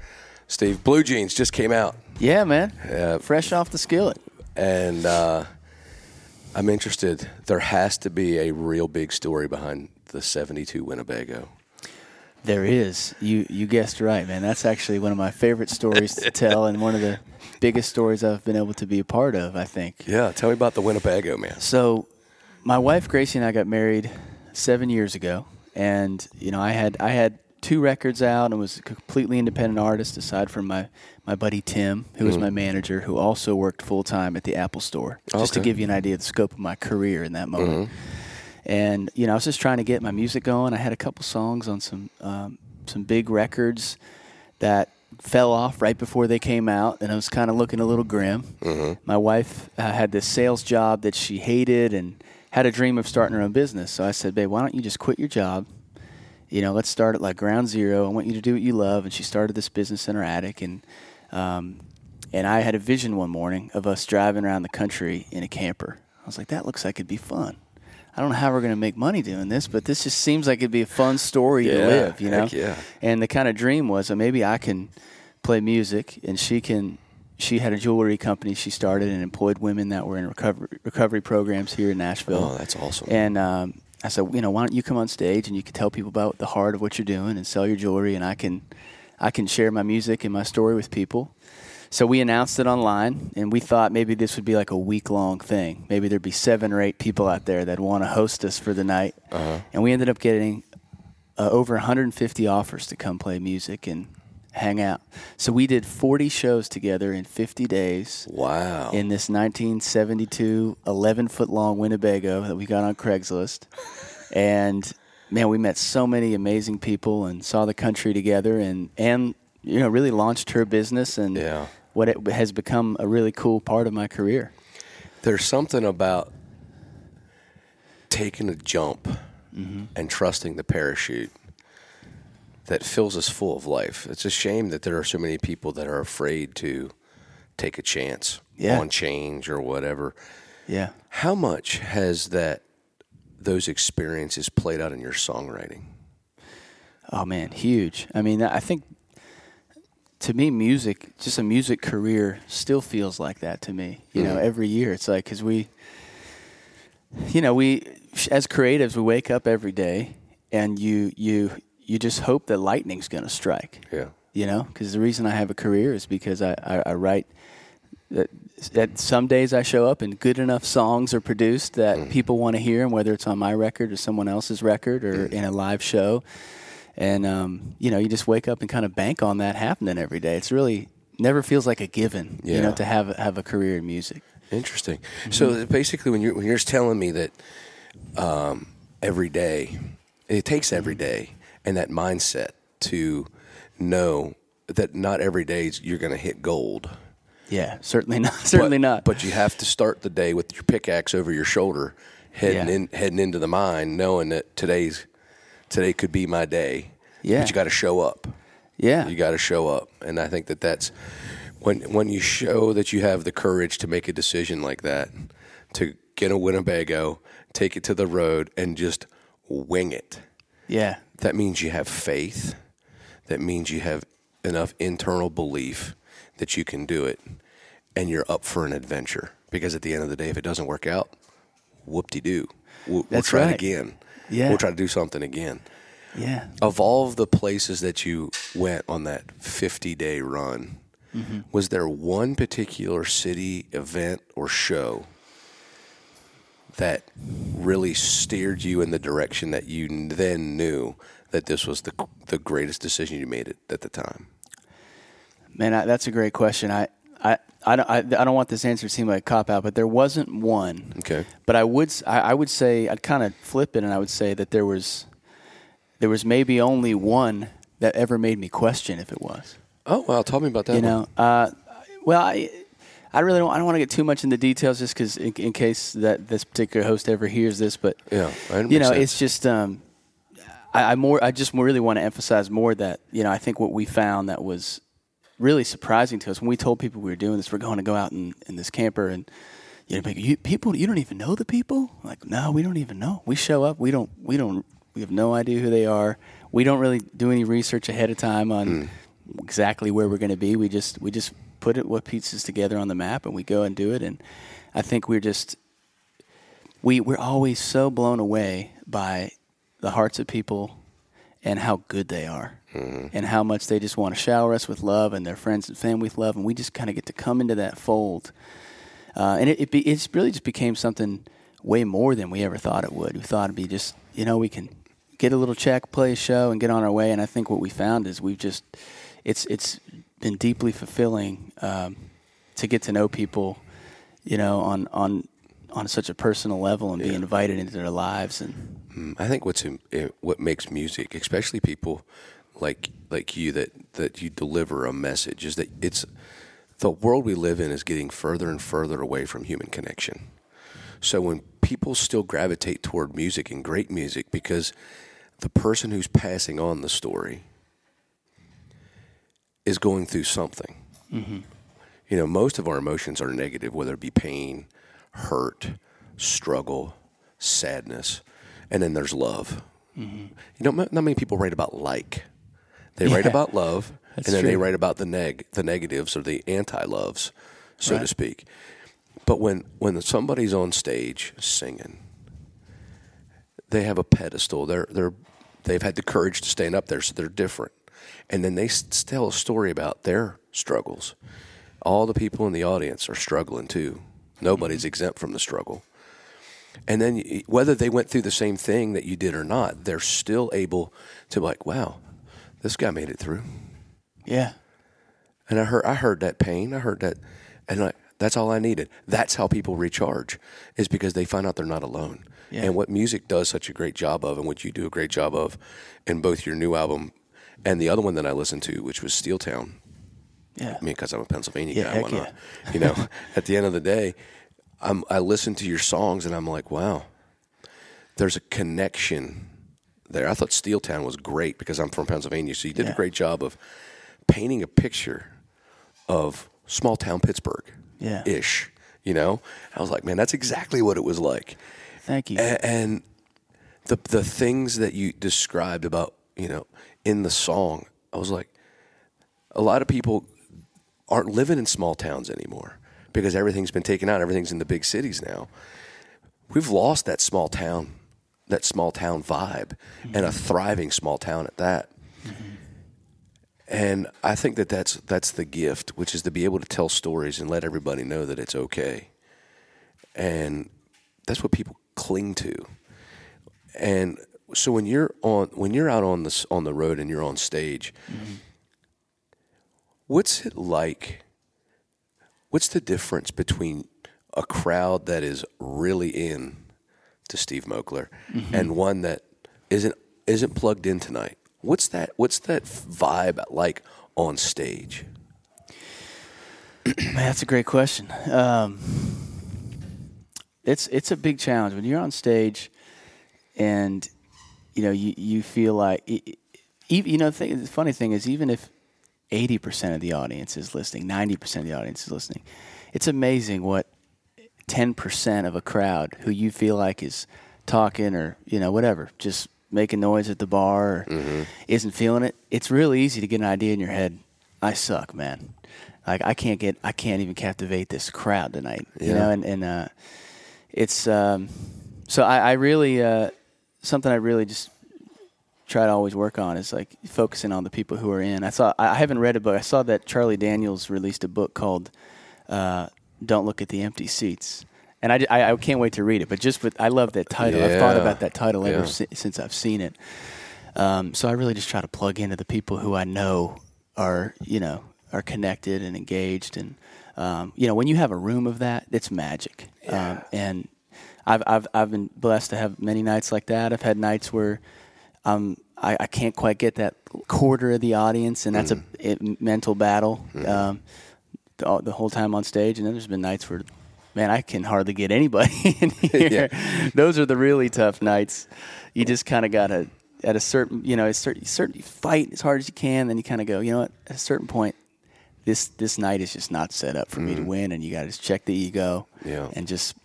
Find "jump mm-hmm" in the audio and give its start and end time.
128.54-129.86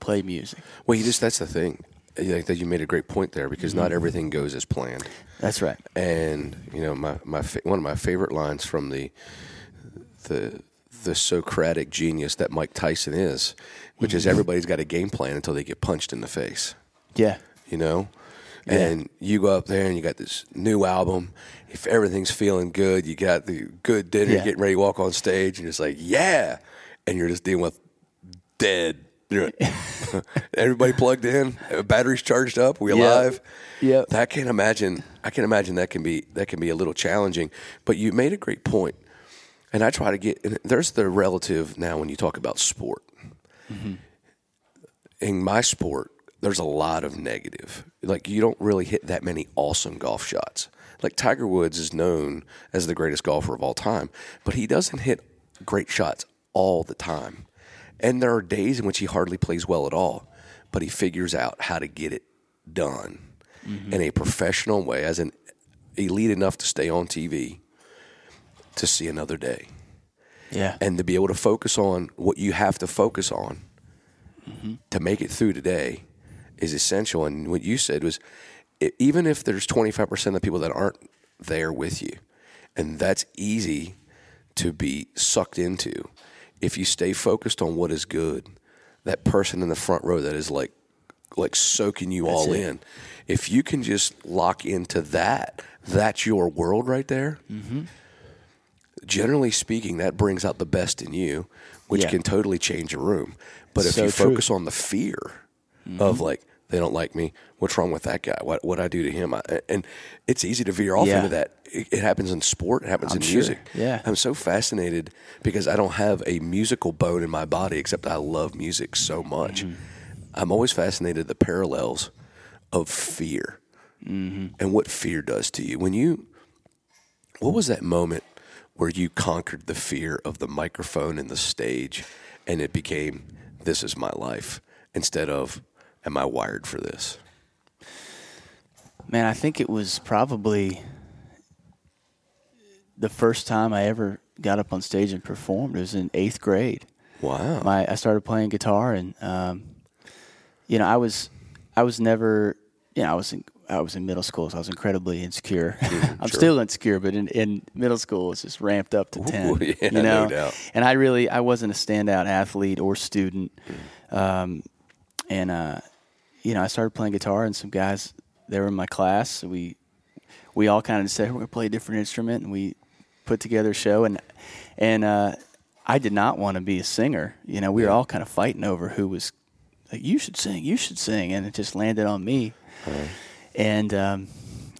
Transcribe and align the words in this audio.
play 0.00 0.22
music. 0.22 0.58
Well, 0.86 0.96
you 0.96 1.04
just 1.04 1.20
that's 1.20 1.38
the 1.38 1.46
thing. 1.46 1.82
Like 2.18 2.46
that, 2.46 2.56
you 2.56 2.64
made 2.64 2.80
a 2.80 2.86
great 2.86 3.08
point 3.08 3.32
there 3.32 3.48
because 3.48 3.72
mm-hmm. 3.72 3.82
not 3.82 3.92
everything 3.92 4.30
goes 4.30 4.54
as 4.54 4.64
planned. 4.64 5.06
That's 5.38 5.60
right. 5.60 5.78
And 5.94 6.56
you 6.72 6.80
know, 6.80 6.94
my 6.94 7.18
my 7.24 7.42
one 7.64 7.78
of 7.78 7.82
my 7.82 7.94
favorite 7.94 8.32
lines 8.32 8.64
from 8.64 8.90
the 8.90 9.10
the 10.24 10.62
the 11.04 11.14
Socratic 11.14 11.90
genius 11.90 12.34
that 12.36 12.50
Mike 12.50 12.74
Tyson 12.74 13.14
is, 13.14 13.54
which 13.98 14.14
is 14.14 14.22
mm-hmm. 14.22 14.30
everybody's 14.30 14.66
got 14.66 14.80
a 14.80 14.84
game 14.84 15.10
plan 15.10 15.36
until 15.36 15.54
they 15.54 15.64
get 15.64 15.80
punched 15.80 16.12
in 16.12 16.20
the 16.20 16.28
face. 16.28 16.74
Yeah. 17.14 17.38
You 17.68 17.78
know? 17.78 18.08
Yeah. 18.66 18.74
And 18.74 19.08
you 19.20 19.40
go 19.40 19.56
up 19.56 19.66
there 19.66 19.86
and 19.86 19.96
you 19.96 20.02
got 20.02 20.16
this 20.16 20.44
new 20.54 20.84
album. 20.84 21.32
If 21.68 21.86
everything's 21.86 22.30
feeling 22.30 22.72
good, 22.72 23.06
you 23.06 23.14
got 23.14 23.46
the 23.46 23.68
good 23.82 24.10
dinner, 24.10 24.34
yeah. 24.34 24.44
getting 24.44 24.60
ready 24.60 24.74
to 24.74 24.80
walk 24.80 24.98
on 24.98 25.12
stage, 25.12 25.58
and 25.58 25.64
you're 25.64 25.86
like, 25.86 25.96
yeah. 26.00 26.58
And 27.06 27.16
you're 27.16 27.28
just 27.28 27.44
dealing 27.44 27.62
with 27.62 27.78
dead. 28.58 29.04
Everybody 30.54 30.92
plugged 30.92 31.24
in, 31.24 31.58
batteries 31.84 32.22
charged 32.22 32.58
up, 32.58 32.80
we 32.80 32.92
alive. 32.92 33.40
Yeah. 33.80 34.04
That 34.10 34.30
can't 34.30 34.48
imagine 34.48 35.02
I 35.24 35.30
can 35.30 35.42
imagine 35.42 35.74
that 35.74 35.90
can 35.90 36.04
be 36.04 36.26
that 36.34 36.46
can 36.46 36.60
be 36.60 36.68
a 36.68 36.76
little 36.76 36.94
challenging. 36.94 37.50
But 37.84 37.96
you 37.96 38.12
made 38.12 38.32
a 38.32 38.36
great 38.36 38.62
point 38.62 38.94
and 39.72 39.84
I 39.84 39.90
try 39.90 40.10
to 40.10 40.18
get. 40.18 40.62
there's 40.64 40.92
the 40.92 41.08
relative 41.08 41.78
now 41.78 41.98
when 41.98 42.08
you 42.08 42.16
talk 42.16 42.36
about 42.36 42.58
sport. 42.58 43.02
Mm-hmm. 43.70 43.94
In 45.20 45.42
my 45.42 45.60
sport, 45.60 46.10
there's 46.46 46.60
a 46.60 46.64
lot 46.64 47.02
of 47.02 47.18
negative. 47.18 47.84
Like 48.04 48.28
you 48.28 48.40
don't 48.40 48.56
really 48.60 48.84
hit 48.84 49.08
that 49.08 49.24
many 49.24 49.48
awesome 49.56 49.98
golf 49.98 50.24
shots. 50.24 50.68
Like 51.02 51.16
Tiger 51.16 51.44
Woods 51.44 51.76
is 51.76 51.92
known 51.92 52.44
as 52.72 52.86
the 52.86 52.94
greatest 52.94 53.24
golfer 53.24 53.52
of 53.52 53.62
all 53.64 53.74
time, 53.74 54.10
but 54.44 54.54
he 54.54 54.68
doesn't 54.68 55.00
hit 55.00 55.24
great 55.64 55.90
shots 55.90 56.24
all 56.52 56.84
the 56.84 56.94
time. 56.94 57.46
And 57.98 58.22
there 58.22 58.32
are 58.32 58.42
days 58.42 58.78
in 58.78 58.86
which 58.86 58.98
he 58.98 59.06
hardly 59.06 59.36
plays 59.36 59.66
well 59.66 59.88
at 59.88 59.92
all, 59.92 60.32
but 60.70 60.82
he 60.82 60.88
figures 60.88 61.34
out 61.34 61.62
how 61.62 61.80
to 61.80 61.88
get 61.88 62.12
it 62.12 62.22
done 62.72 63.18
mm-hmm. 63.66 63.92
in 63.92 64.00
a 64.02 64.12
professional 64.12 64.84
way 64.84 65.02
as 65.02 65.18
an 65.18 65.32
elite 65.96 66.30
enough 66.30 66.56
to 66.58 66.66
stay 66.66 66.88
on 66.88 67.08
TV 67.08 67.58
to 68.76 68.86
see 68.86 69.08
another 69.08 69.36
day. 69.36 69.66
Yeah. 70.52 70.76
And 70.80 70.96
to 70.98 71.02
be 71.02 71.16
able 71.16 71.26
to 71.26 71.34
focus 71.34 71.76
on 71.76 72.10
what 72.14 72.38
you 72.38 72.52
have 72.52 72.78
to 72.78 72.86
focus 72.86 73.32
on 73.32 73.62
mm-hmm. 74.48 74.74
to 74.90 75.00
make 75.00 75.20
it 75.20 75.32
through 75.32 75.52
today 75.52 76.04
is 76.58 76.72
essential. 76.74 77.24
And 77.24 77.48
what 77.48 77.62
you 77.62 77.78
said 77.78 78.04
was 78.04 78.18
even 78.98 79.26
if 79.26 79.42
there's 79.42 79.66
25% 79.66 80.26
of 80.26 80.32
the 80.34 80.40
people 80.40 80.58
that 80.60 80.72
aren't 80.72 80.98
there 81.40 81.72
with 81.72 82.02
you, 82.02 82.18
and 82.76 82.98
that's 82.98 83.24
easy 83.36 83.94
to 84.56 84.72
be 84.72 85.08
sucked 85.14 85.58
into, 85.58 86.08
if 86.60 86.76
you 86.76 86.84
stay 86.84 87.12
focused 87.12 87.62
on 87.62 87.76
what 87.76 87.90
is 87.90 88.04
good, 88.04 88.46
that 89.04 89.24
person 89.24 89.62
in 89.62 89.68
the 89.68 89.76
front 89.76 90.04
row 90.04 90.20
that 90.20 90.34
is 90.34 90.50
like 90.50 90.72
like 91.36 91.54
soaking 91.54 92.10
you 92.10 92.24
that's 92.24 92.34
all 92.34 92.52
it. 92.52 92.60
in. 92.60 92.80
If 93.26 93.50
you 93.50 93.62
can 93.62 93.82
just 93.82 94.24
lock 94.24 94.64
into 94.64 95.02
that, 95.02 95.60
that's 95.86 96.24
your 96.24 96.48
world 96.48 96.88
right 96.88 97.06
there. 97.06 97.38
Mm-hmm 97.50 97.82
generally 99.06 99.50
speaking, 99.50 99.98
that 99.98 100.16
brings 100.16 100.44
out 100.44 100.58
the 100.58 100.66
best 100.66 101.02
in 101.02 101.12
you, 101.12 101.46
which 101.88 102.02
yeah. 102.02 102.10
can 102.10 102.22
totally 102.22 102.58
change 102.58 102.94
a 102.94 102.98
room. 102.98 103.34
But 103.74 103.86
if 103.86 103.94
so 103.94 104.04
you 104.04 104.10
true. 104.10 104.30
focus 104.30 104.50
on 104.50 104.64
the 104.64 104.70
fear 104.70 105.16
mm-hmm. 105.86 106.02
of 106.02 106.20
like, 106.20 106.42
they 106.68 106.78
don't 106.78 106.92
like 106.92 107.14
me. 107.14 107.32
What's 107.58 107.78
wrong 107.78 107.92
with 107.92 108.02
that 108.02 108.22
guy? 108.22 108.36
What 108.42 108.64
what 108.64 108.80
I 108.80 108.88
do 108.88 109.02
to 109.04 109.10
him? 109.10 109.34
I, 109.34 109.40
and 109.68 109.86
it's 110.26 110.44
easy 110.44 110.64
to 110.64 110.72
veer 110.72 110.96
off 110.96 111.06
yeah. 111.06 111.18
into 111.18 111.28
that. 111.28 111.52
It, 111.64 111.88
it, 111.92 112.00
happens 112.00 112.32
in 112.32 112.40
sport. 112.40 112.82
It 112.82 112.88
happens 112.88 113.12
I'm 113.12 113.18
in 113.18 113.22
sure. 113.22 113.34
music. 113.34 113.58
Yeah, 113.72 114.02
I'm 114.04 114.16
so 114.16 114.34
fascinated 114.34 115.10
because 115.42 115.68
I 115.68 115.76
don't 115.76 115.92
have 115.92 116.22
a 116.26 116.40
musical 116.40 116.92
bone 116.92 117.22
in 117.22 117.30
my 117.30 117.44
body, 117.44 117.78
except 117.78 118.06
I 118.06 118.16
love 118.16 118.54
music 118.56 118.96
so 118.96 119.22
much. 119.22 119.64
Mm-hmm. 119.64 119.74
I'm 120.34 120.52
always 120.52 120.72
fascinated 120.72 121.28
the 121.28 121.34
parallels 121.34 122.10
of 122.72 122.88
fear 122.88 123.60
mm-hmm. 124.04 124.48
and 124.58 124.72
what 124.72 124.88
fear 124.88 125.22
does 125.22 125.50
to 125.52 125.62
you 125.62 125.78
when 125.78 125.92
you. 125.92 126.26
What 127.38 127.54
was 127.54 127.66
that 127.66 127.82
moment 127.82 128.24
where 128.74 128.88
you 128.88 129.08
conquered 129.10 129.66
the 129.66 129.74
fear 129.74 130.20
of 130.24 130.38
the 130.38 130.48
microphone 130.48 131.18
and 131.18 131.28
the 131.28 131.36
stage 131.36 132.04
and 132.46 132.60
it 132.60 132.72
became 132.72 133.24
this 133.62 133.82
is 133.82 133.96
my 133.96 134.10
life 134.14 134.60
instead 134.94 135.28
of 135.28 135.62
am 136.06 136.16
I 136.16 136.24
wired 136.24 136.66
for 136.66 136.78
this? 136.78 137.18
Man, 139.08 139.26
I 139.26 139.34
think 139.34 139.60
it 139.60 139.68
was 139.68 139.98
probably 139.98 140.80
the 142.96 143.08
first 143.08 143.46
time 143.46 143.72
I 143.72 143.84
ever 143.84 144.20
got 144.40 144.58
up 144.58 144.72
on 144.72 144.82
stage 144.82 145.12
and 145.12 145.22
performed. 145.22 145.76
It 145.76 145.80
was 145.80 145.94
in 145.94 146.10
eighth 146.14 146.40
grade. 146.40 146.86
Wow. 147.20 147.60
My 147.62 147.86
I 147.90 147.94
started 147.94 148.22
playing 148.22 148.50
guitar 148.50 148.92
and 148.92 149.14
um, 149.20 149.64
you 150.66 150.78
know 150.78 150.86
I 150.86 150.96
was 150.96 151.30
I 151.76 151.82
was 151.82 152.00
never 152.00 152.56
you 152.94 153.02
know 153.02 153.10
I 153.10 153.14
was 153.14 153.34
I 153.68 153.80
was 153.80 153.96
in 153.96 154.06
middle 154.06 154.22
school, 154.22 154.50
so 154.50 154.56
I 154.56 154.60
was 154.60 154.68
incredibly 154.68 155.22
insecure. 155.22 155.76
Mm, 155.86 156.18
I'm 156.20 156.28
sure. 156.28 156.38
still 156.38 156.58
insecure, 156.58 156.98
but 157.00 157.14
in, 157.14 157.28
in 157.28 157.62
middle 157.74 157.96
school, 157.96 158.32
it's 158.32 158.42
just 158.42 158.60
ramped 158.60 158.94
up 158.94 159.12
to 159.12 159.20
ten. 159.20 159.50
Ooh, 159.50 159.58
yeah, 159.60 159.74
you 159.82 160.02
know, 160.02 160.26
no 160.26 160.50
and 160.74 160.84
I 160.84 160.92
really 160.92 161.28
I 161.28 161.40
wasn't 161.40 161.72
a 161.72 161.76
standout 161.76 162.26
athlete 162.26 162.80
or 162.80 162.96
student, 162.96 163.52
mm. 164.10 164.16
um, 164.16 164.62
and 165.30 165.50
uh, 165.50 165.80
you 166.46 166.54
know 166.54 166.62
I 166.62 166.68
started 166.68 166.90
playing 166.90 167.12
guitar, 167.12 167.44
and 167.44 167.54
some 167.54 167.70
guys 167.70 168.14
they 168.48 168.60
were 168.60 168.68
in 168.68 168.74
my 168.74 168.86
class. 168.86 169.28
So 169.30 169.48
we 169.48 169.76
we 170.54 170.68
all 170.68 170.82
kind 170.82 171.02
of 171.02 171.10
said 171.10 171.28
we're 171.32 171.40
gonna 171.40 171.48
play 171.48 171.66
a 171.66 171.68
different 171.70 171.98
instrument, 171.98 172.42
and 172.44 172.52
we 172.52 172.74
put 173.24 173.40
together 173.40 173.70
a 173.70 173.74
show, 173.74 174.04
and 174.04 174.20
and 174.78 175.04
uh, 175.04 175.32
I 175.86 175.98
did 175.98 176.12
not 176.12 176.38
want 176.38 176.54
to 176.56 176.60
be 176.60 176.78
a 176.78 176.84
singer. 176.84 177.34
You 177.44 177.60
know, 177.60 177.72
we 177.72 177.82
were 177.84 177.90
all 177.90 178.04
kind 178.04 178.22
of 178.22 178.28
fighting 178.28 178.64
over 178.64 178.88
who 178.90 179.08
was 179.08 179.32
like, 179.92 180.04
you 180.04 180.18
should 180.18 180.36
sing, 180.36 180.64
you 180.64 180.76
should 180.76 180.98
sing, 180.98 181.32
and 181.32 181.46
it 181.46 181.54
just 181.54 181.74
landed 181.74 182.06
on 182.06 182.24
me. 182.24 182.52
And 183.54 183.92
um, 183.94 184.28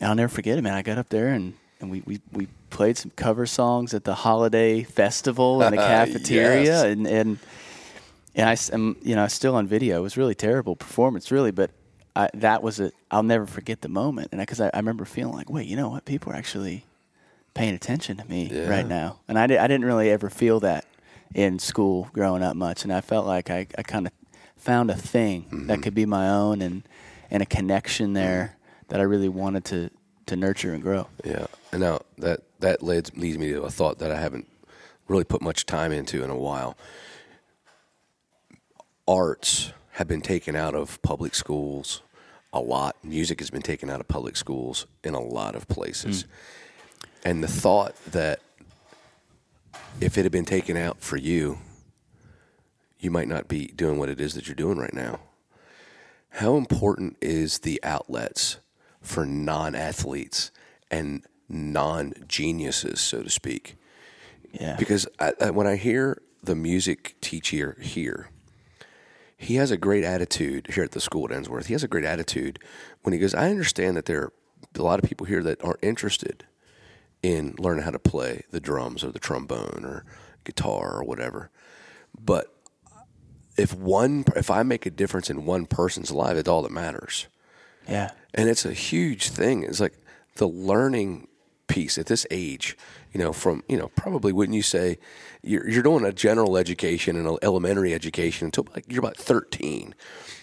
I'll 0.01 0.15
never 0.15 0.29
forget 0.29 0.59
it, 0.59 0.63
man. 0.63 0.75
I 0.75 0.83
got 0.83 0.99
up 0.99 1.09
there 1.09 1.29
and, 1.29 1.55
and 1.81 1.91
we, 1.91 2.03
we, 2.05 2.21
we 2.33 2.49
played 2.71 2.97
some 2.99 3.11
cover 3.17 3.47
songs 3.47 3.95
at 3.95 4.05
the 4.05 4.15
holiday 4.15 4.83
festival 4.83 5.63
in 5.63 5.71
the 5.71 5.77
cafeteria, 5.95 6.63
Yes. 6.65 6.83
and 6.85 7.07
and 7.07 7.39
and 8.37 8.49
I 8.49 8.57
am 8.73 8.97
you 9.02 9.16
know 9.16 9.26
still 9.26 9.55
on 9.57 9.66
video. 9.66 9.99
It 9.99 10.02
was 10.02 10.16
really 10.16 10.35
terrible 10.37 10.76
performance, 10.76 11.33
really, 11.33 11.50
but 11.50 11.71
I, 12.14 12.31
that 12.35 12.62
was 12.62 12.78
a 12.81 12.93
I'll 13.11 13.23
never 13.25 13.47
forget 13.47 13.81
the 13.81 13.88
moment, 13.88 14.28
and 14.33 14.40
because 14.40 14.61
I, 14.61 14.71
I 14.73 14.76
remember 14.78 15.05
feeling 15.05 15.35
like, 15.35 15.50
wait, 15.50 15.66
you 15.66 15.76
know 15.76 15.88
what? 15.88 16.05
People 16.05 16.33
are 16.33 16.37
actually 16.37 16.85
paying 17.55 17.75
attention 17.75 18.19
to 18.19 18.25
me 18.26 18.49
Yeah. 18.52 18.69
right 18.69 18.87
now, 18.87 19.19
and 19.28 19.38
I, 19.38 19.47
di- 19.47 19.59
I 19.59 19.66
didn't 19.66 19.87
really 19.87 20.11
ever 20.11 20.28
feel 20.31 20.61
that 20.61 20.85
in 21.35 21.59
school 21.59 22.09
growing 22.12 22.43
up 22.43 22.55
much, 22.55 22.85
and 22.85 22.93
I 22.93 23.00
felt 23.00 23.26
like 23.26 23.50
I, 23.50 23.66
I 23.78 23.83
kind 23.83 24.07
of 24.07 24.12
found 24.57 24.90
a 24.90 24.95
thing 24.95 25.43
Mm-hmm. 25.45 25.66
that 25.69 25.83
could 25.83 25.95
be 25.95 26.07
my 26.07 26.28
own 26.28 26.62
and 26.62 26.83
and 27.31 27.43
a 27.43 27.47
connection 27.47 28.12
there 28.12 28.57
that 28.88 29.00
I 29.00 29.02
really 29.02 29.28
wanted 29.28 29.64
to 29.66 29.90
to 30.26 30.37
nurture 30.37 30.73
and 30.75 30.83
grow. 30.83 31.07
Yeah. 31.25 31.47
And 31.73 31.81
now 31.81 32.00
that 32.19 32.40
that 32.61 32.83
leads 32.83 33.14
leads 33.16 33.38
me 33.38 33.52
to 33.52 33.62
a 33.64 33.71
thought 33.71 33.99
that 33.99 34.11
I 34.11 34.16
haven't 34.21 34.47
really 35.09 35.25
put 35.25 35.40
much 35.43 35.66
time 35.66 35.93
into 35.93 36.23
in 36.25 36.31
a 36.31 36.37
while. 36.37 36.76
Arts 39.09 39.73
have 39.93 40.09
been 40.09 40.21
taken 40.21 40.57
out 40.57 40.75
of 40.75 41.01
public 41.03 41.35
schools 41.35 42.03
a 42.53 42.61
lot. 42.61 42.97
Music 43.05 43.41
has 43.41 43.51
been 43.51 43.63
taken 43.63 43.91
out 43.91 44.01
of 44.01 44.09
public 44.09 44.37
schools 44.37 44.87
in 45.05 45.15
a 45.15 45.21
lot 45.21 45.55
of 45.55 45.69
places. 45.69 46.23
Hmm. 46.23 46.29
And 47.29 47.45
the 47.45 47.49
thought 47.49 47.95
that 48.07 48.41
if 50.01 50.17
it 50.19 50.23
had 50.23 50.33
been 50.33 50.45
taken 50.45 50.77
out 50.77 51.01
for 51.01 51.17
you, 51.17 51.59
you 52.99 53.11
might 53.11 53.29
not 53.29 53.49
be 53.49 53.67
doing 53.69 53.99
what 53.99 54.09
it 54.09 54.21
is 54.21 54.35
that 54.35 54.47
you're 54.47 54.55
doing 54.55 54.79
right 54.79 54.95
now. 54.95 55.21
How 56.31 56.57
important 56.57 57.17
is 57.21 57.61
the 57.61 57.81
outlets 57.83 58.59
for 59.01 59.25
non 59.25 59.75
athletes 59.75 60.51
and 60.91 61.23
non 61.49 62.13
geniuses, 62.29 63.01
so 63.01 63.23
to 63.23 63.31
speak? 63.31 63.77
Yeah, 64.53 64.77
Because 64.79 65.07
I, 65.19 65.33
I, 65.41 65.51
when 65.51 65.67
I 65.67 65.77
hear 65.77 66.23
the 66.43 66.55
music 66.55 67.17
teacher 67.21 67.77
here, 67.81 68.31
he 69.37 69.57
has 69.57 69.71
a 69.71 69.76
great 69.76 70.05
attitude 70.05 70.69
here 70.75 70.85
at 70.85 70.93
the 70.93 71.00
school 71.00 71.26
at 71.31 71.31
Ensworth. 71.31 71.66
He 71.66 71.75
has 71.75 71.85
a 71.85 71.88
great 71.88 72.05
attitude 72.05 72.59
when 73.02 73.12
he 73.12 73.19
goes, 73.19 73.35
I 73.35 73.50
understand 73.50 73.97
that 73.97 74.07
there 74.07 74.23
are 74.23 74.33
a 74.75 74.83
lot 74.83 75.02
of 75.02 75.09
people 75.09 75.26
here 75.26 75.43
that 75.43 75.62
aren't 75.62 75.83
interested 75.83 76.45
in 77.23 77.55
learning 77.59 77.85
how 77.85 77.90
to 77.90 77.99
play 77.99 78.45
the 78.50 78.61
drums 78.61 79.05
or 79.05 79.11
the 79.11 79.19
trombone 79.19 79.83
or 79.85 80.05
guitar 80.45 80.97
or 80.97 81.05
whatever. 81.05 81.50
But 82.19 82.55
if 83.57 83.75
one, 83.75 84.25
if 84.35 84.50
I 84.50 84.62
make 84.62 84.87
a 84.87 84.90
difference 84.90 85.31
in 85.31 85.45
one 85.45 85.66
person's 85.66 86.11
life, 86.11 86.37
it's 86.37 86.49
all 86.49 86.62
that 86.62 86.73
matters 86.73 87.26
yeah, 87.88 88.11
and 88.35 88.49
it's 88.49 88.64
a 88.64 88.73
huge 88.73 89.28
thing. 89.28 89.62
It's 89.62 89.81
like 89.81 89.95
the 90.37 90.49
learning 90.49 91.28
piece 91.69 91.99
at 91.99 92.07
this 92.07 92.26
age. 92.31 92.76
You 93.13 93.21
know, 93.21 93.33
from 93.33 93.63
you 93.69 93.77
know, 93.77 93.89
probably 93.97 94.33
wouldn't 94.33 94.57
you 94.57 94.63
say 94.63 94.99
you're 95.43 95.69
you're 95.69 95.83
doing 95.83 96.05
a 96.05 96.13
general 96.13 96.57
education 96.57 97.17
and 97.17 97.27
an 97.27 97.39
elementary 97.43 97.95
education 97.95 98.47
until 98.47 98.67
like 98.75 98.85
you're 98.89 99.01
about 99.01 99.17
thirteen, 99.17 99.95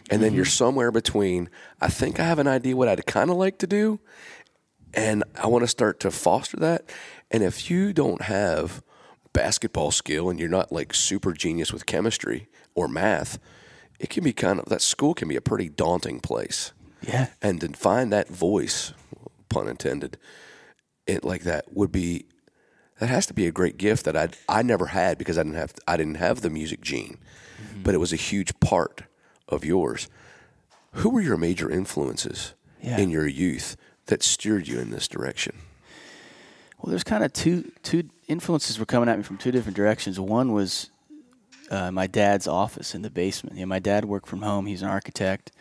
and 0.10 0.22
then 0.22 0.34
you're 0.34 0.46
mm-hmm. 0.46 0.52
somewhere 0.52 0.92
between. 0.92 1.50
I 1.82 1.88
think 1.88 2.20
I 2.20 2.24
have 2.24 2.40
an 2.40 2.48
idea 2.48 2.76
what 2.76 2.88
I'd 2.88 3.06
kind 3.06 3.30
of 3.30 3.38
like 3.38 3.60
to 3.60 3.68
do, 3.68 4.00
and 4.94 5.24
I 5.36 5.48
want 5.48 5.64
to 5.64 5.68
start 5.68 6.00
to 6.02 6.12
foster 6.12 6.58
that. 6.58 6.90
And 7.30 7.44
if 7.44 7.70
you 7.70 7.94
don't 7.94 8.24
have 8.24 8.84
basketball 9.34 9.92
skill 9.92 10.30
and 10.30 10.40
you're 10.40 10.50
not 10.50 10.72
like 10.72 10.94
super 10.94 11.34
genius 11.34 11.74
with 11.74 11.86
chemistry 11.86 12.48
or 12.76 12.88
math, 12.88 13.40
it 14.00 14.10
can 14.10 14.24
be 14.24 14.34
kind 14.34 14.60
of 14.60 14.66
that 14.66 14.82
school 14.82 15.14
can 15.14 15.28
be 15.28 15.36
a 15.36 15.42
pretty 15.42 15.70
daunting 15.70 16.20
place 16.20 16.72
yeah. 17.08 17.28
and 17.42 17.60
to 17.62 17.70
find 17.70 18.12
that 18.12 18.30
voice, 18.30 18.94
pun 19.50 19.68
intended, 19.68 20.18
it 21.06 21.24
like 21.24 21.44
that 21.44 21.74
would 21.74 21.92
be 21.92 22.26
that 23.04 23.10
has 23.10 23.26
to 23.26 23.34
be 23.34 23.46
a 23.48 23.52
great 23.52 23.78
gift 23.78 24.06
that 24.06 24.16
I 24.16 24.30
I 24.48 24.62
never 24.62 24.86
had 24.88 25.18
because 25.18 25.38
I 25.38 25.44
didn't 25.44 25.58
have 25.58 25.74
I 25.86 25.98
didn't 25.98 26.16
have 26.16 26.40
the 26.40 26.50
music 26.50 26.80
gene, 26.80 27.18
but 27.84 27.94
it 27.94 27.98
was 27.98 28.14
a 28.14 28.16
huge 28.32 28.58
part 28.62 29.04
of 29.50 29.66
yours. 29.66 30.08
Who 30.94 31.10
were 31.10 31.20
your 31.20 31.36
major 31.36 31.70
influences 31.70 32.54
Yeah. 32.82 32.98
in 32.98 33.10
your 33.10 33.28
youth 33.28 33.76
that 34.06 34.24
steered 34.24 34.70
you 34.70 34.80
in 34.80 34.90
this 34.92 35.10
direction? 35.10 35.58
Well, 36.78 36.92
there's 36.92 37.04
kind 37.04 37.26
of 37.26 37.34
two 37.34 37.74
two 37.84 38.04
influences 38.30 38.80
were 38.80 38.86
coming 38.86 39.10
at 39.10 39.18
me 39.18 39.24
from 39.24 39.38
two 39.38 39.52
different 39.52 39.76
directions. 39.76 40.18
One 40.18 40.54
was 40.54 40.90
uh, 41.70 41.92
my 41.92 42.08
dad's 42.08 42.48
office 42.48 42.96
in 42.96 43.02
the 43.02 43.10
basement. 43.10 43.58
You 43.58 43.64
know, 43.66 43.70
my 43.70 43.80
dad 43.80 44.06
worked 44.06 44.28
from 44.30 44.44
home. 44.44 44.66
He's 44.66 44.82
an 44.82 44.88
architect, 44.88 45.52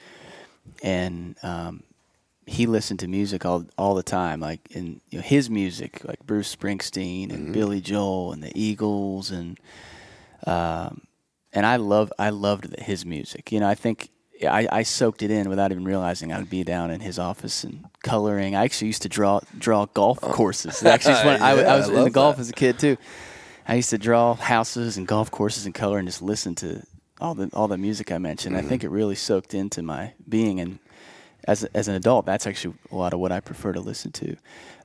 and 0.80 1.34
um, 1.42 1.82
he 2.46 2.66
listened 2.66 3.00
to 3.00 3.08
music 3.08 3.44
all 3.46 3.66
all 3.78 3.94
the 3.94 4.02
time. 4.02 4.40
Like 4.40 4.60
in 4.70 5.00
you 5.10 5.18
know, 5.18 5.22
his 5.22 5.48
music, 5.48 6.04
like 6.04 6.24
Bruce 6.26 6.54
Springsteen 6.54 7.32
and 7.32 7.52
Billy 7.52 7.80
Joel 7.80 8.32
and 8.32 8.42
the 8.42 8.52
Eagles, 8.54 9.30
and 9.30 9.58
um, 10.46 11.02
and 11.52 11.66
I 11.66 11.76
love 11.76 12.12
I 12.18 12.30
loved 12.30 12.78
his 12.80 13.06
music. 13.06 13.52
You 13.52 13.60
know, 13.60 13.68
I 13.68 13.74
think 13.74 14.10
I, 14.44 14.66
I 14.70 14.82
soaked 14.82 15.22
it 15.22 15.30
in 15.30 15.48
without 15.48 15.70
even 15.70 15.84
realizing 15.84 16.32
I'd 16.32 16.50
be 16.50 16.64
down 16.64 16.90
in 16.90 17.00
his 17.00 17.18
office 17.18 17.64
and 17.64 17.84
coloring. 18.02 18.56
I 18.56 18.64
actually 18.64 18.88
used 18.88 19.02
to 19.02 19.08
draw 19.08 19.40
draw 19.58 19.86
golf 19.86 20.20
courses. 20.20 20.82
Actually, 20.82 21.14
when 21.24 21.42
I, 21.42 21.50
I 21.50 21.76
was 21.76 21.90
I 21.90 21.94
into 21.94 22.10
golf 22.10 22.36
that. 22.36 22.42
as 22.42 22.50
a 22.50 22.54
kid 22.54 22.78
too. 22.78 22.96
I 23.66 23.76
used 23.76 23.90
to 23.90 23.98
draw 23.98 24.34
houses 24.34 24.96
and 24.96 25.06
golf 25.06 25.30
courses 25.30 25.66
and 25.66 25.74
color 25.74 25.98
and 25.98 26.08
just 26.08 26.20
listen 26.20 26.56
to 26.56 26.82
all 27.20 27.34
the 27.34 27.48
all 27.52 27.68
the 27.68 27.78
music 27.78 28.10
I 28.10 28.18
mentioned. 28.18 28.56
I 28.56 28.62
think 28.62 28.82
it 28.82 28.90
really 28.90 29.14
soaked 29.14 29.54
into 29.54 29.82
my 29.82 30.14
being 30.28 30.58
and 30.58 30.80
as 31.48 31.64
as 31.74 31.88
an 31.88 31.94
adult, 31.94 32.26
that's 32.26 32.46
actually 32.46 32.74
a 32.90 32.96
lot 32.96 33.12
of 33.12 33.20
what 33.20 33.32
I 33.32 33.40
prefer 33.40 33.72
to 33.72 33.80
listen 33.80 34.12
to. 34.12 34.36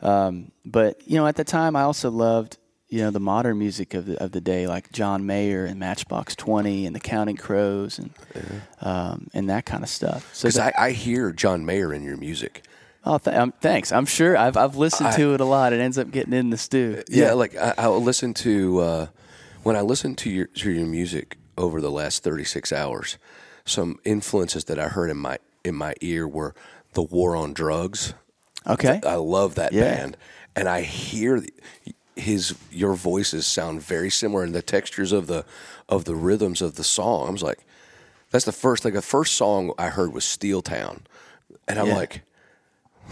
Um, 0.02 0.52
but 0.66 1.02
you 1.08 1.18
know, 1.18 1.28
at 1.28 1.36
the 1.36 1.44
time, 1.44 1.76
I 1.76 1.82
also 1.84 2.10
loved 2.12 2.58
you 2.90 3.02
know 3.02 3.12
the 3.12 3.20
modern 3.20 3.58
music 3.60 3.94
of 3.94 4.06
the 4.06 4.22
of 4.24 4.32
the 4.32 4.42
day, 4.42 4.66
like 4.68 4.92
John 4.92 5.26
Mayer 5.26 5.66
and 5.66 5.80
Matchbox 5.80 6.36
Twenty 6.36 6.86
and 6.86 6.96
the 6.96 7.00
Counting 7.00 7.36
Crows 7.38 8.00
and 8.00 8.12
um, 8.82 9.28
and 9.34 9.50
that 9.50 9.66
kind 9.66 9.84
of 9.84 9.90
stuff. 9.90 10.34
So 10.34 10.50
that- 10.50 10.74
I, 10.80 10.88
I 10.88 10.92
hear 10.92 11.32
John 11.32 11.66
Mayer 11.66 11.94
in 11.94 12.04
your 12.04 12.18
music. 12.18 12.64
oh, 13.04 13.18
th- 13.18 13.36
um, 13.36 13.54
thanks. 13.62 13.92
I'm 13.92 14.06
sure 14.06 14.38
I've 14.38 14.58
I've 14.58 14.76
listened 14.76 15.14
to 15.14 15.34
it 15.34 15.42
a 15.42 15.46
lot. 15.46 15.74
It 15.74 15.80
ends 15.80 15.98
up 15.98 16.12
getting 16.12 16.34
in 16.34 16.50
the 16.50 16.58
stew. 16.58 17.04
Yeah, 17.10 17.34
like 17.34 17.56
I, 17.56 17.74
I'll 17.78 18.02
listen 18.02 18.34
to 18.36 18.80
uh, 18.80 19.08
when 19.64 19.76
I 19.76 19.82
listen 19.82 20.16
to 20.16 20.30
your 20.30 20.48
to 20.48 20.72
your 20.72 20.86
music 20.86 21.38
over 21.58 21.82
the 21.82 21.92
last 21.92 22.24
thirty 22.24 22.44
six 22.44 22.72
hours. 22.72 23.18
Some 23.66 24.00
influences 24.06 24.64
that 24.66 24.80
I 24.80 24.88
heard 24.88 25.10
in 25.10 25.18
my 25.18 25.40
in 25.68 25.76
my 25.76 25.94
ear 26.02 26.28
were 26.28 26.56
the 26.94 27.02
War 27.04 27.36
on 27.36 27.54
Drugs. 27.54 28.14
Okay. 28.66 29.00
I 29.06 29.16
love 29.16 29.56
that 29.56 29.72
Yeah. 29.74 29.82
band, 29.96 30.18
and 30.56 30.68
I 30.68 30.82
hear 30.82 31.46
his 32.16 32.56
your 32.72 32.96
voices 32.96 33.46
sound 33.46 33.82
very 33.82 34.10
similar, 34.10 34.44
and 34.44 34.56
the 34.56 34.62
textures 34.64 35.12
of 35.12 35.28
the 35.28 35.46
of 35.88 36.06
the 36.06 36.16
rhythms 36.16 36.62
of 36.62 36.76
the 36.76 36.84
song. 36.84 37.28
I 37.28 37.32
was 37.32 37.44
like, 37.44 37.60
that's 38.32 38.46
the 38.46 38.52
first 38.52 38.84
like 38.84 38.94
the 38.96 39.02
first 39.02 39.36
song 39.36 39.72
I 39.78 39.88
heard 39.90 40.12
was 40.14 40.26
Steel 40.26 40.62
Town, 40.62 41.06
and 41.68 41.80
I'm 41.80 41.88
Yeah. 41.88 41.96
like, 41.96 42.22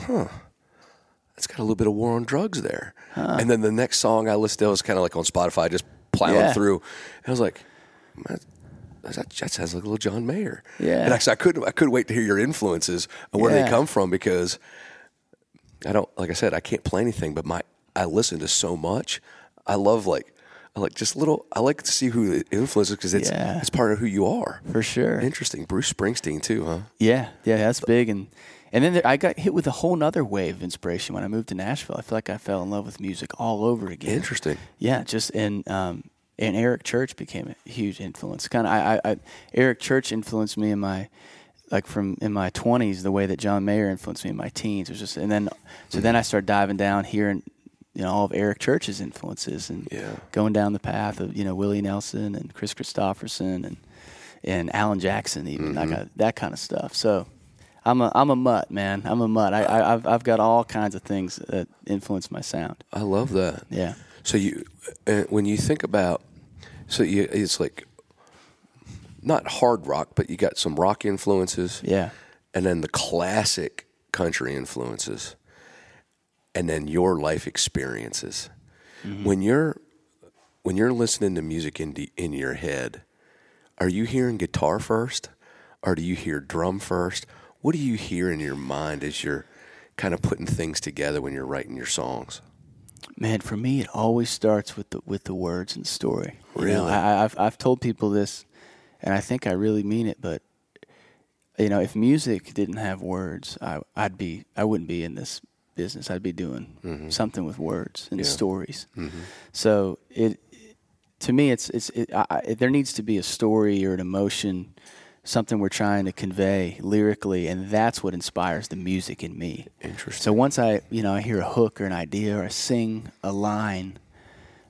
huh, 0.07 0.27
it's 1.37 1.47
got 1.47 1.59
a 1.59 1.61
little 1.61 1.75
bit 1.75 1.87
of 1.87 1.93
War 1.93 2.13
on 2.15 2.23
Drugs 2.23 2.61
there. 2.63 2.93
And 3.15 3.49
then 3.49 3.61
the 3.61 3.71
next 3.71 3.99
song 3.99 4.27
I 4.27 4.35
listened 4.35 4.59
to 4.59 4.67
was 4.69 4.81
kind 4.81 4.97
of 4.99 5.03
like 5.03 5.15
on 5.15 5.23
Spotify, 5.23 5.69
just 5.71 5.85
plowing 6.11 6.35
Yeah. 6.35 6.53
through, 6.53 6.81
and 7.17 7.27
I 7.27 7.31
was 7.31 7.39
like, 7.39 7.61
that, 9.13 9.29
that 9.29 9.51
sounds 9.51 9.73
like 9.75 9.83
a 9.83 9.87
little 9.87 9.97
John 9.97 10.25
Mayer. 10.25 10.63
Yeah. 10.79 11.03
and 11.03 11.13
actually, 11.13 11.33
I 11.33 11.35
couldn't 11.35 11.63
I 11.67 11.71
couldn't 11.71 11.91
wait 11.91 12.07
to 12.07 12.13
hear 12.13 12.23
your 12.23 12.39
influences 12.39 13.07
and 13.31 13.41
where 13.41 13.55
Yeah. 13.55 13.63
they 13.63 13.69
come 13.69 13.85
from 13.85 14.09
because 14.09 14.59
I 15.85 15.91
don't 15.91 16.09
like 16.17 16.29
I 16.29 16.33
said 16.33 16.53
I 16.53 16.59
can't 16.59 16.83
play 16.83 17.01
anything, 17.01 17.33
but 17.33 17.45
my 17.45 17.61
I 17.95 18.05
listen 18.05 18.39
to 18.39 18.47
so 18.47 18.75
much. 18.75 19.21
I 19.67 19.75
love 19.75 20.07
like 20.07 20.33
I 20.75 20.81
like 20.81 20.93
just 20.93 21.15
little. 21.15 21.45
I 21.53 21.61
like 21.61 21.81
to 21.83 21.91
see 21.91 22.07
who 22.09 22.33
it 22.33 22.47
influences 22.51 22.95
because 22.97 23.13
it's 23.13 23.29
Yeah. 23.29 23.59
it's 23.59 23.69
part 23.69 23.93
of 23.93 23.99
who 23.99 24.05
you 24.05 24.25
are. 24.25 24.61
For 24.71 24.83
sure. 24.83 25.19
Interesting, 25.19 25.63
Bruce 25.63 25.91
Springsteen 25.91 26.41
too, 26.41 26.65
huh? 26.65 26.79
Yeah, 26.99 27.29
yeah, 27.45 27.57
that's 27.57 27.79
big. 27.79 28.09
And 28.09 28.27
and 28.73 28.83
then 28.83 28.93
there, 28.95 29.07
I 29.07 29.15
got 29.15 29.39
hit 29.39 29.53
with 29.53 29.67
a 29.67 29.71
whole 29.71 29.95
nother 29.95 30.25
wave 30.25 30.55
of 30.57 30.63
inspiration 30.63 31.15
when 31.15 31.23
I 31.23 31.29
moved 31.29 31.47
to 31.49 31.55
Nashville. 31.55 31.95
I 31.97 32.01
feel 32.01 32.17
like 32.17 32.29
I 32.29 32.37
fell 32.37 32.61
in 32.61 32.69
love 32.69 32.85
with 32.85 32.99
music 32.99 33.29
all 33.39 33.63
over 33.63 33.87
again. 33.87 34.11
Interesting. 34.15 34.57
Yeah, 34.77 35.03
just 35.03 35.29
and 35.33 35.65
um, 35.69 36.03
and 36.37 36.55
Eric 36.55 36.83
Church 36.83 37.15
became 37.15 37.53
a 37.65 37.69
huge 37.69 37.99
influence. 37.99 38.47
Kind 38.47 38.67
of, 38.67 38.73
I, 38.73 39.01
I, 39.03 39.17
Eric 39.53 39.79
Church 39.79 40.11
influenced 40.11 40.57
me 40.57 40.71
in 40.71 40.79
my 40.79 41.09
like 41.71 41.87
from 41.87 42.17
in 42.21 42.31
my 42.31 42.49
twenties 42.51 43.03
the 43.03 43.11
way 43.11 43.25
that 43.25 43.37
John 43.37 43.65
Mayer 43.65 43.89
influenced 43.89 44.23
me 44.23 44.31
in 44.31 44.37
my 44.37 44.49
teens. 44.49 44.89
It 44.89 44.93
was 44.93 44.99
just 44.99 45.17
and 45.17 45.31
then 45.31 45.49
so 45.89 45.99
then 45.99 46.15
I 46.15 46.21
started 46.21 46.45
diving 46.45 46.77
down 46.77 47.03
here 47.03 47.29
and 47.29 47.43
you 47.93 48.03
know 48.03 48.11
all 48.11 48.25
of 48.25 48.33
Eric 48.33 48.59
Church's 48.59 49.01
influences 49.01 49.69
and 49.69 49.87
Yeah. 49.91 50.15
going 50.31 50.53
down 50.53 50.73
the 50.73 50.79
path 50.79 51.19
of 51.19 51.35
you 51.35 51.43
know 51.43 51.55
Willie 51.55 51.81
Nelson 51.81 52.35
and 52.35 52.53
Kris 52.53 52.73
Kristofferson 52.73 53.65
and 53.65 53.77
and 54.43 54.73
Alan 54.75 54.99
Jackson 54.99 55.47
even 55.47 55.73
mm-hmm. 55.73 55.77
uh, 55.77 55.85
that, 55.85 55.95
kind 55.95 56.09
that 56.17 56.35
kind 56.35 56.53
of 56.53 56.59
stuff. 56.59 56.93
So. 56.95 57.27
I'm 57.87 58.01
a 58.01 58.11
I'm 58.15 58.31
a 58.31 58.35
mutt, 58.35 58.71
man. 58.71 59.03
I'm 59.05 59.21
a 59.21 59.27
mutt. 59.27 59.53
I, 59.53 59.61
I 59.61 59.93
I've 59.93 60.07
I've 60.07 60.23
got 60.23 60.39
all 60.39 60.63
kinds 60.63 60.95
of 60.95 61.03
things 61.03 61.35
that 61.35 61.67
influence 61.85 62.31
my 62.31 62.41
sound. 62.41 62.83
I 62.91 63.01
love 63.01 63.31
that. 63.33 63.63
Yeah. 63.69 63.93
So 64.25 64.37
you, 64.37 64.65
uh, 65.07 65.21
when 65.29 65.45
you 65.45 65.55
think 65.55 65.83
about, 65.83 66.21
so 66.87 67.03
you, 67.03 67.27
it's 67.31 67.59
like 67.59 67.85
not 69.21 69.47
hard 69.47 69.85
rock, 69.87 70.09
but 70.15 70.29
you 70.29 70.35
got 70.35 70.57
some 70.57 70.75
rock 70.75 71.05
influences, 71.05 71.81
Yeah. 71.83 72.09
and 72.53 72.65
then 72.65 72.81
the 72.81 72.87
classic 72.89 73.87
country 74.11 74.55
influences, 74.55 75.35
and 76.55 76.67
then 76.67 76.87
your 76.87 77.19
life 77.19 77.47
experiences. 77.47 78.49
When 79.23 79.43
you're 79.43 79.77
when 80.63 80.75
you're 80.77 80.91
listening 80.91 81.35
to 81.35 81.43
music 81.43 81.79
in 81.79 81.93
the, 81.93 82.09
in 82.17 82.33
your 82.33 82.55
head, 82.55 83.03
are 83.77 83.87
you 83.87 84.05
hearing 84.05 84.37
guitar 84.37 84.79
first, 84.79 85.29
or 85.83 85.93
do 85.93 86.01
you 86.01 86.15
hear 86.15 86.39
drum 86.39 86.79
first? 86.79 87.27
What 87.61 87.73
do 87.75 87.77
you 87.79 87.97
hear 87.97 88.31
in 88.31 88.39
your 88.39 88.55
mind 88.55 89.03
as 89.03 89.23
you're 89.23 89.45
kind 89.95 90.15
of 90.15 90.23
putting 90.23 90.47
things 90.47 90.81
together 90.81 91.21
when 91.21 91.33
you're 91.33 91.45
writing 91.45 91.77
your 91.77 91.85
songs? 91.85 92.41
Man, 93.17 93.39
for 93.39 93.55
me, 93.57 93.81
it 93.81 93.87
always 93.93 94.29
starts 94.29 94.75
with 94.75 94.89
the 94.89 94.99
with 95.05 95.23
the 95.25 95.33
words 95.35 95.75
and 95.75 95.85
the 95.85 95.89
story. 95.89 96.39
You 96.55 96.61
know, 96.61 96.65
Really? 96.65 96.91
I, 96.91 97.23
I've 97.23 97.37
I've 97.39 97.57
told 97.57 97.81
people 97.81 98.09
this, 98.09 98.45
and 99.01 99.13
I 99.13 99.19
think 99.21 99.47
I 99.47 99.51
really 99.51 99.83
mean 99.83 100.07
it. 100.07 100.19
But 100.21 100.41
you 101.57 101.69
know, 101.69 101.79
if 101.79 101.95
music 101.95 102.53
didn't 102.53 102.77
have 102.77 103.01
words, 103.01 103.57
I, 103.61 103.79
I'd 103.95 104.17
be 104.17 104.45
I 104.57 104.63
wouldn't 104.63 104.89
be 104.89 105.03
in 105.03 105.15
this 105.15 105.41
business. 105.75 106.09
I'd 106.09 106.23
be 106.23 106.33
doing 106.33 106.77
mm-hmm. 106.83 107.09
something 107.09 107.45
with 107.45 107.59
words 107.59 108.07
and 108.11 108.19
Yeah. 108.19 108.25
stories. 108.25 108.87
Mm-hmm. 108.97 109.19
So 109.51 109.99
it 110.09 110.39
to 111.19 111.33
me, 111.33 111.51
it's 111.51 111.69
it's 111.69 111.89
it, 111.91 112.13
I, 112.13 112.25
I, 112.29 112.53
there 112.53 112.69
needs 112.69 112.93
to 112.93 113.03
be 113.03 113.17
a 113.17 113.23
story 113.23 113.85
or 113.85 113.93
an 113.93 113.99
emotion, 113.99 114.73
something 115.25 115.59
we're 115.59 115.69
trying 115.69 116.05
to 116.05 116.11
convey 116.11 116.77
lyrically, 116.79 117.47
and 117.47 117.69
that's 117.69 118.01
what 118.01 118.13
inspires 118.13 118.69
the 118.69 118.75
music 118.75 119.23
in 119.23 119.37
me. 119.37 119.67
Interesting. 119.81 120.21
So 120.21 120.31
once 120.31 120.57
I, 120.57 120.81
you 120.89 121.03
know, 121.03 121.13
I 121.13 121.21
hear 121.21 121.39
a 121.41 121.49
hook 121.49 121.81
or 121.81 121.85
an 121.85 121.91
idea 121.91 122.37
or 122.37 122.43
I 122.43 122.47
sing 122.47 123.11
a 123.23 123.31
line, 123.31 123.97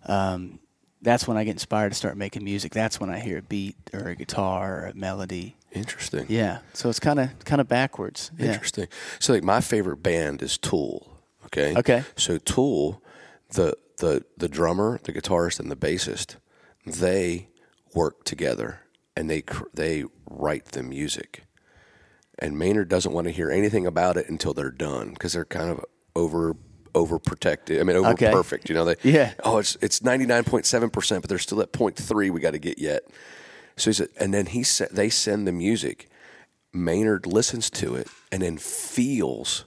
um, 0.07 0.59
that's 1.01 1.27
when 1.27 1.37
I 1.37 1.43
get 1.43 1.51
inspired 1.51 1.89
to 1.89 1.95
start 1.95 2.17
making 2.17 2.43
music. 2.43 2.73
That's 2.73 2.99
when 2.99 3.09
I 3.09 3.19
hear 3.19 3.37
a 3.37 3.41
beat 3.41 3.75
or 3.93 4.07
a 4.09 4.15
guitar 4.15 4.79
or 4.79 4.85
a 4.87 4.93
melody. 4.95 5.55
Interesting. 5.71 6.25
Yeah. 6.29 6.59
So 6.73 6.89
it's 6.89 7.01
kind 7.01 7.19
of 7.19 7.37
kind 7.43 7.61
of 7.61 7.67
backwards. 7.67 8.31
Yeah. 8.39 8.53
Interesting. 8.53 8.87
So 9.19 9.33
like 9.33 9.43
my 9.43 9.61
favorite 9.61 9.97
band 9.97 10.41
is 10.41 10.57
Tool. 10.57 11.11
Okay. 11.45 11.75
Okay. 11.75 12.03
So 12.15 12.37
Tool, 12.37 13.03
the 13.49 13.75
the 13.97 14.23
the 14.37 14.47
drummer, 14.47 14.99
the 15.03 15.11
guitarist, 15.11 15.59
and 15.59 15.69
the 15.69 15.75
bassist, 15.75 16.37
they 16.85 17.49
work 17.93 18.23
together 18.23 18.79
and 19.15 19.29
they 19.29 19.41
cr- 19.41 19.65
they 19.73 20.03
write 20.29 20.65
the 20.65 20.83
music. 20.83 21.43
And 22.39 22.57
Maynard 22.59 22.89
doesn't 22.89 23.13
want 23.13 23.25
to 23.27 23.31
hear 23.31 23.49
anything 23.49 23.85
about 23.85 24.17
it 24.17 24.27
until 24.29 24.53
they're 24.53 24.71
done 24.71 25.11
because 25.11 25.33
they're 25.33 25.45
kind 25.45 25.69
of 25.69 25.85
over 26.15 26.55
overprotected. 26.93 27.79
I 27.79 27.83
mean, 27.83 27.95
over 27.97 28.09
Okay. 28.09 28.31
perfect. 28.31 28.69
You 28.69 28.75
know, 28.75 28.85
they 28.85 28.95
Yeah. 29.03 29.33
Oh, 29.43 29.57
it's 29.57 29.77
it's 29.81 30.01
ninety 30.03 30.25
nine 30.25 30.43
point 30.43 30.65
seven 30.65 30.89
percent, 30.89 31.21
but 31.21 31.29
they're 31.29 31.39
still 31.39 31.61
at 31.61 31.71
0.3 31.73 32.29
We 32.31 32.39
got 32.39 32.51
to 32.51 32.59
get 32.59 32.77
yet. 32.79 33.03
So 33.77 33.89
he 33.89 33.93
said, 33.93 34.09
and 34.17 34.33
then 34.33 34.45
he 34.47 34.63
said 34.63 34.89
they 34.91 35.09
send 35.09 35.47
the 35.47 35.51
music. 35.51 36.09
Maynard 36.73 37.25
listens 37.25 37.69
to 37.71 37.95
it 37.95 38.07
and 38.31 38.41
then 38.41 38.57
feels 38.57 39.65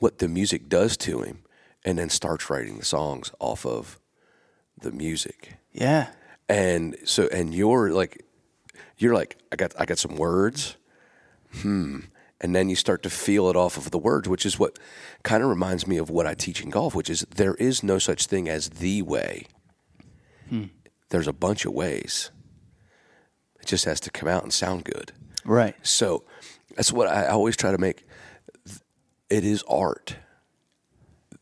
what 0.00 0.18
the 0.18 0.28
music 0.28 0.68
does 0.68 0.96
to 0.98 1.22
him, 1.22 1.42
and 1.84 1.98
then 1.98 2.08
starts 2.08 2.48
writing 2.50 2.78
the 2.78 2.84
songs 2.84 3.32
off 3.40 3.66
of 3.66 3.98
the 4.80 4.92
music. 4.92 5.54
Yeah. 5.72 6.08
And 6.48 6.96
so, 7.04 7.28
and 7.32 7.52
you're 7.52 7.90
like, 7.90 8.24
you're 8.98 9.14
like, 9.14 9.38
I 9.50 9.56
got, 9.56 9.72
I 9.78 9.84
got 9.84 9.98
some 9.98 10.16
words, 10.16 10.76
hmm, 11.62 12.00
and 12.40 12.54
then 12.54 12.68
you 12.68 12.76
start 12.76 13.02
to 13.04 13.10
feel 13.10 13.48
it 13.48 13.56
off 13.56 13.76
of 13.76 13.90
the 13.90 13.98
words, 13.98 14.28
which 14.28 14.46
is 14.46 14.58
what 14.58 14.78
kind 15.22 15.42
of 15.42 15.48
reminds 15.48 15.86
me 15.86 15.96
of 15.96 16.10
what 16.10 16.26
I 16.26 16.34
teach 16.34 16.62
in 16.62 16.70
golf, 16.70 16.94
which 16.94 17.10
is 17.10 17.26
there 17.34 17.54
is 17.54 17.82
no 17.82 17.98
such 17.98 18.26
thing 18.26 18.48
as 18.48 18.68
the 18.68 19.02
way. 19.02 19.46
There's 21.10 21.26
a 21.26 21.32
bunch 21.32 21.64
of 21.64 21.72
ways. 21.72 22.30
It 23.60 23.66
just 23.66 23.84
has 23.86 24.00
to 24.00 24.10
come 24.10 24.28
out 24.28 24.42
and 24.42 24.52
sound 24.52 24.84
good. 24.84 25.12
Right. 25.44 25.74
So 25.82 26.24
that's 26.76 26.92
what 26.92 27.08
I 27.08 27.26
always 27.28 27.56
try 27.56 27.72
to 27.72 27.78
make. 27.78 28.06
It 29.30 29.44
is 29.44 29.62
art. 29.68 30.16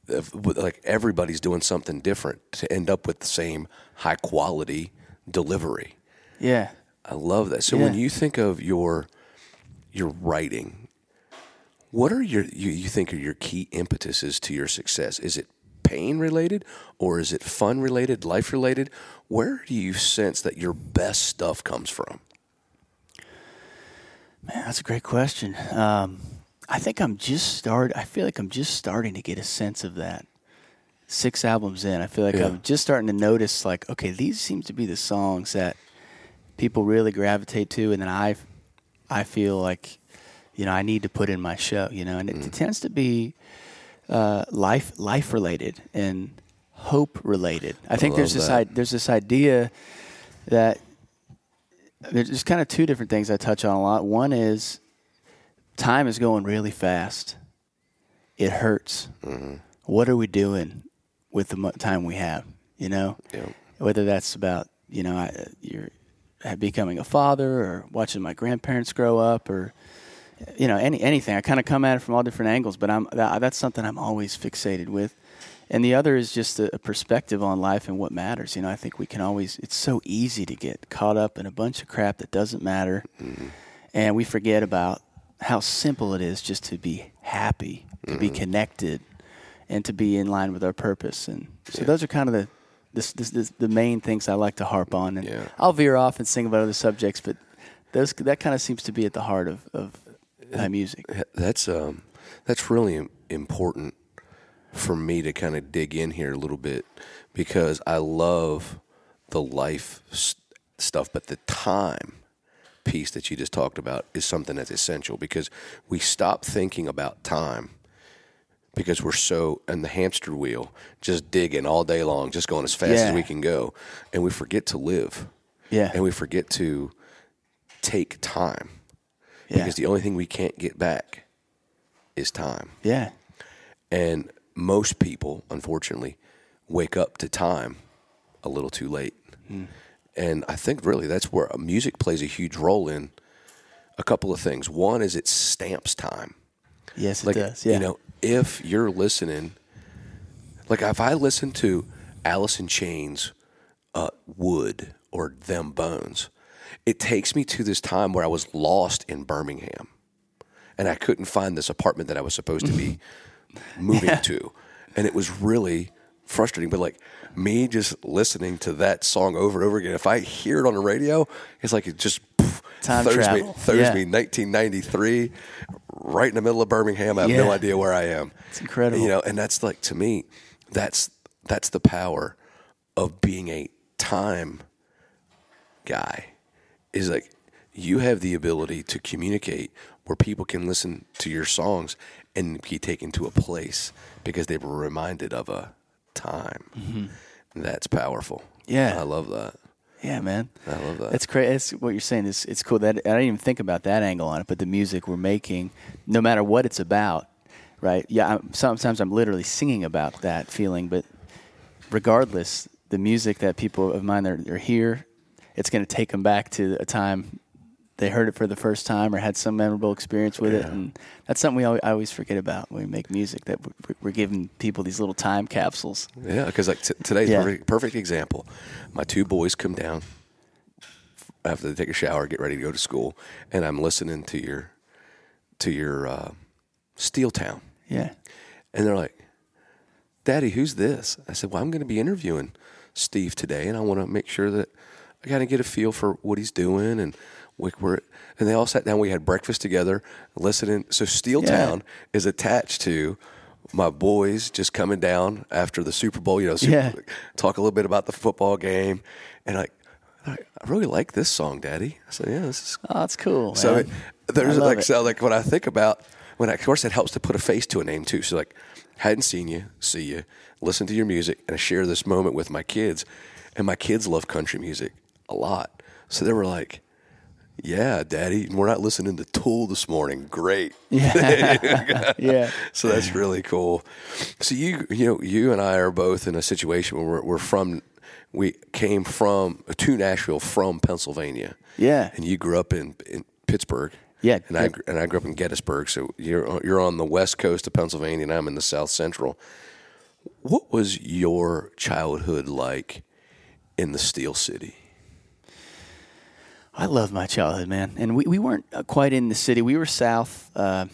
Like 0.08 0.80
everybody's 0.84 1.40
doing 1.40 1.60
something 1.60 2.00
different 2.00 2.40
to 2.52 2.72
end 2.72 2.88
up 2.88 3.06
with 3.06 3.20
the 3.20 3.26
same 3.26 3.66
high 3.96 4.16
quality 4.16 4.92
delivery. 5.28 5.96
Yeah. 6.38 6.70
I 7.08 7.14
love 7.14 7.50
that. 7.50 7.62
So 7.62 7.76
when 7.76 7.94
you 7.94 8.10
think 8.10 8.36
of 8.36 8.60
your 8.60 9.06
your 9.92 10.08
writing, 10.08 10.88
what 11.90 12.12
are 12.12 12.22
your 12.22 12.44
you, 12.44 12.70
you 12.70 12.88
think 12.88 13.12
are 13.12 13.16
your 13.16 13.34
key 13.34 13.68
impetuses 13.70 14.40
to 14.40 14.52
your 14.52 14.66
success? 14.66 15.18
Is 15.18 15.36
it 15.36 15.46
pain 15.84 16.18
related 16.18 16.64
or 16.98 17.20
is 17.20 17.32
it 17.32 17.42
fun 17.42 17.80
related, 17.80 18.24
life 18.24 18.52
related? 18.52 18.90
Where 19.28 19.62
do 19.66 19.74
you 19.74 19.92
sense 19.92 20.40
that 20.40 20.58
your 20.58 20.72
best 20.72 21.22
stuff 21.22 21.62
comes 21.62 21.88
from? 21.90 22.18
Man, 24.42 24.64
that's 24.64 24.80
a 24.80 24.84
great 24.84 25.02
question. 25.04 25.56
Um, 25.72 26.18
I 26.68 26.78
think 26.78 27.00
I'm 27.00 27.16
just 27.16 27.56
start. 27.56 27.92
I 27.94 28.04
feel 28.04 28.24
like 28.24 28.38
I'm 28.38 28.50
just 28.50 28.74
starting 28.74 29.14
to 29.14 29.22
get 29.22 29.38
a 29.38 29.44
sense 29.44 29.84
of 29.84 29.94
that. 29.96 30.26
Six 31.08 31.44
albums 31.44 31.84
in, 31.84 32.00
I 32.00 32.08
feel 32.08 32.24
like 32.24 32.34
Yeah. 32.34 32.46
I'm 32.46 32.60
just 32.62 32.82
starting 32.82 33.06
to 33.06 33.12
notice, 33.12 33.64
like, 33.64 33.88
okay, 33.88 34.10
these 34.10 34.40
seem 34.40 34.62
to 34.62 34.72
be 34.72 34.86
the 34.86 34.96
songs 34.96 35.52
that 35.52 35.76
people 36.56 36.84
really 36.84 37.12
gravitate 37.12 37.70
to, 37.70 37.92
and 37.92 38.00
then 38.00 38.08
I, 38.08 38.36
I 39.10 39.24
feel 39.24 39.58
like, 39.60 39.98
you 40.54 40.64
know, 40.64 40.72
I 40.72 40.82
need 40.82 41.02
to 41.02 41.08
put 41.08 41.28
in 41.28 41.40
my 41.40 41.56
show. 41.56 41.88
You 41.90 42.04
know, 42.04 42.18
and 42.18 42.30
it, 42.30 42.36
Mm. 42.36 42.52
tends 42.52 42.80
to 42.80 42.90
be 42.90 43.34
uh, 44.08 44.44
life 44.50 44.92
life 44.98 45.32
related 45.32 45.82
and 45.94 46.30
hope 46.72 47.18
related. 47.24 47.76
I 47.88 47.96
think 47.96 48.16
there's 48.16 48.34
this. 48.34 48.48
I, 48.48 48.64
there's 48.64 48.90
this 48.90 49.08
idea 49.08 49.70
that 50.46 50.78
there's 52.12 52.44
kind 52.44 52.60
of 52.60 52.68
two 52.68 52.86
different 52.86 53.10
things 53.10 53.30
I 53.30 53.36
touch 53.36 53.64
on 53.64 53.74
a 53.76 53.82
lot. 53.82 54.04
One 54.04 54.32
is 54.32 54.80
time 55.76 56.06
is 56.06 56.18
going 56.18 56.44
really 56.44 56.70
fast. 56.70 57.36
It 58.36 58.50
hurts. 58.50 59.08
Mm-hmm. 59.24 59.54
What 59.84 60.08
are 60.08 60.16
we 60.16 60.26
doing 60.26 60.82
with 61.30 61.48
the 61.48 61.72
time 61.78 62.04
we 62.04 62.16
have? 62.16 62.44
You 62.76 62.88
know, 62.90 63.16
Yeah. 63.32 63.46
whether 63.78 64.04
that's 64.04 64.34
about 64.34 64.68
you 64.88 65.02
know 65.02 65.16
I, 65.16 65.46
you're 65.60 65.88
becoming 66.54 66.98
a 66.98 67.04
father 67.04 67.60
or 67.60 67.86
watching 67.90 68.22
my 68.22 68.34
grandparents 68.34 68.92
grow 68.92 69.18
up 69.18 69.50
or 69.50 69.74
you 70.56 70.68
know 70.68 70.76
any 70.76 71.00
anything. 71.00 71.34
I 71.34 71.40
kind 71.40 71.58
of 71.58 71.66
come 71.66 71.84
at 71.84 71.96
it 71.96 72.00
from 72.00 72.14
all 72.14 72.22
different 72.22 72.50
angles, 72.50 72.76
but 72.76 72.90
I'm 72.90 73.08
that, 73.12 73.40
that's 73.40 73.56
something 73.56 73.84
I'm 73.84 73.98
always 73.98 74.36
fixated 74.36 74.88
with. 74.88 75.14
And 75.68 75.84
the 75.84 75.94
other 75.94 76.14
is 76.14 76.30
just 76.30 76.60
a, 76.60 76.72
a 76.74 76.78
perspective 76.78 77.42
on 77.42 77.60
life 77.60 77.88
and 77.88 77.98
what 77.98 78.12
matters. 78.12 78.54
You 78.54 78.62
know, 78.62 78.68
I 78.68 78.76
think 78.76 78.98
we 78.98 79.06
can 79.06 79.20
always. 79.20 79.58
It's 79.58 79.74
so 79.74 80.00
easy 80.04 80.46
to 80.46 80.54
get 80.54 80.88
caught 80.90 81.16
up 81.16 81.38
in 81.38 81.46
a 81.46 81.50
bunch 81.50 81.82
of 81.82 81.88
crap 81.88 82.18
that 82.18 82.30
doesn't 82.30 82.62
matter, 82.62 83.04
mm-hmm. 83.20 83.48
and 83.92 84.14
we 84.14 84.24
forget 84.24 84.62
about 84.62 85.02
how 85.40 85.60
simple 85.60 86.14
it 86.14 86.20
is 86.22 86.40
just 86.40 86.64
to 86.64 86.78
be 86.78 87.12
happy, 87.20 87.86
to 88.06 88.16
be 88.16 88.28
mm-hmm. 88.28 88.36
connected, 88.36 89.00
and 89.68 89.84
to 89.84 89.92
be 89.92 90.16
in 90.16 90.28
line 90.28 90.52
with 90.52 90.62
our 90.62 90.72
purpose. 90.72 91.28
And 91.28 91.48
so 91.68 91.84
those 91.84 92.02
are 92.02 92.06
kind 92.06 92.28
of 92.28 92.32
the 92.32 92.48
this, 92.96 93.12
this, 93.12 93.30
this, 93.30 93.52
the 93.58 93.68
main 93.68 94.00
things 94.00 94.28
I 94.28 94.34
like 94.34 94.56
to 94.56 94.64
harp 94.64 94.92
on. 94.94 95.18
And 95.18 95.28
Yeah. 95.28 95.46
I'll 95.58 95.72
veer 95.72 95.94
off 95.94 96.18
and 96.18 96.26
sing 96.26 96.46
about 96.46 96.62
other 96.62 96.72
subjects, 96.72 97.20
but 97.20 97.36
those 97.92 98.12
that 98.14 98.40
kind 98.40 98.54
of 98.54 98.60
seems 98.60 98.82
to 98.84 98.92
be 98.92 99.06
at 99.06 99.12
the 99.12 99.22
heart 99.22 99.46
of, 99.46 99.68
of 99.72 99.92
my 100.54 100.68
music. 100.68 101.04
That's 101.34 101.68
um, 101.68 102.02
that's 102.44 102.70
really 102.70 103.06
important 103.30 103.94
for 104.72 104.96
me 104.96 105.22
to 105.22 105.32
kind 105.32 105.56
of 105.56 105.70
dig 105.70 105.94
in 105.94 106.10
here 106.10 106.32
a 106.32 106.36
little 106.38 106.56
bit 106.58 106.84
because 107.32 107.80
I 107.86 107.98
love 107.98 108.78
the 109.30 109.40
life 109.42 110.02
s- 110.12 110.34
stuff, 110.78 111.08
but 111.12 111.26
the 111.28 111.36
time 111.46 112.16
piece 112.84 113.10
that 113.12 113.30
you 113.30 113.36
just 113.36 113.52
talked 113.52 113.78
about 113.78 114.04
is 114.14 114.24
something 114.24 114.56
that's 114.56 114.70
essential 114.70 115.16
because 115.16 115.50
we 115.88 115.98
stop 115.98 116.44
thinking 116.44 116.86
about 116.86 117.24
time 117.24 117.70
because 118.76 119.02
we're 119.02 119.10
so 119.12 119.62
in 119.66 119.82
the 119.82 119.88
hamster 119.88 120.36
wheel, 120.36 120.70
just 121.00 121.28
digging 121.32 121.66
all 121.66 121.82
day 121.82 122.04
long, 122.04 122.30
just 122.30 122.46
going 122.46 122.62
as 122.62 122.74
fast 122.74 122.92
as 122.92 123.12
we 123.12 123.24
can 123.24 123.40
go, 123.40 123.74
and 124.12 124.22
we 124.22 124.30
forget 124.30 124.66
to 124.66 124.78
live, 124.78 125.26
Yeah. 125.70 125.90
and 125.92 126.04
we 126.04 126.12
forget 126.12 126.48
to 126.50 126.92
take 127.82 128.18
time 128.20 128.68
yeah. 129.48 129.58
because 129.58 129.74
the 129.74 129.86
only 129.86 130.00
thing 130.00 130.14
we 130.14 130.26
can't 130.26 130.56
get 130.58 130.78
back 130.78 131.24
is 132.14 132.30
time. 132.30 132.70
yeah. 132.84 133.10
And 133.90 134.30
most 134.54 134.98
people, 134.98 135.44
unfortunately, 135.50 136.16
wake 136.68 136.96
up 136.96 137.18
to 137.18 137.28
time 137.28 137.76
a 138.42 138.48
little 138.48 138.70
too 138.70 138.88
late. 138.88 139.14
Hmm. 139.48 139.64
And 140.16 140.44
I 140.48 140.56
think 140.56 140.84
really 140.84 141.06
that's 141.06 141.30
where 141.30 141.48
music 141.58 141.98
plays 141.98 142.20
a 142.22 142.26
huge 142.26 142.56
role 142.56 142.88
in 142.88 143.10
a 143.98 144.02
couple 144.02 144.32
of 144.32 144.40
things. 144.40 144.68
One 144.68 145.02
is 145.02 145.14
it 145.14 145.28
stamps 145.28 145.94
time. 145.94 146.34
Yes, 146.96 147.22
it 147.22 147.26
Like, 147.26 147.36
does. 147.36 147.64
Yeah. 147.64 147.74
you 147.74 147.78
know, 147.80 147.98
if 148.26 148.64
you're 148.64 148.90
listening, 148.90 149.52
like 150.68 150.82
if 150.82 151.00
I 151.00 151.14
listen 151.14 151.52
to 151.52 151.86
Alice 152.24 152.58
in 152.58 152.66
Chains, 152.66 153.32
uh, 153.94 154.08
Would, 154.36 154.94
or 155.12 155.34
Them 155.46 155.70
Bones, 155.70 156.28
it 156.84 156.98
takes 156.98 157.36
me 157.36 157.44
to 157.44 157.62
this 157.62 157.80
time 157.80 158.12
where 158.12 158.24
I 158.24 158.28
was 158.28 158.52
lost 158.52 159.04
in 159.08 159.22
Birmingham 159.22 159.86
and 160.76 160.88
I 160.88 160.96
couldn't 160.96 161.26
find 161.26 161.56
this 161.56 161.70
apartment 161.70 162.08
that 162.08 162.16
I 162.16 162.20
was 162.20 162.34
supposed 162.34 162.66
to 162.66 162.72
be 162.72 162.98
moving 163.78 164.20
to. 164.22 164.52
And 164.96 165.06
it 165.06 165.14
was 165.14 165.30
really 165.30 165.90
frustrating. 166.26 166.68
But 166.70 166.80
like 166.80 166.98
me 167.34 167.68
just 167.68 168.04
listening 168.04 168.58
to 168.58 168.72
that 168.74 169.04
song 169.04 169.36
over 169.36 169.58
and 169.60 169.66
over 169.66 169.78
again, 169.78 169.92
if 169.94 170.06
I 170.06 170.20
hear 170.20 170.64
it 170.64 170.68
on 170.68 170.74
the 170.74 170.80
radio, 170.80 171.26
it's 171.62 171.72
like 171.72 171.86
it 171.86 171.96
just 171.96 172.20
poof, 172.36 172.62
Time 172.82 173.04
throws 173.04 173.14
travel. 173.16 173.38
me 173.68 173.78
Yeah. 173.78 173.94
me 173.94 174.04
1993, 174.04 175.32
right 175.94 176.28
in 176.28 176.34
the 176.34 176.42
middle 176.42 176.62
of 176.62 176.68
Birmingham. 176.68 177.18
I 177.18 177.22
have 177.22 177.30
no 177.30 177.50
idea 177.50 177.76
where 177.76 177.92
I 177.92 178.04
am. 178.04 178.32
It's 178.50 178.60
incredible. 178.60 179.02
You 179.02 179.08
know, 179.08 179.20
and 179.20 179.36
that's 179.36 179.62
like 179.62 179.80
to 179.82 179.94
me, 179.94 180.24
that's 180.70 181.10
that's 181.44 181.68
the 181.70 181.80
power 181.80 182.36
of 182.96 183.20
being 183.20 183.48
a 183.48 183.68
time 183.98 184.60
guy. 185.84 186.26
Is 186.92 187.10
like 187.10 187.30
you 187.72 187.98
have 187.98 188.20
the 188.20 188.32
ability 188.34 188.82
to 188.84 188.98
communicate 188.98 189.70
where 190.06 190.16
people 190.16 190.44
can 190.44 190.66
listen 190.66 191.04
to 191.18 191.28
your 191.28 191.44
songs 191.44 191.96
and 192.34 192.60
be 192.62 192.78
taken 192.78 193.12
to 193.12 193.26
a 193.26 193.30
place 193.30 193.92
because 194.24 194.46
they 194.46 194.56
were 194.56 194.76
reminded 194.76 195.34
of 195.34 195.48
a 195.48 195.74
time. 196.16 196.64
That's 197.54 197.86
powerful. 197.86 198.42
Mm-hmm. 198.62 198.74
Yeah. 198.74 198.98
I 198.98 199.02
love 199.02 199.30
that. 199.30 199.54
Yeah, 200.02 200.20
man. 200.20 200.48
I 200.66 200.76
love 200.78 200.98
that. 200.98 201.12
That's 201.12 201.26
crazy. 201.26 201.52
That's 201.52 201.70
what 201.72 201.90
you're 201.90 202.00
saying. 202.00 202.26
Is 202.26 202.44
it's 202.46 202.62
cool 202.62 202.78
that 202.80 202.96
I 202.96 203.00
didn't 203.00 203.22
even 203.22 203.38
think 203.38 203.60
about 203.60 203.84
that 203.84 204.02
angle 204.02 204.28
on 204.28 204.40
it. 204.40 204.46
But 204.46 204.58
the 204.58 204.66
music 204.66 205.08
we're 205.08 205.16
making, 205.16 205.70
no 206.06 206.20
matter 206.20 206.42
what 206.42 206.66
it's 206.66 206.80
about, 206.80 207.26
right? 207.80 208.04
Yeah. 208.08 208.34
I'm, 208.34 208.52
sometimes 208.52 209.00
I'm 209.00 209.10
literally 209.10 209.42
singing 209.42 209.84
about 209.84 210.20
that 210.22 210.48
feeling, 210.48 210.88
but 210.88 211.04
regardless, 211.90 212.68
the 212.88 212.98
music 212.98 213.38
that 213.38 213.56
people 213.56 213.92
of 213.92 214.04
mine 214.04 214.26
are, 214.26 214.38
are 214.48 214.58
here, 214.58 215.06
it's 215.54 215.70
going 215.70 215.84
to 215.84 215.96
take 215.96 216.10
them 216.10 216.22
back 216.22 216.50
to 216.50 216.76
a 216.78 216.84
time 216.84 217.40
they 217.98 218.10
heard 218.10 218.28
it 218.28 218.34
for 218.34 218.46
the 218.46 218.56
first 218.56 218.86
time 218.86 219.14
or 219.14 219.18
had 219.18 219.36
some 219.36 219.56
memorable 219.56 219.90
experience 219.92 220.38
with 220.38 220.52
it, 220.52 220.66
and 220.66 220.98
that's 221.26 221.40
something 221.40 221.56
we 221.56 221.64
always, 221.64 221.80
I 221.82 221.90
always 221.92 222.10
forget 222.12 222.36
about 222.36 222.70
when 222.70 222.82
we 222.84 222.86
make 222.90 223.10
music. 223.10 223.46
That 223.46 223.58
we're, 223.64 223.94
we're 224.02 224.10
giving 224.10 224.48
people 224.58 224.84
these 224.84 225.00
little 225.00 225.14
time 225.14 225.46
capsules. 225.46 226.06
Yeah, 226.22 226.44
because 226.44 226.68
like 226.68 226.82
t- 226.82 226.94
today's 227.02 227.30
Yeah. 227.30 227.42
perfect, 227.42 227.66
perfect 227.66 227.94
example. 227.94 228.46
My 228.92 229.04
two 229.04 229.24
boys 229.24 229.54
come 229.54 229.74
down 229.74 230.02
after 231.44 231.68
they 231.68 231.74
take 231.74 231.88
a 231.88 231.92
shower, 231.94 232.26
get 232.26 232.40
ready 232.40 232.56
to 232.56 232.62
go 232.62 232.72
to 232.72 232.78
school, 232.78 233.16
and 233.52 233.64
I'm 233.64 233.80
listening 233.80 234.24
to 234.24 234.42
your 234.42 234.70
to 235.60 235.70
your 235.70 236.06
uh, 236.06 236.30
Steel 236.96 237.30
Town, 237.30 237.60
Yeah. 237.88 238.10
and 238.74 238.86
they're 238.86 238.96
like, 238.96 239.18
"Daddy, 240.24 240.50
who's 240.50 240.74
this?" 240.74 241.16
I 241.28 241.32
said, 241.32 241.50
"Well, 241.50 241.62
I'm 241.62 241.70
going 241.70 241.80
to 241.80 241.86
be 241.86 241.98
interviewing 241.98 242.52
Steve 242.92 243.34
today, 243.34 243.68
and 243.68 243.76
I 243.76 243.80
want 243.80 244.00
to 244.00 244.06
make 244.06 244.28
sure 244.28 244.50
that 244.50 244.68
I 245.24 245.28
got 245.28 245.38
to 245.38 245.46
get 245.46 245.60
a 245.60 245.64
feel 245.64 245.92
for 245.92 246.14
what 246.22 246.36
he's 246.36 246.50
doing 246.52 247.00
and." 247.00 247.16
We- 247.58 247.72
We're, 247.80 247.98
and 248.38 248.48
they 248.48 248.52
all 248.52 248.66
sat 248.66 248.84
down. 248.84 248.98
We 248.98 249.10
had 249.10 249.24
breakfast 249.24 249.60
together, 249.62 250.02
listening. 250.36 250.84
So 250.90 251.04
Steel 251.04 251.42
Yeah. 251.42 251.56
Town 251.66 251.82
is 252.12 252.26
attached 252.26 252.80
to 252.82 253.16
my 253.72 253.90
boys 253.90 254.50
just 254.50 254.72
coming 254.72 255.00
down 255.00 255.44
after 255.50 255.82
the 255.82 255.92
Super 255.92 256.20
Bowl. 256.20 256.40
You 256.40 256.48
know, 256.48 256.56
Super, 256.56 256.72
Yeah. 256.72 256.92
talk 257.36 257.56
a 257.58 257.60
little 257.60 257.72
bit 257.72 257.84
about 257.86 258.06
the 258.06 258.12
football 258.12 258.56
game, 258.56 259.02
and 259.46 259.56
like, 259.56 259.72
I 260.26 260.32
I 260.32 260.66
really 260.68 260.86
like 260.86 261.12
this 261.12 261.28
song, 261.28 261.60
Daddy. 261.60 261.98
I 262.08 262.10
said, 262.10 262.28
"Yeah, 262.28 262.40
this 262.40 262.60
is 262.62 262.78
Oh, 262.88 263.00
that's 263.00 263.16
cool. 263.16 263.54
so 263.54 263.76
man. 263.76 263.90
it, 264.28 264.34
there's 264.34 264.58
like 264.58 264.78
it. 264.78 264.84
so 264.84 265.02
like 265.02 265.22
when 265.22 265.32
I 265.32 265.40
think 265.42 265.66
about 265.66 266.02
when 266.36 266.50
I, 266.50 266.54
of 266.54 266.62
course 266.62 266.84
it 266.84 266.92
helps 266.92 267.12
to 267.12 267.20
put 267.20 267.34
a 267.36 267.38
face 267.38 267.66
to 267.68 267.80
a 267.80 267.84
name 267.84 268.04
too. 268.04 268.22
So 268.22 268.36
like 268.36 268.54
hadn't 268.98 269.22
seen 269.22 269.46
you, 269.48 269.66
see 269.80 270.02
you, 270.02 270.24
listen 270.60 270.86
to 270.88 270.94
your 270.94 271.06
music, 271.06 271.42
and 271.48 271.54
I 271.54 271.58
share 271.58 271.86
this 271.86 272.06
moment 272.06 272.34
with 272.34 272.50
my 272.50 272.62
kids, 272.62 273.04
and 273.56 273.66
my 273.66 273.76
kids 273.76 274.06
love 274.06 274.26
country 274.26 274.58
music 274.58 274.92
a 275.28 275.34
lot. 275.34 275.82
So 276.08 276.24
they 276.24 276.32
were 276.32 276.46
like, 276.46 276.80
"Yeah, 277.62 278.02
Daddy, 278.02 278.48
we're 278.48 278.66
not 278.66 278.80
listening 278.80 279.16
to 279.16 279.24
Tool 279.24 279.66
this 279.66 279.88
morning. 279.88 280.26
Great." 280.30 280.74
Yeah. 280.90 282.12
yeah. 282.18 282.50
So 282.72 282.88
that's 282.88 283.14
really 283.14 283.42
cool. 283.42 283.84
So 284.40 284.54
you 284.54 284.86
you 284.90 285.06
know 285.06 285.20
you 285.20 285.52
and 285.52 285.60
I 285.60 285.76
are 285.76 285.90
both 285.90 286.26
in 286.26 286.34
a 286.34 286.42
situation 286.42 286.98
where 286.98 287.06
we're, 287.06 287.22
we're 287.22 287.38
from 287.38 287.82
we 288.32 288.52
came 288.72 289.02
from 289.04 289.64
to 289.76 289.96
Nashville 289.96 290.40
from 290.40 290.78
Pennsylvania. 290.80 291.56
Yeah. 291.78 292.10
And 292.14 292.24
you 292.24 292.36
grew 292.36 292.58
up 292.58 292.72
in, 292.72 292.94
in 293.06 293.24
Pittsburgh. 293.46 293.92
Yeah, 294.22 294.38
And 294.48 294.56
I 294.56 294.70
and 294.86 294.98
I 294.98 295.06
grew 295.06 295.18
up 295.18 295.24
in 295.24 295.34
Gettysburg. 295.34 295.88
So 295.88 296.10
you're 296.16 296.60
you're 296.64 296.80
on 296.80 296.96
the 296.96 297.04
west 297.04 297.38
coast 297.38 297.66
of 297.66 297.74
Pennsylvania, 297.74 298.24
and 298.24 298.32
I'm 298.32 298.48
in 298.48 298.54
the 298.54 298.62
south 298.62 298.90
central. 298.90 299.38
What 300.42 300.72
was 300.72 301.00
your 301.00 301.70
childhood 301.76 302.48
like 302.48 303.02
in 303.76 303.92
the 303.92 303.98
Steel 303.98 304.34
City? 304.34 304.74
I 306.76 306.86
love 306.86 307.10
my 307.12 307.26
childhood, 307.26 307.68
man. 307.68 307.92
And 307.96 308.14
we, 308.14 308.24
we 308.26 308.38
weren't 308.38 308.66
uh, 308.72 308.82
quite 308.82 309.12
in 309.12 309.28
the 309.28 309.34
city. 309.34 309.62
We 309.62 309.76
were 309.76 309.86
south. 309.86 310.50
Uh, 310.54 310.86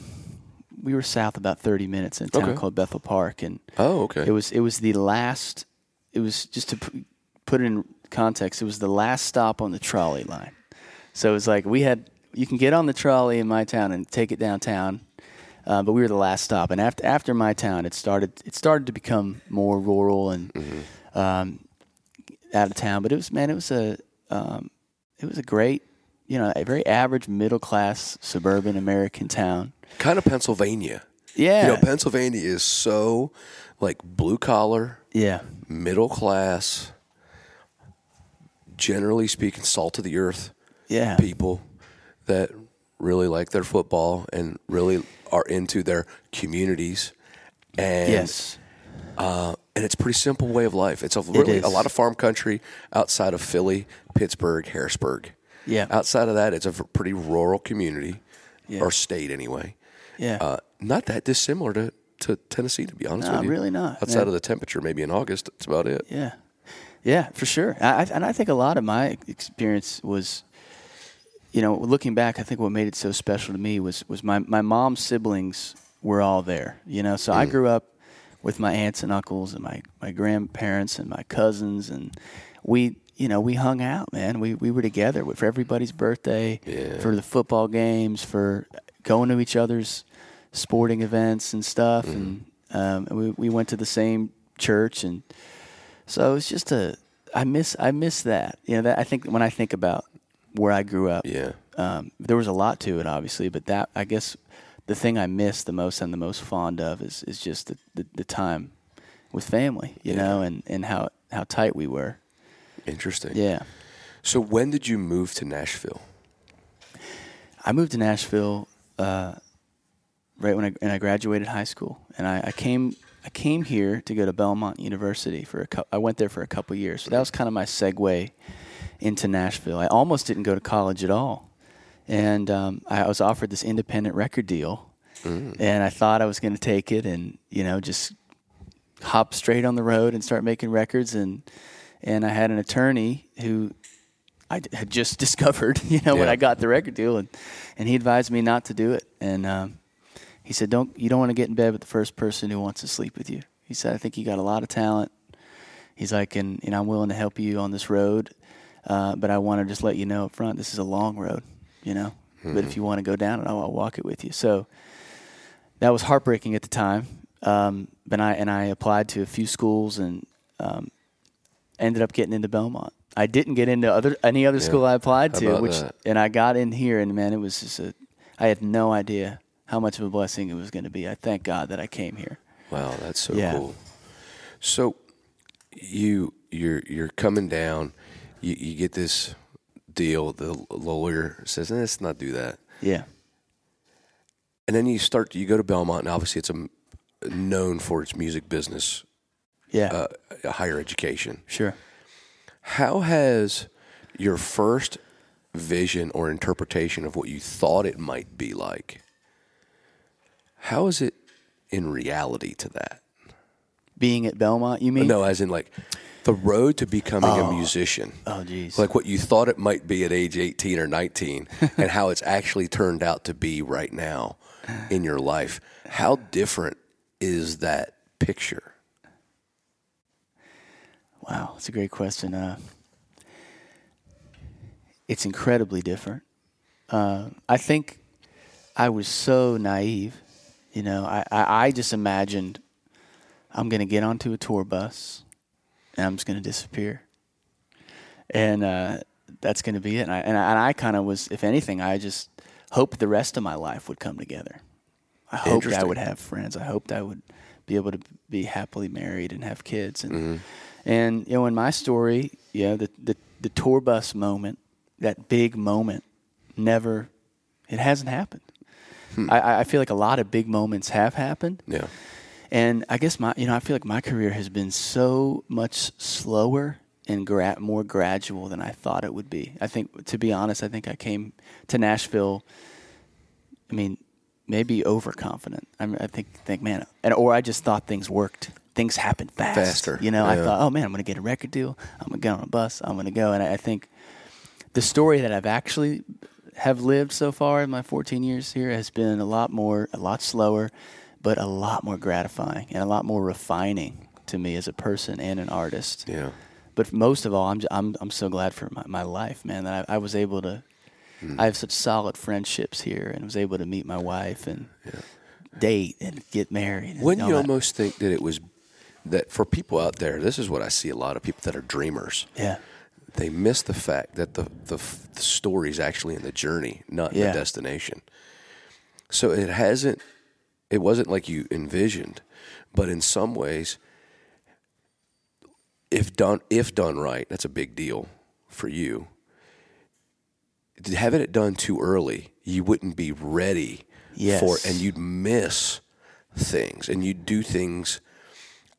we 0.83 0.95
were 0.95 1.03
south 1.03 1.37
about 1.37 1.61
thirty 1.61 1.87
minutes 1.87 2.21
in 2.21 2.27
a 2.27 2.31
town 2.31 2.45
Okay. 2.51 2.55
called 2.55 2.75
Bethel 2.75 3.01
Park, 3.01 3.43
and 3.43 3.59
Oh, 3.79 4.03
okay. 4.03 4.25
it 4.27 4.31
was 4.31 4.51
it 4.53 4.61
was 4.61 4.79
the 4.79 4.93
last. 4.95 5.67
It 6.13 6.21
was 6.21 6.47
just 6.47 6.69
to 6.71 6.77
pu- 6.77 7.05
put 7.47 7.61
it 7.61 7.65
in 7.65 7.85
context. 8.11 8.63
It 8.63 8.65
was 8.65 8.79
the 8.79 8.89
last 8.89 9.27
stop 9.27 9.61
on 9.63 9.71
the 9.73 9.79
trolley 9.79 10.25
line. 10.25 10.53
So 11.15 11.31
it 11.31 11.33
was 11.35 11.47
like 11.49 11.65
we 11.67 11.83
had 11.83 12.11
you 12.35 12.47
can 12.47 12.57
get 12.59 12.73
on 12.73 12.87
the 12.87 12.93
trolley 12.93 13.39
in 13.39 13.47
my 13.49 13.65
town 13.65 13.93
and 13.93 14.09
take 14.11 14.33
it 14.33 14.39
downtown, 14.39 15.01
uh, 15.67 15.83
but 15.83 15.93
we 15.93 16.01
were 16.03 16.09
the 16.09 16.15
last 16.15 16.43
stop. 16.45 16.71
And 16.71 16.81
after 16.81 17.05
after 17.07 17.35
my 17.35 17.53
town, 17.55 17.87
it 17.87 17.95
started 17.95 18.33
it 18.45 18.55
started 18.55 18.87
to 18.87 18.93
become 18.93 19.41
more 19.49 19.79
rural 19.81 20.31
and 20.31 20.53
um, 21.15 21.59
out 22.55 22.69
of 22.69 22.75
town. 22.75 23.03
But 23.03 23.13
it 23.13 23.17
was 23.17 23.31
man, 23.33 23.51
it 23.51 23.55
was 23.55 23.71
a 23.71 23.99
um, 24.31 24.71
it 25.23 25.27
was 25.29 25.39
a 25.39 25.43
great, 25.43 25.83
you 26.27 26.39
know, 26.39 26.53
a 26.57 26.65
very 26.65 26.85
average 26.87 27.29
middle 27.29 27.59
class 27.59 28.19
suburban 28.21 28.77
American 28.77 29.29
town. 29.29 29.73
kind 29.99 30.19
of 30.19 30.25
Pennsylvania. 30.25 31.03
Yeah, 31.35 31.63
You 31.63 31.69
know, 31.75 31.81
Pennsylvania 31.81 32.41
is 32.41 32.63
so 32.63 33.33
like 33.81 34.03
blue 34.03 34.37
collar, 34.37 34.99
yeah, 35.13 35.41
middle 35.67 36.09
class, 36.11 36.93
generally 38.77 39.27
speaking, 39.27 39.65
salt 39.65 39.97
of 39.99 40.05
the 40.05 40.19
earth 40.19 40.53
yeah, 40.89 41.17
people 41.17 41.63
that 42.27 42.51
really 42.99 43.29
like 43.29 43.51
their 43.51 43.65
football 43.65 44.27
and 44.33 44.59
really 44.69 45.03
are 45.31 45.43
into 45.43 45.83
their 45.83 46.07
communities. 46.33 47.13
And 47.79 48.13
yes, 48.13 48.59
uh, 49.17 49.55
and 49.75 49.85
it's 49.85 49.95
a 49.95 49.97
pretty 49.97 50.19
simple 50.19 50.49
way 50.49 50.65
of 50.65 50.75
life. 50.75 51.03
It's 51.03 51.17
a 51.17 51.23
really 51.23 51.57
is. 51.59 51.65
a 51.65 51.69
lot 51.69 51.87
of 51.87 51.93
farm 51.93 52.15
country 52.15 52.61
outside 52.93 53.35
of 53.35 53.41
Philly, 53.41 53.87
Pittsburgh, 54.15 54.67
Harrisburg. 54.67 55.33
Yeah. 55.67 55.87
Outside 55.91 56.29
of 56.29 56.35
that, 56.35 56.53
it's 56.55 56.67
a 56.67 56.73
pretty 56.73 57.13
rural 57.13 57.59
community 57.59 58.21
Yeah. 58.69 58.81
or 58.81 58.91
state 58.91 59.31
anyway. 59.31 59.77
yeah. 60.19 60.39
Uh, 60.41 60.57
not 60.81 61.07
that 61.07 61.25
dissimilar 61.25 61.73
to, 61.75 61.93
to 62.21 62.37
Tennessee, 62.51 62.87
to 62.87 62.95
be 62.95 63.07
honest 63.07 63.29
No, 63.29 63.35
with 63.37 63.45
you. 63.45 63.51
really 63.51 63.71
not. 63.71 64.03
Outside 64.03 64.21
Yeah. 64.21 64.27
of 64.27 64.33
the 64.33 64.41
temperature, 64.41 64.81
maybe 64.81 65.03
in 65.03 65.11
August, 65.11 65.47
that's 65.53 65.67
about 65.67 65.87
it. 65.87 66.05
Yeah, 66.11 66.33
yeah, 67.05 67.29
for 67.35 67.47
sure. 67.47 67.77
I, 67.81 68.03
and 68.13 68.25
I 68.25 68.33
think 68.33 68.49
a 68.49 68.55
lot 68.55 68.77
of 68.77 68.85
my 68.85 69.17
experience 69.29 70.01
was, 70.03 70.43
you 71.53 71.63
know, 71.63 71.77
looking 71.77 72.15
back, 72.15 72.39
I 72.39 72.43
think 72.43 72.61
what 72.61 72.73
made 72.73 72.89
it 72.89 72.95
so 72.97 73.13
special 73.13 73.53
to 73.55 73.59
me 73.61 73.79
was 73.81 74.05
was 74.09 74.23
my 74.25 74.39
my 74.41 74.61
mom's 74.63 75.01
siblings 75.01 75.75
were 76.03 76.21
all 76.21 76.43
there. 76.43 76.81
You 76.87 77.03
know, 77.03 77.17
so 77.17 77.33
I 77.33 77.47
grew 77.47 77.69
up 77.69 77.85
with 78.43 78.59
my 78.61 78.73
aunts 78.73 79.03
and 79.03 79.13
uncles 79.13 79.55
and 79.55 79.63
my 79.63 79.83
my 80.01 80.11
grandparents 80.13 80.99
and 80.99 81.09
my 81.09 81.23
cousins, 81.29 81.91
and 81.91 82.13
we. 82.63 82.97
You 83.15 83.29
know, 83.29 83.41
we 83.41 83.55
hung 83.55 83.83
out, 83.83 84.11
man. 84.13 84.41
We 84.41 84.55
we 84.55 84.71
were 84.71 84.81
together 84.83 85.23
for 85.37 85.45
everybody's 85.47 85.93
birthday, 85.93 86.61
Yeah. 86.67 86.99
for 86.99 87.15
the 87.15 87.23
football 87.23 87.69
games, 87.69 88.25
for 88.25 88.67
going 89.05 89.29
to 89.29 89.39
each 89.39 89.55
other's 89.55 90.03
sporting 90.51 91.03
events 91.03 91.53
and 91.53 91.63
stuff. 91.65 92.07
And, 92.09 92.47
um, 92.73 93.07
and 93.11 93.19
we 93.19 93.31
we 93.37 93.49
went 93.51 93.69
to 93.69 93.77
the 93.77 93.85
same 93.87 94.31
church, 94.59 95.05
and 95.05 95.23
so 96.07 96.35
it's 96.37 96.49
just 96.49 96.73
a 96.73 96.97
I 97.35 97.45
miss 97.45 97.77
I 97.79 97.91
miss 97.93 98.23
that. 98.23 98.59
You 98.65 98.77
know, 98.77 98.83
that 98.83 98.99
I 98.99 99.05
think 99.05 99.27
when 99.27 99.43
I 99.43 99.51
think 99.51 99.73
about 99.75 100.07
where 100.57 100.73
I 100.73 100.83
grew 100.83 101.11
up, 101.11 101.25
Yeah. 101.27 101.53
um, 101.77 102.11
there 102.19 102.37
was 102.37 102.47
a 102.49 102.53
lot 102.53 102.81
to 102.81 102.99
it, 102.99 103.07
obviously, 103.07 103.51
but 103.51 103.67
that 103.67 103.91
I 103.95 104.05
guess 104.05 104.37
the 104.87 104.95
thing 104.95 105.17
I 105.19 105.27
miss 105.27 105.65
the 105.65 105.73
most 105.73 106.01
and 106.01 106.13
the 106.13 106.17
most 106.19 106.41
fond 106.43 106.81
of 106.81 107.01
is 107.03 107.23
is 107.25 107.41
just 107.41 107.67
the 107.69 107.77
the, 107.95 108.07
the 108.15 108.25
time 108.25 108.73
with 109.33 109.45
family, 109.49 109.95
you 110.03 110.13
Yeah. 110.13 110.19
know, 110.23 110.43
and 110.43 110.63
and 110.67 110.85
how 110.85 111.09
how 111.31 111.45
tight 111.45 111.75
we 111.77 111.87
were. 111.87 112.19
Interesting. 112.87 113.33
Yeah, 113.37 113.61
So 114.23 114.41
when 114.41 114.71
did 114.71 114.89
you 114.89 114.99
move 114.99 115.35
to 115.35 115.45
Nashville? 115.45 116.01
I 117.65 117.73
moved 117.73 117.93
to 117.93 117.99
Nashville 117.99 118.67
uh, 118.99 119.35
right 120.39 120.57
when 120.57 120.65
I, 120.65 120.71
when 120.81 120.91
I 120.91 120.99
graduated 120.99 121.47
high 121.49 121.65
school, 121.65 122.01
and 122.19 122.27
I, 122.27 122.41
I 122.47 122.53
came 122.53 122.97
I 123.25 123.31
came 123.31 123.63
here 123.63 124.01
to 124.03 124.15
go 124.17 124.27
to 124.27 124.33
Belmont 124.33 124.81
University 124.81 125.45
for 125.45 125.61
a 125.63 125.85
I 125.93 125.99
went 125.99 126.17
there 126.19 126.29
for 126.29 126.43
a 126.43 126.47
couple 126.49 126.75
years. 126.75 127.03
So 127.03 127.11
that 127.11 127.21
was 127.21 127.31
kind 127.31 127.47
of 127.47 127.55
my 127.55 127.65
segue 127.65 128.31
into 128.99 129.29
Nashville. 129.29 129.79
I 129.79 129.87
almost 129.87 130.27
didn't 130.27 130.43
go 130.43 130.55
to 130.57 130.61
college 130.61 131.05
at 131.05 131.11
all, 131.11 131.49
and 132.09 132.51
um, 132.51 132.83
I 132.89 133.07
was 133.07 133.21
offered 133.21 133.51
this 133.51 133.63
independent 133.65 134.15
record 134.17 134.47
deal, 134.47 134.91
and 135.25 135.83
I 135.83 135.89
thought 135.91 136.21
I 136.23 136.27
was 136.27 136.41
going 136.41 136.53
to 136.55 136.61
take 136.61 136.91
it, 136.93 137.07
and 137.07 137.39
you 137.51 137.65
know 137.65 137.81
just 137.81 138.13
hop 139.03 139.35
straight 139.35 139.65
on 139.65 139.75
the 139.75 139.83
road 139.83 140.15
and 140.15 140.23
start 140.25 140.45
making 140.45 140.71
records, 140.71 141.15
and 141.15 141.43
and 142.03 142.25
I 142.25 142.29
had 142.31 142.51
an 142.51 142.59
attorney 142.59 143.29
who 143.41 143.73
I 144.51 144.61
d- 144.61 144.71
had 144.77 144.91
just 144.91 145.19
discovered, 145.25 145.81
you 145.85 146.01
know, 146.05 146.17
when 146.17 146.29
I 146.29 146.37
got 146.37 146.59
the 146.59 146.69
record 146.69 146.95
deal, 146.95 147.17
and 147.17 147.29
and 147.77 147.89
he 147.89 147.95
advised 147.95 148.31
me 148.31 148.43
not 148.43 148.65
to 148.67 148.75
do 148.75 148.93
it. 148.93 149.05
And 149.21 149.47
um, 149.47 149.79
he 150.43 150.53
said, 150.53 150.71
"Don't 150.71 150.99
you 150.99 151.09
don't 151.09 151.21
want 151.21 151.31
to 151.31 151.35
get 151.35 151.49
in 151.49 151.55
bed 151.55 151.73
with 151.73 151.81
the 151.83 151.87
first 151.87 152.17
person 152.17 152.51
who 152.51 152.61
wants 152.61 152.81
to 152.81 152.89
sleep 152.89 153.17
with 153.17 153.31
you." 153.31 153.43
He 153.65 153.75
said, 153.75 153.95
"I 153.95 153.99
think 153.99 154.17
you 154.19 154.25
got 154.25 154.39
a 154.39 154.43
lot 154.43 154.63
of 154.63 154.69
talent. 154.69 155.13
He's 155.95 156.13
like, 156.13 156.37
and, 156.37 156.59
and 156.65 156.75
I'm 156.75 156.87
willing 156.87 157.11
to 157.11 157.15
help 157.15 157.39
you 157.39 157.59
on 157.61 157.71
this 157.71 157.89
road, 157.91 158.31
uh, 158.87 159.15
but 159.15 159.31
I 159.31 159.39
want 159.39 159.61
to 159.61 159.67
just 159.67 159.83
let 159.83 159.95
you 159.97 160.07
know 160.07 160.25
up 160.25 160.35
front, 160.35 160.57
this 160.57 160.73
is 160.73 160.79
a 160.79 160.83
long 160.85 161.17
road, 161.17 161.43
you 161.83 161.95
know. 161.95 162.15
But 162.45 162.65
if 162.65 162.75
you 162.77 162.83
want 162.83 162.99
to 162.99 163.03
go 163.03 163.15
down 163.15 163.41
it, 163.41 163.47
I'll, 163.47 163.61
I'll 163.61 163.73
walk 163.73 163.99
it 163.99 164.05
with 164.05 164.25
you. 164.25 164.33
So 164.33 164.67
that 165.79 165.91
was 165.91 166.03
heartbreaking 166.03 166.57
at 166.57 166.63
the 166.63 166.69
time. 166.69 167.07
Um, 167.43 167.87
but 168.07 168.21
I 168.21 168.33
and 168.35 168.51
I 168.51 168.65
applied 168.65 169.09
to 169.11 169.23
a 169.23 169.27
few 169.27 169.47
schools 169.47 169.99
and 169.99 170.27
um, 170.59 170.91
ended 171.79 172.03
up 172.03 172.13
getting 172.13 172.33
into 172.33 172.49
Belmont. 172.49 172.93
I 173.17 173.27
didn't 173.27 173.55
get 173.55 173.69
into 173.69 173.93
other 173.93 174.17
any 174.25 174.45
other 174.47 174.59
Yeah. 174.59 174.65
school 174.65 174.85
I 174.85 174.95
applied 174.95 175.35
to, 175.35 175.61
which 175.61 175.73
that? 175.73 175.95
and 176.05 176.19
I 176.19 176.29
got 176.29 176.57
in 176.57 176.73
here, 176.73 176.99
and 176.99 177.15
man, 177.15 177.33
it 177.33 177.37
was 177.39 177.61
just 177.61 177.79
a. 177.79 177.95
I 178.39 178.47
had 178.49 178.61
no 178.63 178.93
idea 178.93 179.39
how 179.67 179.79
much 179.81 179.99
of 179.99 180.05
a 180.05 180.11
blessing 180.11 180.49
it 180.49 180.55
was 180.55 180.71
going 180.71 180.85
to 180.85 180.91
be. 180.91 181.09
I 181.09 181.15
thank 181.15 181.43
God 181.45 181.69
that 181.69 181.79
I 181.79 181.87
came 181.87 182.17
here. 182.17 182.39
Wow, 182.71 182.97
that's 183.01 183.21
so 183.21 183.35
Yeah. 183.35 183.59
cool. 183.59 183.75
So 184.61 184.97
you 185.73 186.33
you're 186.51 186.83
you're 186.89 187.09
coming 187.09 187.49
down, 187.49 187.93
you, 188.41 188.55
you 188.59 188.75
get 188.77 188.93
this 188.93 189.35
deal. 189.95 190.33
The 190.33 190.53
lawyer 190.71 191.43
says, 191.47 191.71
eh, 191.71 191.77
"Let's 191.77 192.01
not 192.01 192.19
do 192.19 192.33
that." 192.33 192.59
Yeah, 192.81 193.05
And 194.67 194.75
then 194.77 194.87
you 194.87 194.99
start. 194.99 195.35
You 195.35 195.47
go 195.47 195.57
to 195.57 195.63
Belmont, 195.65 196.01
and 196.01 196.09
obviously 196.09 196.41
it's 196.41 196.51
a, 196.51 196.69
known 197.29 197.79
for 197.79 198.03
its 198.03 198.17
music 198.17 198.49
business, 198.49 199.05
yeah, 199.71 200.07
uh, 200.45 200.51
higher 200.53 200.81
education. 200.81 201.43
sure. 201.47 201.75
How 202.63 203.01
has 203.01 203.69
your 204.19 204.37
first 204.37 204.99
vision 205.55 206.11
or 206.15 206.31
interpretation 206.31 207.05
of 207.05 207.17
what 207.17 207.29
you 207.29 207.39
thought 207.41 207.87
it 207.87 207.99
might 207.99 208.37
be 208.39 208.55
like? 208.55 209.01
How 210.57 210.87
is 210.87 211.01
it 211.03 211.15
in 211.71 211.91
reality 211.91 212.55
to 212.55 212.69
that? 212.71 213.01
Being 213.99 214.27
at 214.27 214.39
Belmont, 214.39 214.83
you 214.83 214.93
mean? 214.93 215.07
No, 215.07 215.23
as 215.25 215.41
in 215.41 215.49
like 215.49 215.71
the 216.25 216.33
road 216.33 216.77
to 216.79 216.87
becoming 216.87 217.31
a 217.31 217.51
musician. 217.51 218.13
Oh, 218.27 218.45
geez. 218.45 218.79
Like 218.79 218.95
what 218.95 219.07
you 219.07 219.19
thought 219.19 219.49
it 219.49 219.59
might 219.59 219.87
be 219.87 220.05
at 220.05 220.13
age 220.13 220.37
18 220.37 220.79
or 220.79 220.87
19 220.87 221.49
and 221.77 221.91
how 221.91 222.11
it's 222.11 222.23
actually 222.23 222.69
turned 222.69 223.03
out 223.03 223.25
to 223.25 223.35
be 223.35 223.63
right 223.63 223.93
now 223.93 224.37
in 224.91 225.05
your 225.05 225.19
life. 225.19 225.61
How 225.89 226.17
different 226.17 226.77
is 227.21 227.59
that 227.59 227.95
picture? 228.19 228.75
Wow, 231.29 231.51
that's 231.55 231.69
a 231.69 231.73
great 231.73 231.91
question. 231.91 232.35
Uh, 232.35 232.59
it's 235.09 235.25
incredibly 235.25 235.83
different. 235.83 236.23
Uh, 236.89 237.31
I 237.49 237.57
think 237.57 237.99
I 238.77 238.89
was 238.89 239.07
so 239.07 239.57
naive. 239.57 240.21
You 240.73 240.83
know, 240.83 241.05
I, 241.05 241.25
I, 241.31 241.67
I 241.67 241.71
just 241.71 241.93
imagined 241.93 242.61
I'm 243.53 243.69
going 243.69 243.81
to 243.81 243.87
get 243.87 244.03
onto 244.03 244.33
a 244.33 244.37
tour 244.37 244.65
bus 244.65 245.25
and 245.97 246.07
I'm 246.07 246.17
just 246.17 246.27
going 246.27 246.37
to 246.37 246.43
disappear. 246.43 247.03
And 248.31 248.65
uh, 248.65 248.99
that's 249.41 249.63
going 249.63 249.75
to 249.75 249.81
be 249.81 249.99
it. 249.99 250.03
And 250.03 250.13
I, 250.13 250.19
and 250.21 250.37
I, 250.39 250.69
I 250.69 250.73
kind 250.73 250.97
of 250.97 251.05
was, 251.05 251.29
if 251.29 251.45
anything, 251.45 251.81
I 251.81 251.99
just 251.99 252.31
hoped 252.71 252.99
the 252.99 253.09
rest 253.09 253.37
of 253.37 253.43
my 253.43 253.55
life 253.55 253.89
would 253.89 254.01
come 254.01 254.17
together. 254.19 254.61
I 255.31 255.37
hoped 255.37 255.67
I 255.73 255.85
would 255.85 255.99
have 255.99 256.19
friends. 256.19 256.57
I 256.57 256.65
hoped 256.65 256.93
I 256.93 257.03
would 257.03 257.23
be 257.67 257.77
able 257.77 257.91
to 257.93 258.01
be 258.29 258.45
happily 258.45 258.89
married 258.89 259.33
and 259.33 259.45
have 259.45 259.65
kids. 259.65 260.05
And 260.05 260.13
Mm-hmm. 260.13 260.37
and 260.85 261.27
you 261.27 261.35
know, 261.35 261.47
in 261.47 261.55
my 261.55 261.71
story, 261.71 262.33
you 262.53 262.65
know, 262.69 262.77
the 262.77 262.91
the, 263.03 263.17
the 263.41 263.49
tour 263.51 263.81
bus 263.81 264.15
moment, 264.15 264.59
that 264.99 265.29
big 265.29 265.57
moment, 265.57 266.05
never, 266.57 267.09
it 267.69 267.79
hasn't 267.79 268.11
happened. 268.11 268.43
Hmm. 269.15 269.31
I, 269.31 269.61
I 269.61 269.65
feel 269.65 269.81
like 269.81 269.91
a 269.91 269.95
lot 269.95 270.19
of 270.19 270.31
big 270.31 270.49
moments 270.49 270.89
have 270.91 271.15
happened, 271.15 271.63
Yeah. 271.67 271.87
And 272.53 272.85
I 272.91 272.99
guess 272.99 273.19
my, 273.19 273.33
you 273.39 273.47
know, 273.47 273.57
I 273.57 273.61
feel 273.61 273.75
like 273.75 273.87
my 273.87 274.03
career 274.03 274.29
has 274.31 274.51
been 274.51 274.71
so 274.71 275.43
much 275.49 275.91
slower 275.97 276.77
and 277.09 277.27
gra- 277.27 277.59
more 277.59 277.83
gradual 277.83 278.49
than 278.49 278.61
I 278.61 278.73
thought 278.73 279.05
it 279.05 279.15
would 279.15 279.31
be. 279.31 279.55
I 279.59 279.67
think, 279.67 280.05
to 280.05 280.19
be 280.19 280.35
honest, 280.35 280.63
I 280.63 280.69
think 280.69 280.87
I 280.87 280.95
came 280.95 281.33
to 281.69 281.79
Nashville. 281.79 282.45
I 283.71 283.75
mean, 283.75 283.97
maybe 284.47 284.85
overconfident. 284.85 285.67
I, 285.81 285.87
mean, 285.87 285.97
I 285.99 286.07
think, 286.07 286.31
think, 286.45 286.61
man, 286.61 286.85
and 287.03 287.15
or 287.15 287.33
I 287.33 287.41
just 287.41 287.65
thought 287.65 287.87
things 287.87 288.11
worked. 288.11 288.51
Things 288.75 288.97
happened 288.97 289.33
fast. 289.33 289.59
Faster, 289.59 289.99
You 290.03 290.11
know, 290.11 290.27
I 290.27 290.37
thought, 290.37 290.61
oh 290.61 290.69
man, 290.69 290.85
I'm 290.85 290.93
going 290.93 291.03
to 291.03 291.11
get 291.11 291.17
a 291.17 291.23
record 291.23 291.51
deal. 291.51 291.79
I'm 292.01 292.09
going 292.09 292.21
to 292.21 292.23
get 292.23 292.33
on 292.35 292.41
a 292.41 292.47
bus. 292.47 292.83
I'm 292.85 292.97
going 292.97 293.07
to 293.07 293.13
go. 293.13 293.33
And 293.33 293.43
I, 293.43 293.55
I 293.55 293.57
think 293.57 293.89
the 294.75 294.83
story 294.83 295.23
that 295.23 295.33
I've 295.33 295.47
actually 295.47 296.03
have 296.57 296.83
lived 296.83 297.13
so 297.13 297.33
far 297.33 297.63
in 297.63 297.71
my 297.71 297.81
14 297.81 298.23
years 298.23 298.53
here 298.53 298.71
has 298.71 298.91
been 298.91 299.21
a 299.21 299.25
lot 299.25 299.51
more, 299.51 299.89
a 299.95 299.99
lot 299.99 300.21
slower, 300.21 300.71
but 301.23 301.39
a 301.39 301.47
lot 301.47 301.85
more 301.85 301.97
gratifying 301.99 302.67
and 302.71 302.83
a 302.83 302.87
lot 302.87 303.05
more 303.05 303.23
refining 303.23 304.09
to 304.27 304.39
me 304.39 304.57
as 304.57 304.69
a 304.69 304.73
person 304.73 305.21
and 305.21 305.39
an 305.41 305.49
artist. 305.49 306.07
Yeah. 306.09 306.31
But 306.75 306.93
most 306.93 307.27
of 307.27 307.35
all, 307.35 307.49
I'm 307.49 307.61
I'm 307.71 307.97
I'm 308.01 308.11
so 308.11 308.29
glad 308.29 308.55
for 308.55 308.69
my, 308.73 308.85
my 308.87 309.03
life, 309.03 309.45
man. 309.45 309.65
That 309.65 309.87
I, 309.89 309.95
I 309.95 309.99
was 309.99 310.15
able 310.15 310.41
to. 310.43 310.63
Hmm. 311.21 311.39
I 311.39 311.45
have 311.45 311.57
such 311.57 311.71
solid 311.71 312.17
friendships 312.17 312.81
here, 312.83 313.11
and 313.15 313.25
was 313.25 313.37
able 313.37 313.59
to 313.59 313.67
meet 313.67 313.85
my 313.87 313.99
wife 313.99 314.47
and 314.47 314.69
date 315.59 315.97
and 316.01 316.23
get 316.31 316.51
married. 316.51 316.93
and 316.97 317.03
Wouldn't 317.03 317.27
you 317.29 317.35
that. 317.35 317.41
almost 317.41 317.77
think 317.77 317.97
that 317.99 318.11
it 318.11 318.23
was 318.23 318.41
that 319.05 319.31
for 319.31 319.45
people 319.45 319.79
out 319.79 319.97
there, 319.97 320.19
this 320.21 320.39
is 320.39 320.49
what 320.49 320.63
I 320.63 320.69
see 320.69 320.89
a 320.89 320.97
lot 320.97 321.17
of 321.17 321.23
people 321.23 321.41
that 321.45 321.55
are 321.57 321.61
dreamers. 321.61 322.27
Yeah. 322.37 322.59
They 323.15 323.29
miss 323.29 323.61
the 323.63 323.75
fact 323.75 324.15
that 324.15 324.35
the 324.35 324.45
the, 324.65 324.79
the 325.15 325.23
story 325.23 325.69
is 325.71 325.79
actually 325.79 326.15
in 326.15 326.23
the 326.23 326.33
journey, 326.33 326.83
not 326.89 327.13
in 327.13 327.19
Yeah. 327.21 327.33
the 327.33 327.39
destination. 327.39 328.01
So 329.11 329.31
it 329.31 329.51
hasn't. 329.51 330.01
It 330.73 330.81
wasn't 330.81 331.09
like 331.09 331.29
you 331.29 331.47
envisioned, 331.51 332.23
but 332.75 332.89
in 332.89 333.01
some 333.03 333.35
ways, 333.35 333.79
if 335.91 336.17
done 336.17 336.41
if 336.49 336.75
done 336.75 336.99
right, 336.99 337.29
that's 337.29 337.45
a 337.45 337.49
big 337.51 337.77
deal 337.77 338.09
for 338.49 338.69
you. 338.69 339.07
Having 340.97 341.21
it 341.21 341.31
done 341.31 341.55
too 341.55 341.79
early, 341.79 342.33
you 342.43 342.65
wouldn't 342.65 342.97
be 342.97 343.13
ready 343.13 343.83
Yes. 344.15 344.41
for, 344.41 344.57
and 344.69 344.77
you'd 344.81 344.97
miss 344.99 345.81
things, 346.35 346.89
and 346.89 347.05
you'd 347.05 347.25
do 347.27 347.43
things 347.43 348.01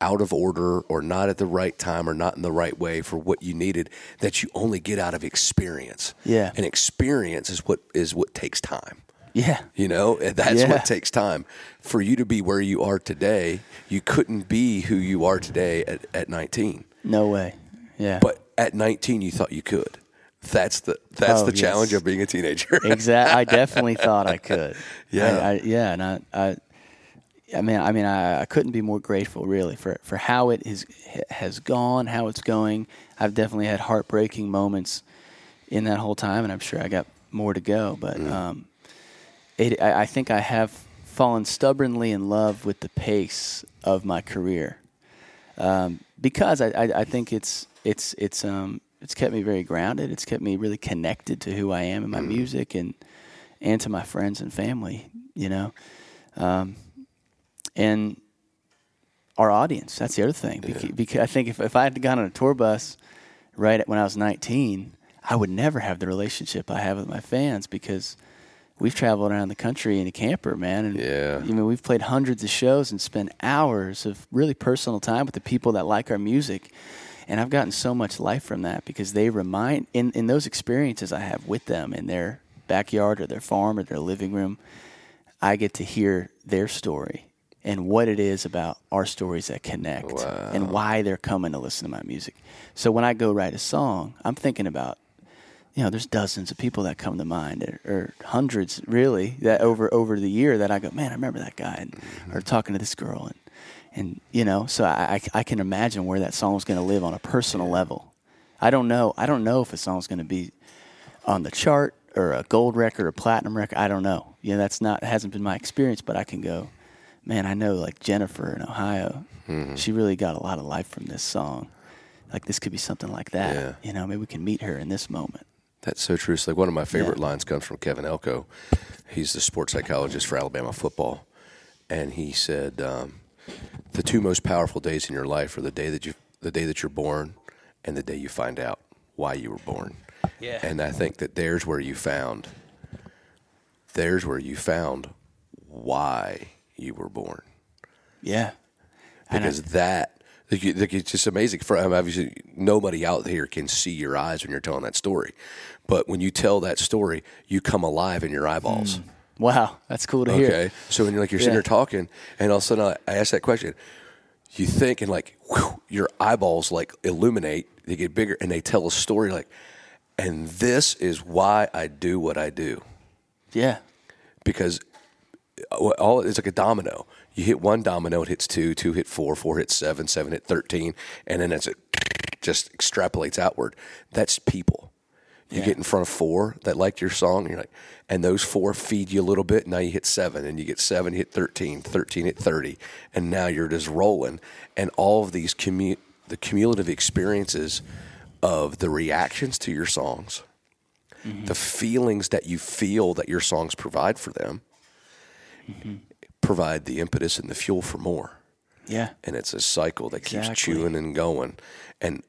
out 0.02 0.20
of 0.20 0.34
order 0.34 0.82
or 0.82 1.02
not 1.02 1.30
at 1.30 1.38
the 1.38 1.46
right 1.46 1.78
time 1.78 2.10
or 2.10 2.14
not 2.16 2.36
in 2.36 2.42
the 2.42 2.52
right 2.52 2.78
way 2.78 3.02
for 3.02 3.18
what 3.18 3.42
you 3.44 3.54
needed 3.54 3.90
that 4.20 4.42
you 4.44 4.50
only 4.56 4.80
get 4.80 4.98
out 5.00 5.14
of 5.14 5.24
experience. 5.24 6.14
Yeah. 6.26 6.52
And 6.56 6.66
experience 6.66 7.50
is 7.52 7.66
what 7.66 7.80
is 7.94 8.14
what 8.16 8.34
takes 8.34 8.60
time. 8.60 9.03
Yeah. 9.34 9.62
You 9.76 9.88
know, 9.88 10.16
that's 10.16 10.62
Yeah. 10.62 10.70
what 10.70 10.86
takes 10.86 11.10
time. 11.12 11.46
For 11.82 12.02
you 12.02 12.16
to 12.16 12.26
be 12.26 12.42
where 12.42 12.62
you 12.62 12.84
are 12.84 13.00
today, 13.00 13.60
you 13.90 14.00
couldn't 14.02 14.48
be 14.48 14.82
who 14.82 14.96
you 14.96 15.26
are 15.26 15.40
today 15.40 15.84
at, 15.86 16.06
at 16.14 16.30
19. 16.30 16.86
No 17.04 17.28
way. 17.28 17.56
Yeah. 17.98 18.20
But 18.22 18.40
at 18.58 18.74
19, 18.74 19.22
you 19.22 19.32
thought 19.32 19.52
you 19.52 19.62
could. 19.64 19.98
That's 20.52 20.82
the 20.82 20.98
that's 21.16 21.42
Oh, 21.42 21.46
the 21.46 21.52
challenge 21.54 21.94
of 21.94 22.04
being 22.04 22.22
a 22.22 22.26
teenager. 22.26 22.80
exactly. 22.84 23.34
I 23.40 23.44
definitely 23.60 23.96
thought 23.96 24.28
I 24.28 24.38
could. 24.38 24.76
Yeah. 25.10 25.38
I, 25.38 25.50
I, 25.52 25.62
yeah. 25.64 25.94
And 25.94 26.04
I, 26.04 26.20
I, 26.34 26.58
I 27.56 27.62
mean, 27.62 27.80
I 27.80 27.92
mean, 27.92 28.06
I, 28.06 28.42
I 28.42 28.46
couldn't 28.46 28.72
be 28.74 28.82
more 28.82 29.00
grateful, 29.00 29.46
really, 29.46 29.76
for 29.76 29.98
for 30.04 30.18
how 30.18 30.50
it 30.50 30.64
is 30.66 30.86
has 31.30 31.60
gone, 31.60 32.08
how 32.08 32.28
it's 32.28 32.42
going. 32.42 32.88
I've 33.20 33.34
definitely 33.34 33.68
had 33.68 33.80
heartbreaking 33.80 34.50
moments 34.50 35.02
in 35.70 35.86
that 35.86 36.00
whole 36.00 36.16
time, 36.16 36.44
and 36.44 36.52
I'm 36.52 36.60
sure 36.60 36.82
I 36.82 36.88
got 36.90 37.08
more 37.32 37.54
to 37.54 37.62
go. 37.62 37.98
But 38.00 38.20
um, 38.20 38.66
it, 39.58 39.82
I, 39.82 40.02
I 40.02 40.06
think 40.06 40.32
I 40.32 40.40
have 40.40 40.72
fallen 41.06 41.46
stubbornly 41.46 42.12
in 42.12 42.30
love 42.30 42.66
with 42.66 42.80
the 42.80 42.90
pace 42.90 43.64
of 43.84 44.04
my 44.04 44.22
career 44.22 44.78
um, 45.58 46.00
because 46.20 46.62
I, 46.62 46.68
I, 46.70 46.84
I 47.02 47.04
think 47.04 47.32
it's 47.32 47.68
it's 47.84 48.14
it's 48.18 48.44
um 48.46 48.82
it's 49.02 49.14
kept 49.14 49.34
me 49.34 49.44
very 49.44 49.64
grounded. 49.64 50.12
It's 50.12 50.26
kept 50.26 50.42
me 50.42 50.56
really 50.56 50.78
connected 50.78 51.42
to 51.42 51.54
who 51.54 51.72
I 51.72 51.84
am 51.84 52.04
and 52.04 52.12
my 52.12 52.22
music 52.22 52.74
and 52.76 52.94
and 53.62 53.80
to 53.82 53.90
my 53.90 54.04
friends 54.04 54.42
and 54.42 54.52
family. 54.54 55.10
You 55.36 55.50
know, 55.50 55.74
um, 56.38 56.76
and 57.76 58.20
our 59.38 59.52
audience. 59.52 59.98
That's 59.98 60.16
the 60.16 60.24
other 60.24 60.32
thing. 60.32 60.62
Because, 60.62 60.84
because 60.92 61.20
I 61.20 61.26
think 61.26 61.48
if 61.48 61.60
if 61.60 61.76
I 61.76 61.84
had 61.84 62.02
gone 62.02 62.20
on 62.20 62.26
a 62.26 62.30
tour 62.30 62.54
bus 62.54 62.98
right 63.56 63.80
at, 63.80 63.88
when 63.88 64.00
I 64.00 64.04
was 64.04 64.18
19, 64.18 64.96
I 65.24 65.36
would 65.36 65.50
never 65.50 65.80
have 65.80 66.00
the 66.00 66.08
relationship 66.08 66.72
I 66.72 66.80
have 66.80 66.98
with 66.98 67.08
my 67.08 67.20
fans 67.20 67.68
because 67.68 68.18
we've 68.80 68.96
traveled 68.96 69.32
around 69.32 69.50
the 69.50 69.56
country 69.56 70.00
in 70.00 70.08
a 70.08 70.12
camper, 70.12 70.56
man. 70.56 70.86
And 70.86 70.96
Yeah. 71.00 71.40
I 71.42 71.46
mean, 71.46 71.66
we've 71.66 71.84
played 71.84 72.04
hundreds 72.04 72.44
of 72.44 72.50
shows 72.50 72.92
and 72.92 73.00
spent 73.00 73.32
hours 73.42 74.06
of 74.06 74.28
really 74.32 74.54
personal 74.54 75.00
time 75.00 75.26
with 75.26 75.36
the 75.36 75.42
people 75.42 75.74
that 75.74 75.86
like 75.86 76.12
our 76.12 76.20
music. 76.20 76.72
And 77.28 77.40
I've 77.40 77.50
gotten 77.50 77.72
so 77.72 77.96
much 77.96 78.20
life 78.20 78.44
from 78.44 78.64
that 78.64 78.84
because 78.84 79.14
they 79.14 79.30
remind 79.30 79.88
in, 79.94 80.12
in 80.12 80.28
those 80.28 80.46
experiences 80.46 81.14
I 81.14 81.20
have 81.20 81.48
with 81.48 81.66
them 81.66 81.94
in 81.94 82.08
their 82.08 82.42
backyard 82.68 83.22
or 83.22 83.28
their 83.28 83.40
farm 83.42 83.80
or 83.80 83.84
their 83.84 84.00
living 84.00 84.34
room, 84.34 84.58
I 85.42 85.56
get 85.56 85.74
to 85.76 85.84
hear 85.84 86.30
their 86.46 86.68
story 86.68 87.28
and 87.64 87.88
what 87.88 88.10
it 88.10 88.20
is 88.20 88.44
about 88.44 88.78
our 88.92 89.06
stories 89.06 89.48
that 89.48 89.64
connect 89.64 90.12
and 90.54 90.70
why 90.70 91.02
they're 91.02 91.16
coming 91.16 91.54
to 91.54 91.60
listen 91.60 91.86
to 91.86 91.92
my 91.92 92.02
music. 92.04 92.36
So 92.76 92.92
when 92.92 93.06
I 93.06 93.14
go 93.14 93.32
write 93.32 93.54
a 93.54 93.58
song, 93.60 94.16
I'm 94.26 94.36
thinking 94.36 94.68
about 94.68 94.98
you 95.74 95.84
know, 95.84 95.90
there's 95.90 96.06
dozens 96.06 96.52
of 96.52 96.58
people 96.58 96.84
that 96.84 96.98
come 96.98 97.18
to 97.18 97.26
mind, 97.26 97.64
or, 97.64 97.80
or 97.92 98.14
hundreds 98.26 98.82
really 98.88 99.38
that 99.42 99.62
over 99.62 99.92
over 99.94 100.20
the 100.20 100.30
year 100.30 100.58
that 100.60 100.70
I 100.72 100.80
go, 100.80 100.92
man, 100.92 101.12
I 101.12 101.16
remember 101.16 101.40
that 101.40 101.56
guy, 101.56 101.76
and, 101.80 101.96
or 102.34 102.42
talking 102.42 102.74
to 102.74 102.80
this 102.80 102.96
girl, 102.96 103.26
and 103.28 103.36
and 103.96 104.22
you 104.32 104.46
know, 104.46 104.66
so 104.66 104.84
I, 104.86 105.20
I, 105.34 105.40
I 105.40 105.44
can 105.44 105.60
imagine 105.60 106.06
where 106.06 106.20
that 106.20 106.34
song 106.34 106.56
is 106.56 106.64
going 106.64 106.80
to 106.80 106.86
live 106.86 107.04
on 107.04 107.14
a 107.14 107.20
personal 107.20 107.70
level. 107.70 108.14
I 108.62 108.70
don't 108.70 108.88
know. 108.88 109.14
I 109.18 109.26
don't 109.26 109.44
know 109.44 109.62
if 109.62 109.74
a 109.74 109.78
song's 109.78 110.08
going 110.08 110.20
to 110.20 110.26
be 110.26 110.52
on 111.26 111.44
the 111.44 111.52
chart 111.52 111.94
or 112.16 112.34
a 112.34 112.44
gold 112.44 112.76
record 112.76 113.06
or 113.06 113.12
platinum 113.12 113.56
record. 113.58 113.78
I 113.78 113.88
don't 113.88 114.04
know. 114.04 114.36
You 114.42 114.54
know, 114.54 114.58
that's 114.60 114.80
not 114.82 115.04
hasn't 115.04 115.34
been 115.34 115.44
my 115.44 115.56
experience, 115.56 116.02
but 116.02 116.16
I 116.16 116.24
can 116.24 116.42
go, 116.42 116.70
man. 117.26 117.46
I 117.46 117.54
know 117.56 117.76
like 117.76 118.00
Jennifer 118.00 118.54
in 118.56 118.62
Ohio, 118.62 119.26
Mm-hmm. 119.48 119.76
she 119.76 119.92
really 119.92 120.16
got 120.16 120.38
a 120.38 120.40
lot 120.42 120.58
of 120.58 120.64
life 120.64 120.88
from 120.88 121.06
this 121.08 121.22
song. 121.22 121.68
Like 122.32 122.46
this 122.46 122.60
could 122.60 122.72
be 122.72 122.78
something 122.78 123.12
like 123.12 123.32
that. 123.32 123.56
Yeah. 123.56 123.74
You 123.84 123.92
know, 123.94 124.08
maybe 124.08 124.20
we 124.22 124.26
can 124.26 124.42
meet 124.42 124.62
her 124.62 124.78
in 124.78 124.88
this 124.88 125.10
moment. 125.10 125.46
That's 125.84 126.02
so 126.02 126.18
true. 126.18 126.34
It's 126.34 126.48
like 126.48 126.58
one 126.58 126.68
of 126.68 126.74
my 126.74 126.86
favorite 126.86 127.18
Yeah. 127.20 127.26
lines 127.26 127.44
comes 127.44 127.64
from 127.66 127.78
Kevin 127.78 128.06
Elko. 128.06 128.46
He's 129.10 129.34
the 129.34 129.42
sports 129.42 129.74
psychologist 129.74 130.26
for 130.26 130.38
Alabama 130.38 130.74
football, 130.74 131.28
and 131.90 132.14
he 132.14 132.32
said 132.32 132.82
um, 132.82 133.20
the 133.92 134.02
two 134.04 134.20
most 134.22 134.44
powerful 134.44 134.82
days 134.82 135.08
in 135.10 135.14
your 135.14 135.26
life 135.26 135.58
are 135.58 135.62
the 135.62 135.72
day 135.72 135.90
that 135.90 136.06
you 136.06 136.14
the 136.42 136.52
day 136.52 136.66
that 136.66 136.82
you're 136.84 136.90
born 136.90 137.36
and 137.86 137.96
the 137.96 138.04
day 138.04 138.16
you 138.16 138.28
find 138.30 138.60
out 138.60 138.80
why 139.16 139.34
you 139.34 139.52
were 139.52 139.58
born. 139.66 139.96
Yeah. 140.40 140.60
And 140.64 140.82
I 140.82 140.92
think 140.92 141.18
that 141.18 141.36
there's 141.36 141.66
where 141.66 141.80
you 141.80 141.96
found 141.96 142.48
there's 143.94 144.26
where 144.26 144.40
you 144.40 144.56
found 144.56 145.10
why 145.68 146.48
you 146.76 146.94
were 146.94 147.10
born 147.10 147.44
Yeah. 148.22 148.52
I- 149.30 149.38
because 149.38 149.62
that 149.64 150.10
like, 150.52 150.64
like, 150.76 150.94
it's 150.94 151.12
just 151.12 151.26
amazing. 151.26 151.62
For 151.62 151.78
obviously, 151.78 152.34
nobody 152.56 153.04
out 153.06 153.26
here 153.26 153.48
can 153.48 153.68
see 153.68 153.92
your 153.92 154.16
eyes 154.18 154.44
when 154.44 154.52
you're 154.52 154.60
telling 154.60 154.84
that 154.84 154.96
story, 154.96 155.32
but 155.88 156.08
when 156.08 156.22
you 156.22 156.32
tell 156.32 156.60
that 156.62 156.80
story, 156.80 157.24
you 157.48 157.62
come 157.62 157.84
alive 157.84 158.24
in 158.24 158.32
your 158.32 158.48
eyeballs. 158.48 158.98
Mm. 159.00 159.04
Wow, 159.40 159.78
that's 159.88 160.06
cool 160.06 160.26
to 160.26 160.34
hear. 160.34 160.48
Okay, 160.48 160.72
so 160.90 161.04
when 161.04 161.14
you're 161.14 161.22
like 161.22 161.32
you're 161.32 161.40
sitting 161.40 161.54
Yeah. 161.54 161.62
there 161.62 161.64
talking, 161.64 162.08
and 162.40 162.52
all 162.52 162.58
of 162.58 162.64
a 162.64 162.66
sudden 162.66 162.86
I, 162.86 163.12
I 163.12 163.16
ask 163.18 163.32
that 163.32 163.42
question, 163.42 163.74
you 164.52 164.66
think 164.68 165.02
and 165.02 165.10
like 165.10 165.38
whew, 165.50 165.82
your 165.90 166.10
eyeballs 166.20 166.72
like 166.72 166.94
illuminate, 167.04 167.68
they 167.86 167.96
get 167.96 168.14
bigger, 168.14 168.38
and 168.40 168.52
they 168.52 168.62
tell 168.62 168.86
a 168.88 168.92
story 168.92 169.32
like, 169.32 169.48
and 170.18 170.48
this 170.48 170.94
is 170.96 171.26
why 171.26 171.68
I 171.74 171.88
do 171.88 172.20
what 172.20 172.38
I 172.38 172.52
do 172.52 172.82
Yeah. 173.54 173.80
because 174.46 174.80
uh, 175.72 175.76
all 175.78 176.22
it's 176.22 176.38
like 176.38 176.48
a 176.48 176.52
domino. 176.52 177.08
You 177.34 177.44
hit 177.44 177.60
one 177.62 177.82
domino, 177.82 178.22
it 178.22 178.28
hits 178.30 178.46
two, 178.48 178.76
two 178.76 178.94
hit 178.94 179.08
four, 179.08 179.36
four 179.36 179.58
hit 179.58 179.72
seven, 179.72 180.08
seven 180.08 180.32
hit 180.34 180.46
thirteen, 180.46 180.94
and 181.26 181.42
then 181.42 181.52
as 181.52 181.66
it 181.66 181.76
just 182.42 182.72
extrapolates 182.78 183.40
outward. 183.40 183.76
That's 184.12 184.38
people. 184.38 184.83
You 185.54 185.60
Yeah. 185.60 185.66
get 185.66 185.78
in 185.78 185.84
front 185.84 186.02
of 186.02 186.10
four 186.10 186.56
that 186.64 186.76
liked 186.78 187.00
your 187.00 187.10
song, 187.12 187.42
and 187.42 187.50
you're 187.50 187.60
like, 187.60 187.72
and 188.10 188.24
those 188.24 188.42
four 188.44 188.74
feed 188.74 189.12
you 189.12 189.22
a 189.22 189.24
little 189.24 189.44
bit. 189.44 189.68
Now 189.68 189.78
you 189.78 189.92
hit 189.92 190.06
seven, 190.06 190.46
and 190.46 190.60
you 190.60 190.66
get 190.66 190.80
seven, 190.80 191.14
hit 191.14 191.32
13, 191.32 191.82
13 191.82 192.26
hit 192.26 192.38
30, 192.38 192.78
and 193.14 193.30
now 193.30 193.48
you're 193.48 193.68
just 193.68 193.88
rolling. 193.88 194.40
And 194.76 194.90
all 194.98 195.24
of 195.24 195.32
these 195.32 195.54
commu- 195.54 195.98
the 196.28 196.38
cumulative 196.38 196.90
experiences 196.90 197.82
of 198.42 198.80
the 198.80 198.90
reactions 198.90 199.60
to 199.60 199.72
your 199.72 199.86
songs, 199.86 200.42
mm-hmm. 201.24 201.46
the 201.46 201.56
feelings 201.56 202.30
that 202.30 202.48
you 202.48 202.58
feel 202.58 203.14
that 203.14 203.30
your 203.30 203.40
songs 203.40 203.76
provide 203.76 204.18
for 204.18 204.32
them, 204.32 204.62
mm-hmm. 205.70 205.96
provide 206.42 206.86
the 206.86 207.00
impetus 207.00 207.38
and 207.40 207.50
the 207.50 207.56
fuel 207.56 207.82
for 207.82 207.98
more 208.00 208.40
Yeah. 208.88 209.12
and 209.24 209.36
it's 209.36 209.54
a 209.54 209.62
cycle 209.62 210.10
that 210.10 210.26
keeps 210.26 210.50
chewing 210.50 210.96
and 210.96 211.14
going. 211.16 211.58
And 212.02 212.24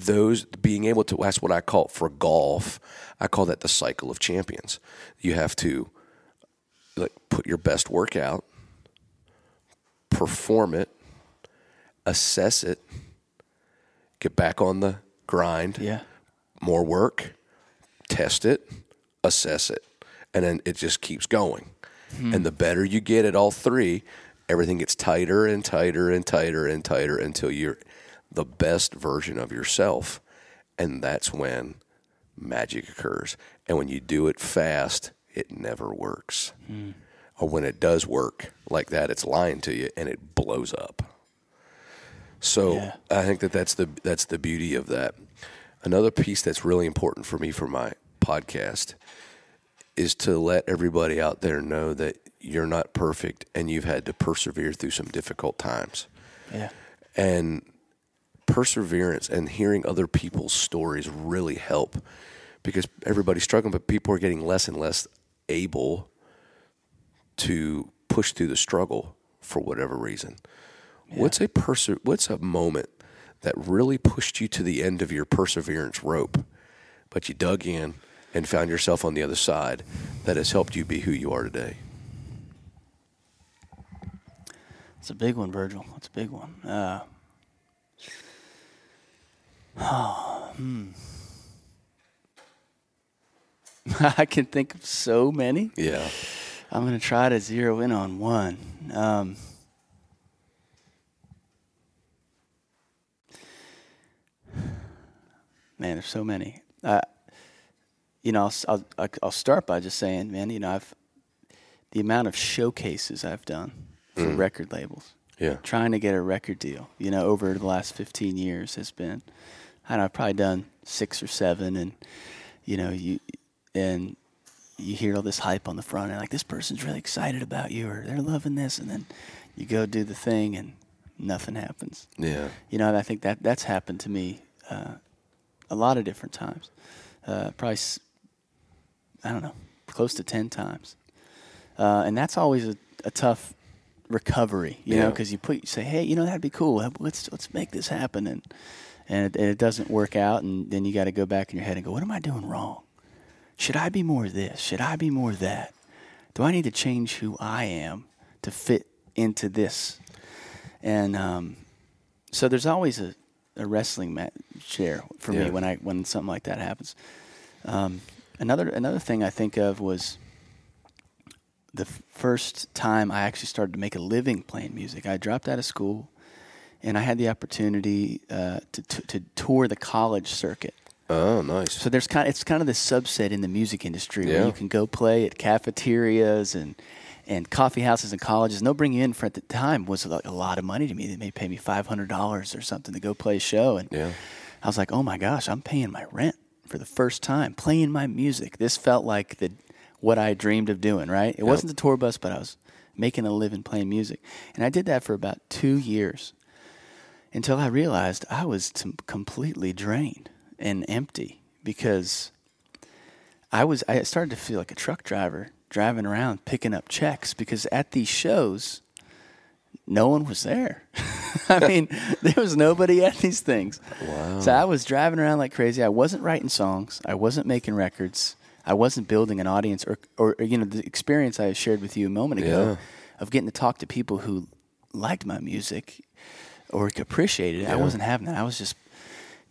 those 0.00 0.44
being 0.44 0.84
able 0.84 1.04
to 1.04 1.16
that's 1.20 1.40
what 1.42 1.52
I 1.52 1.60
call 1.60 1.88
for 1.88 2.08
golf. 2.08 2.78
I 3.20 3.28
call 3.28 3.46
that 3.46 3.60
the 3.60 3.68
cycle 3.68 4.10
of 4.10 4.18
champions. 4.18 4.78
You 5.20 5.34
have 5.34 5.56
to 5.56 5.90
like 6.96 7.12
put 7.30 7.46
your 7.46 7.58
best 7.58 7.90
work 7.90 8.16
out, 8.16 8.44
perform 10.10 10.74
it, 10.74 10.88
assess 12.04 12.62
it, 12.64 12.80
get 14.20 14.36
back 14.36 14.60
on 14.60 14.80
the 14.80 14.96
grind, 15.26 15.78
Yeah. 15.78 16.00
more 16.60 16.84
work, 16.84 17.34
test 18.08 18.44
it, 18.44 18.70
assess 19.24 19.70
it, 19.70 19.84
and 20.32 20.44
then 20.44 20.60
it 20.64 20.76
just 20.76 21.00
keeps 21.00 21.26
going. 21.26 21.70
Hmm. 22.16 22.32
And 22.34 22.46
the 22.46 22.52
better 22.52 22.84
you 22.84 23.00
get 23.00 23.24
at 23.24 23.34
all 23.34 23.50
three, 23.50 24.02
everything 24.48 24.78
gets 24.78 24.94
tighter 24.94 25.44
and 25.46 25.64
tighter 25.64 26.10
and 26.10 26.24
tighter 26.24 26.66
and 26.66 26.84
tighter 26.84 27.18
until 27.18 27.50
you're 27.50 27.78
the 28.36 28.44
best 28.44 28.94
version 28.94 29.38
of 29.38 29.50
yourself. 29.50 30.20
And 30.78 31.02
that's 31.02 31.32
when 31.32 31.74
magic 32.38 32.88
occurs. 32.88 33.36
And 33.66 33.76
when 33.76 33.88
you 33.88 33.98
do 33.98 34.28
it 34.28 34.38
fast, 34.38 35.10
it 35.34 35.50
never 35.50 35.92
works. 35.92 36.52
Hmm. 36.68 36.90
Or 37.40 37.48
when 37.48 37.64
it 37.64 37.80
does 37.80 38.06
work 38.06 38.52
like 38.70 38.90
that, 38.90 39.10
it's 39.10 39.24
lying 39.24 39.60
to 39.62 39.74
you 39.74 39.88
and 39.96 40.08
it 40.08 40.34
blows 40.34 40.72
up. 40.72 41.02
So 42.40 42.74
Yeah. 42.74 42.96
I 43.10 43.24
think 43.24 43.40
that 43.40 43.52
that's 43.52 43.74
the 43.74 43.88
that's 44.02 44.26
the 44.26 44.38
beauty 44.38 44.74
of 44.74 44.86
that. 44.86 45.14
Another 45.82 46.10
piece 46.10 46.42
that's 46.42 46.64
really 46.64 46.86
important 46.86 47.26
for 47.26 47.38
me 47.38 47.50
for 47.50 47.66
my 47.66 47.92
podcast 48.20 48.94
is 49.96 50.14
to 50.14 50.38
let 50.38 50.64
everybody 50.68 51.20
out 51.20 51.40
there 51.40 51.60
know 51.62 51.94
that 51.94 52.18
you're 52.40 52.66
not 52.66 52.92
perfect 52.92 53.46
and 53.54 53.70
you've 53.70 53.84
had 53.84 54.04
to 54.06 54.12
persevere 54.12 54.72
through 54.72 54.90
some 54.90 55.06
difficult 55.06 55.58
times. 55.58 56.06
Yeah. 56.52 56.68
And 57.16 57.62
perseverance 58.46 59.28
and 59.28 59.48
hearing 59.48 59.84
other 59.86 60.06
people's 60.06 60.52
stories 60.52 61.08
really 61.08 61.56
help 61.56 61.96
because 62.62 62.88
everybody's 63.04 63.44
struggling, 63.44 63.72
but 63.72 63.86
people 63.86 64.14
are 64.14 64.18
getting 64.18 64.44
less 64.44 64.68
and 64.68 64.76
less 64.76 65.06
able 65.48 66.08
to 67.36 67.90
push 68.08 68.32
through 68.32 68.48
the 68.48 68.56
struggle 68.56 69.16
for 69.40 69.60
whatever 69.60 69.96
reason. 69.96 70.36
What's 71.08 71.40
a 71.40 71.48
perse- 71.48 71.88
what's 72.02 72.28
a 72.30 72.38
moment 72.38 72.88
that 73.42 73.54
really 73.56 73.98
pushed 73.98 74.40
you 74.40 74.48
to 74.48 74.62
the 74.62 74.82
end 74.82 75.02
of 75.02 75.12
your 75.12 75.24
perseverance 75.24 76.02
rope, 76.02 76.44
but 77.10 77.28
you 77.28 77.34
dug 77.34 77.64
in 77.64 77.94
and 78.34 78.48
found 78.48 78.70
yourself 78.70 79.04
on 79.04 79.14
the 79.14 79.22
other 79.22 79.36
side 79.36 79.84
that 80.24 80.36
has 80.36 80.50
helped 80.50 80.74
you 80.74 80.84
be 80.84 81.00
who 81.00 81.12
you 81.12 81.32
are 81.32 81.44
today? 81.44 81.76
It's 84.98 85.10
a 85.10 85.14
big 85.14 85.36
one, 85.36 85.52
Virgil. 85.52 85.86
It's 85.96 86.08
a 86.08 86.10
big 86.10 86.30
one. 86.30 86.56
Uh, 86.68 87.04
hmm. 89.78 90.88
I 94.18 94.24
can 94.26 94.46
think 94.46 94.74
of 94.74 94.84
so 94.84 95.30
many. 95.30 95.70
Yeah. 95.76 96.06
I'm 96.72 96.82
going 96.86 96.98
to 96.98 97.04
try 97.04 97.28
to 97.28 97.38
zero 97.40 97.80
in 97.80 97.92
on 97.92 98.18
one. 98.18 98.58
Um, 98.92 99.36
man, 105.78 105.94
there's 105.96 106.06
so 106.06 106.24
many. 106.24 106.62
Uh, 106.82 107.00
you 108.22 108.32
know, 108.32 108.50
I'll, 108.68 108.84
I'll, 108.98 109.08
I'll 109.22 109.30
start 109.30 109.66
by 109.66 109.80
just 109.80 109.98
saying, 109.98 110.32
man, 110.32 110.50
you 110.50 110.58
know, 110.58 110.70
I've 110.70 110.94
the 111.92 112.00
amount 112.00 112.28
of 112.28 112.36
showcases 112.36 113.24
I've 113.24 113.44
done 113.44 113.70
for 114.16 114.28
record 114.28 114.72
labels, 114.72 115.14
Yeah. 115.38 115.54
trying 115.62 115.92
to 115.92 115.98
get 115.98 116.14
a 116.14 116.20
record 116.20 116.58
deal, 116.58 116.90
you 116.98 117.10
know, 117.10 117.26
over 117.26 117.54
the 117.54 117.64
last 117.64 117.94
15 117.94 118.36
years 118.36 118.74
has 118.74 118.90
been, 118.90 119.22
I 119.88 119.92
don't 119.92 119.98
know, 119.98 120.04
I've 120.04 120.12
probably 120.12 120.34
done 120.34 120.66
six 120.84 121.22
or 121.22 121.26
seven, 121.26 121.76
and 121.76 121.92
you 122.64 122.76
know, 122.76 122.90
you 122.90 123.20
and 123.74 124.16
you 124.78 124.94
hear 124.94 125.16
all 125.16 125.22
this 125.22 125.38
hype 125.38 125.68
on 125.68 125.76
the 125.76 125.82
front 125.82 126.10
end, 126.10 126.20
like 126.20 126.30
this 126.30 126.42
person's 126.42 126.84
really 126.84 126.98
excited 126.98 127.42
about 127.42 127.70
you, 127.70 127.88
or 127.88 128.02
they're 128.06 128.20
loving 128.20 128.54
this, 128.56 128.78
and 128.78 128.90
then 128.90 129.06
you 129.56 129.64
go 129.64 129.86
do 129.86 130.04
the 130.04 130.14
thing, 130.14 130.56
and 130.56 130.72
nothing 131.18 131.54
happens. 131.54 132.08
Yeah. 132.18 132.48
You 132.68 132.78
know, 132.78 132.88
and 132.88 132.96
I 132.96 133.02
think 133.02 133.22
that 133.22 133.42
that's 133.42 133.64
happened 133.64 134.00
to 134.00 134.10
me 134.10 134.40
uh, 134.70 134.94
a 135.70 135.74
lot 135.74 135.96
of 135.96 136.04
different 136.04 136.32
times. 136.32 136.70
Uh, 137.26 137.50
probably, 137.56 137.78
I 139.24 139.32
don't 139.32 139.42
know, 139.42 139.54
close 139.86 140.14
to 140.14 140.24
ten 140.24 140.50
times, 140.50 140.96
uh, 141.78 142.04
and 142.06 142.16
that's 142.16 142.36
always 142.36 142.68
a, 142.68 142.76
a 143.04 143.10
tough 143.10 143.54
recovery. 144.08 144.78
You 144.84 144.96
know, 144.96 145.10
because 145.10 145.32
you 145.32 145.38
put 145.38 145.56
you 145.56 145.66
say, 145.66 145.82
hey, 145.82 146.02
you 146.02 146.16
know, 146.16 146.24
that'd 146.24 146.40
be 146.40 146.50
cool. 146.50 146.92
Let's 147.00 147.30
let's 147.32 147.52
make 147.54 147.70
this 147.70 147.88
happen, 147.88 148.26
and 148.26 148.42
and 149.08 149.26
it, 149.26 149.40
and 149.40 149.48
it 149.50 149.58
doesn't 149.58 149.90
work 149.90 150.16
out, 150.16 150.42
and 150.42 150.70
then 150.70 150.84
you 150.84 150.92
got 150.92 151.04
to 151.04 151.12
go 151.12 151.26
back 151.26 151.50
in 151.52 151.58
your 151.58 151.64
head 151.66 151.76
and 151.76 151.84
go, 151.84 151.92
what 151.92 152.02
am 152.02 152.10
I 152.10 152.18
doing 152.20 152.46
wrong? 152.46 152.82
Should 153.56 153.76
I 153.76 153.88
be 153.88 154.02
more 154.02 154.28
this? 154.28 154.60
Should 154.60 154.80
I 154.80 154.96
be 154.96 155.10
more 155.10 155.32
that? 155.34 155.72
Do 156.34 156.42
I 156.42 156.52
need 156.52 156.64
to 156.64 156.70
change 156.70 157.14
who 157.16 157.36
I 157.40 157.64
am 157.64 158.04
to 158.42 158.50
fit 158.50 158.86
into 159.14 159.48
this? 159.48 159.98
And 160.82 161.16
um, 161.16 161.56
so 162.32 162.48
there's 162.48 162.66
always 162.66 163.00
a, 163.00 163.14
a 163.56 163.66
wrestling 163.66 164.12
match 164.12 164.34
share 164.60 165.02
for 165.18 165.32
Yeah. 165.32 165.44
me 165.44 165.50
when 165.50 165.64
I 165.64 165.76
when 165.76 166.04
something 166.04 166.28
like 166.28 166.42
that 166.42 166.58
happens. 166.58 166.94
Um, 167.64 168.02
another 168.38 168.68
another 168.68 168.98
thing 168.98 169.22
I 169.24 169.30
think 169.30 169.56
of 169.56 169.80
was 169.80 170.18
the 171.72 171.82
f- 171.84 172.02
first 172.10 172.72
time 172.74 173.10
I 173.10 173.22
actually 173.22 173.46
started 173.48 173.72
to 173.72 173.78
make 173.78 173.96
a 173.96 174.00
living 174.00 174.42
playing 174.42 174.74
music. 174.74 175.06
I 175.06 175.16
dropped 175.16 175.48
out 175.48 175.58
of 175.58 175.64
school, 175.64 176.10
and 176.82 176.96
I 176.98 177.00
had 177.02 177.18
the 177.18 177.28
opportunity 177.28 178.20
uh, 178.30 178.60
to, 178.72 178.82
to 178.82 179.02
to 179.06 179.20
tour 179.34 179.68
the 179.68 179.76
college 179.76 180.28
circuit. 180.28 180.74
Oh, 181.08 181.40
nice. 181.40 181.72
So 181.72 181.88
there's 181.88 182.08
kind 182.08 182.26
of, 182.26 182.30
it's 182.30 182.42
kind 182.42 182.60
of 182.60 182.66
this 182.66 182.80
subset 182.84 183.30
in 183.30 183.40
the 183.40 183.46
music 183.48 183.84
industry 183.84 184.26
Yeah. 184.26 184.38
where 184.38 184.46
you 184.46 184.52
can 184.52 184.66
go 184.68 184.86
play 184.88 185.24
at 185.26 185.38
cafeterias 185.38 186.54
and 186.54 186.74
and 187.28 187.50
coffee 187.50 187.80
houses 187.80 188.12
and 188.12 188.20
colleges. 188.20 188.58
And 188.58 188.66
they'll 188.66 188.74
bring 188.74 188.92
you 188.92 189.02
in 189.04 189.12
for 189.12 189.26
at 189.26 189.34
the 189.34 189.40
time 189.42 189.84
was 189.84 190.06
like 190.06 190.24
a 190.26 190.30
lot 190.32 190.58
of 190.58 190.64
money 190.64 190.86
to 190.86 190.94
me. 190.94 191.06
They 191.08 191.16
may 191.16 191.30
pay 191.30 191.48
me 191.48 191.56
five 191.56 191.86
hundred 191.86 192.08
dollars 192.08 192.54
or 192.54 192.60
something 192.60 192.94
to 192.94 193.00
go 193.00 193.14
play 193.14 193.36
a 193.36 193.40
show, 193.40 193.76
and 193.76 193.88
Yeah. 193.92 194.12
I 194.62 194.66
was 194.66 194.78
like, 194.78 194.90
oh 194.92 195.02
my 195.02 195.18
gosh, 195.18 195.48
I'm 195.48 195.62
paying 195.62 195.92
my 195.92 196.06
rent 196.10 196.36
for 196.66 196.78
the 196.78 196.86
first 196.86 197.22
time, 197.22 197.54
playing 197.54 197.90
my 197.92 198.06
music. 198.08 198.58
This 198.58 198.76
felt 198.76 199.04
like 199.04 199.36
the 199.38 199.52
what 200.00 200.18
I 200.18 200.34
dreamed 200.34 200.68
of 200.70 200.80
doing. 200.80 201.08
Right? 201.08 201.34
It 201.38 201.44
wasn't 201.44 201.68
the 201.68 201.80
tour 201.80 201.96
bus, 201.96 202.16
but 202.18 202.32
I 202.32 202.38
was 202.38 202.56
making 202.96 203.26
a 203.26 203.30
living 203.32 203.62
playing 203.62 203.88
music, 203.88 204.20
and 204.54 204.64
I 204.64 204.70
did 204.70 204.86
that 204.86 205.04
for 205.04 205.14
about 205.14 205.38
two 205.50 205.76
years 205.78 206.32
until 207.36 207.58
I 207.58 207.66
realized 207.68 208.24
I 208.30 208.44
was 208.46 208.70
t- 208.70 208.94
completely 209.06 209.72
drained 209.72 210.30
and 210.58 210.84
empty 210.88 211.42
because 211.62 212.32
I 213.52 213.64
was 213.64 213.84
I 213.88 214.02
started 214.02 214.30
to 214.30 214.36
feel 214.36 214.58
like 214.58 214.72
a 214.72 214.74
truck 214.74 215.02
driver 215.04 215.50
driving 215.68 216.06
around 216.06 216.44
picking 216.44 216.72
up 216.74 216.88
checks 216.88 217.34
because 217.34 217.66
at 217.70 217.90
these 217.92 218.08
shows 218.08 218.80
no 219.86 220.08
one 220.08 220.24
was 220.24 220.42
there. 220.42 220.82
I 221.48 221.60
mean, 221.68 221.88
there 222.22 222.34
was 222.42 222.56
nobody 222.56 223.04
at 223.04 223.16
these 223.18 223.40
things. 223.40 223.80
Wow. 224.02 224.40
So 224.40 224.50
I 224.52 224.64
was 224.64 224.84
driving 224.84 225.18
around 225.20 225.38
like 225.38 225.52
crazy. 225.54 225.82
I 225.82 225.88
wasn't 225.90 226.22
writing 226.22 226.48
songs. 226.48 227.00
I 227.06 227.14
wasn't 227.14 227.46
making 227.46 227.74
records. 227.74 228.34
I 228.64 228.74
wasn't 228.74 229.06
building 229.06 229.38
an 229.40 229.46
audience 229.46 229.84
or, 229.84 229.98
or 230.16 230.34
you 230.40 230.58
know, 230.58 230.64
the 230.64 230.84
experience 230.84 231.38
I 231.38 231.52
shared 231.52 231.80
with 231.82 231.96
you 231.96 232.06
a 232.06 232.10
moment 232.10 232.40
ago 232.40 232.70
Yeah. 232.70 232.76
of 233.20 233.30
getting 233.30 233.46
to 233.46 233.52
talk 233.52 233.78
to 233.78 233.86
people 233.86 234.18
who 234.18 234.48
liked 234.92 235.24
my 235.24 235.38
music 235.38 236.02
or 236.70 236.90
appreciated 236.96 237.62
it. 237.62 237.68
I 237.68 237.76
wasn't 237.76 238.02
having 238.02 238.26
that. 238.26 238.36
I 238.36 238.42
was 238.42 238.58
just 238.58 238.76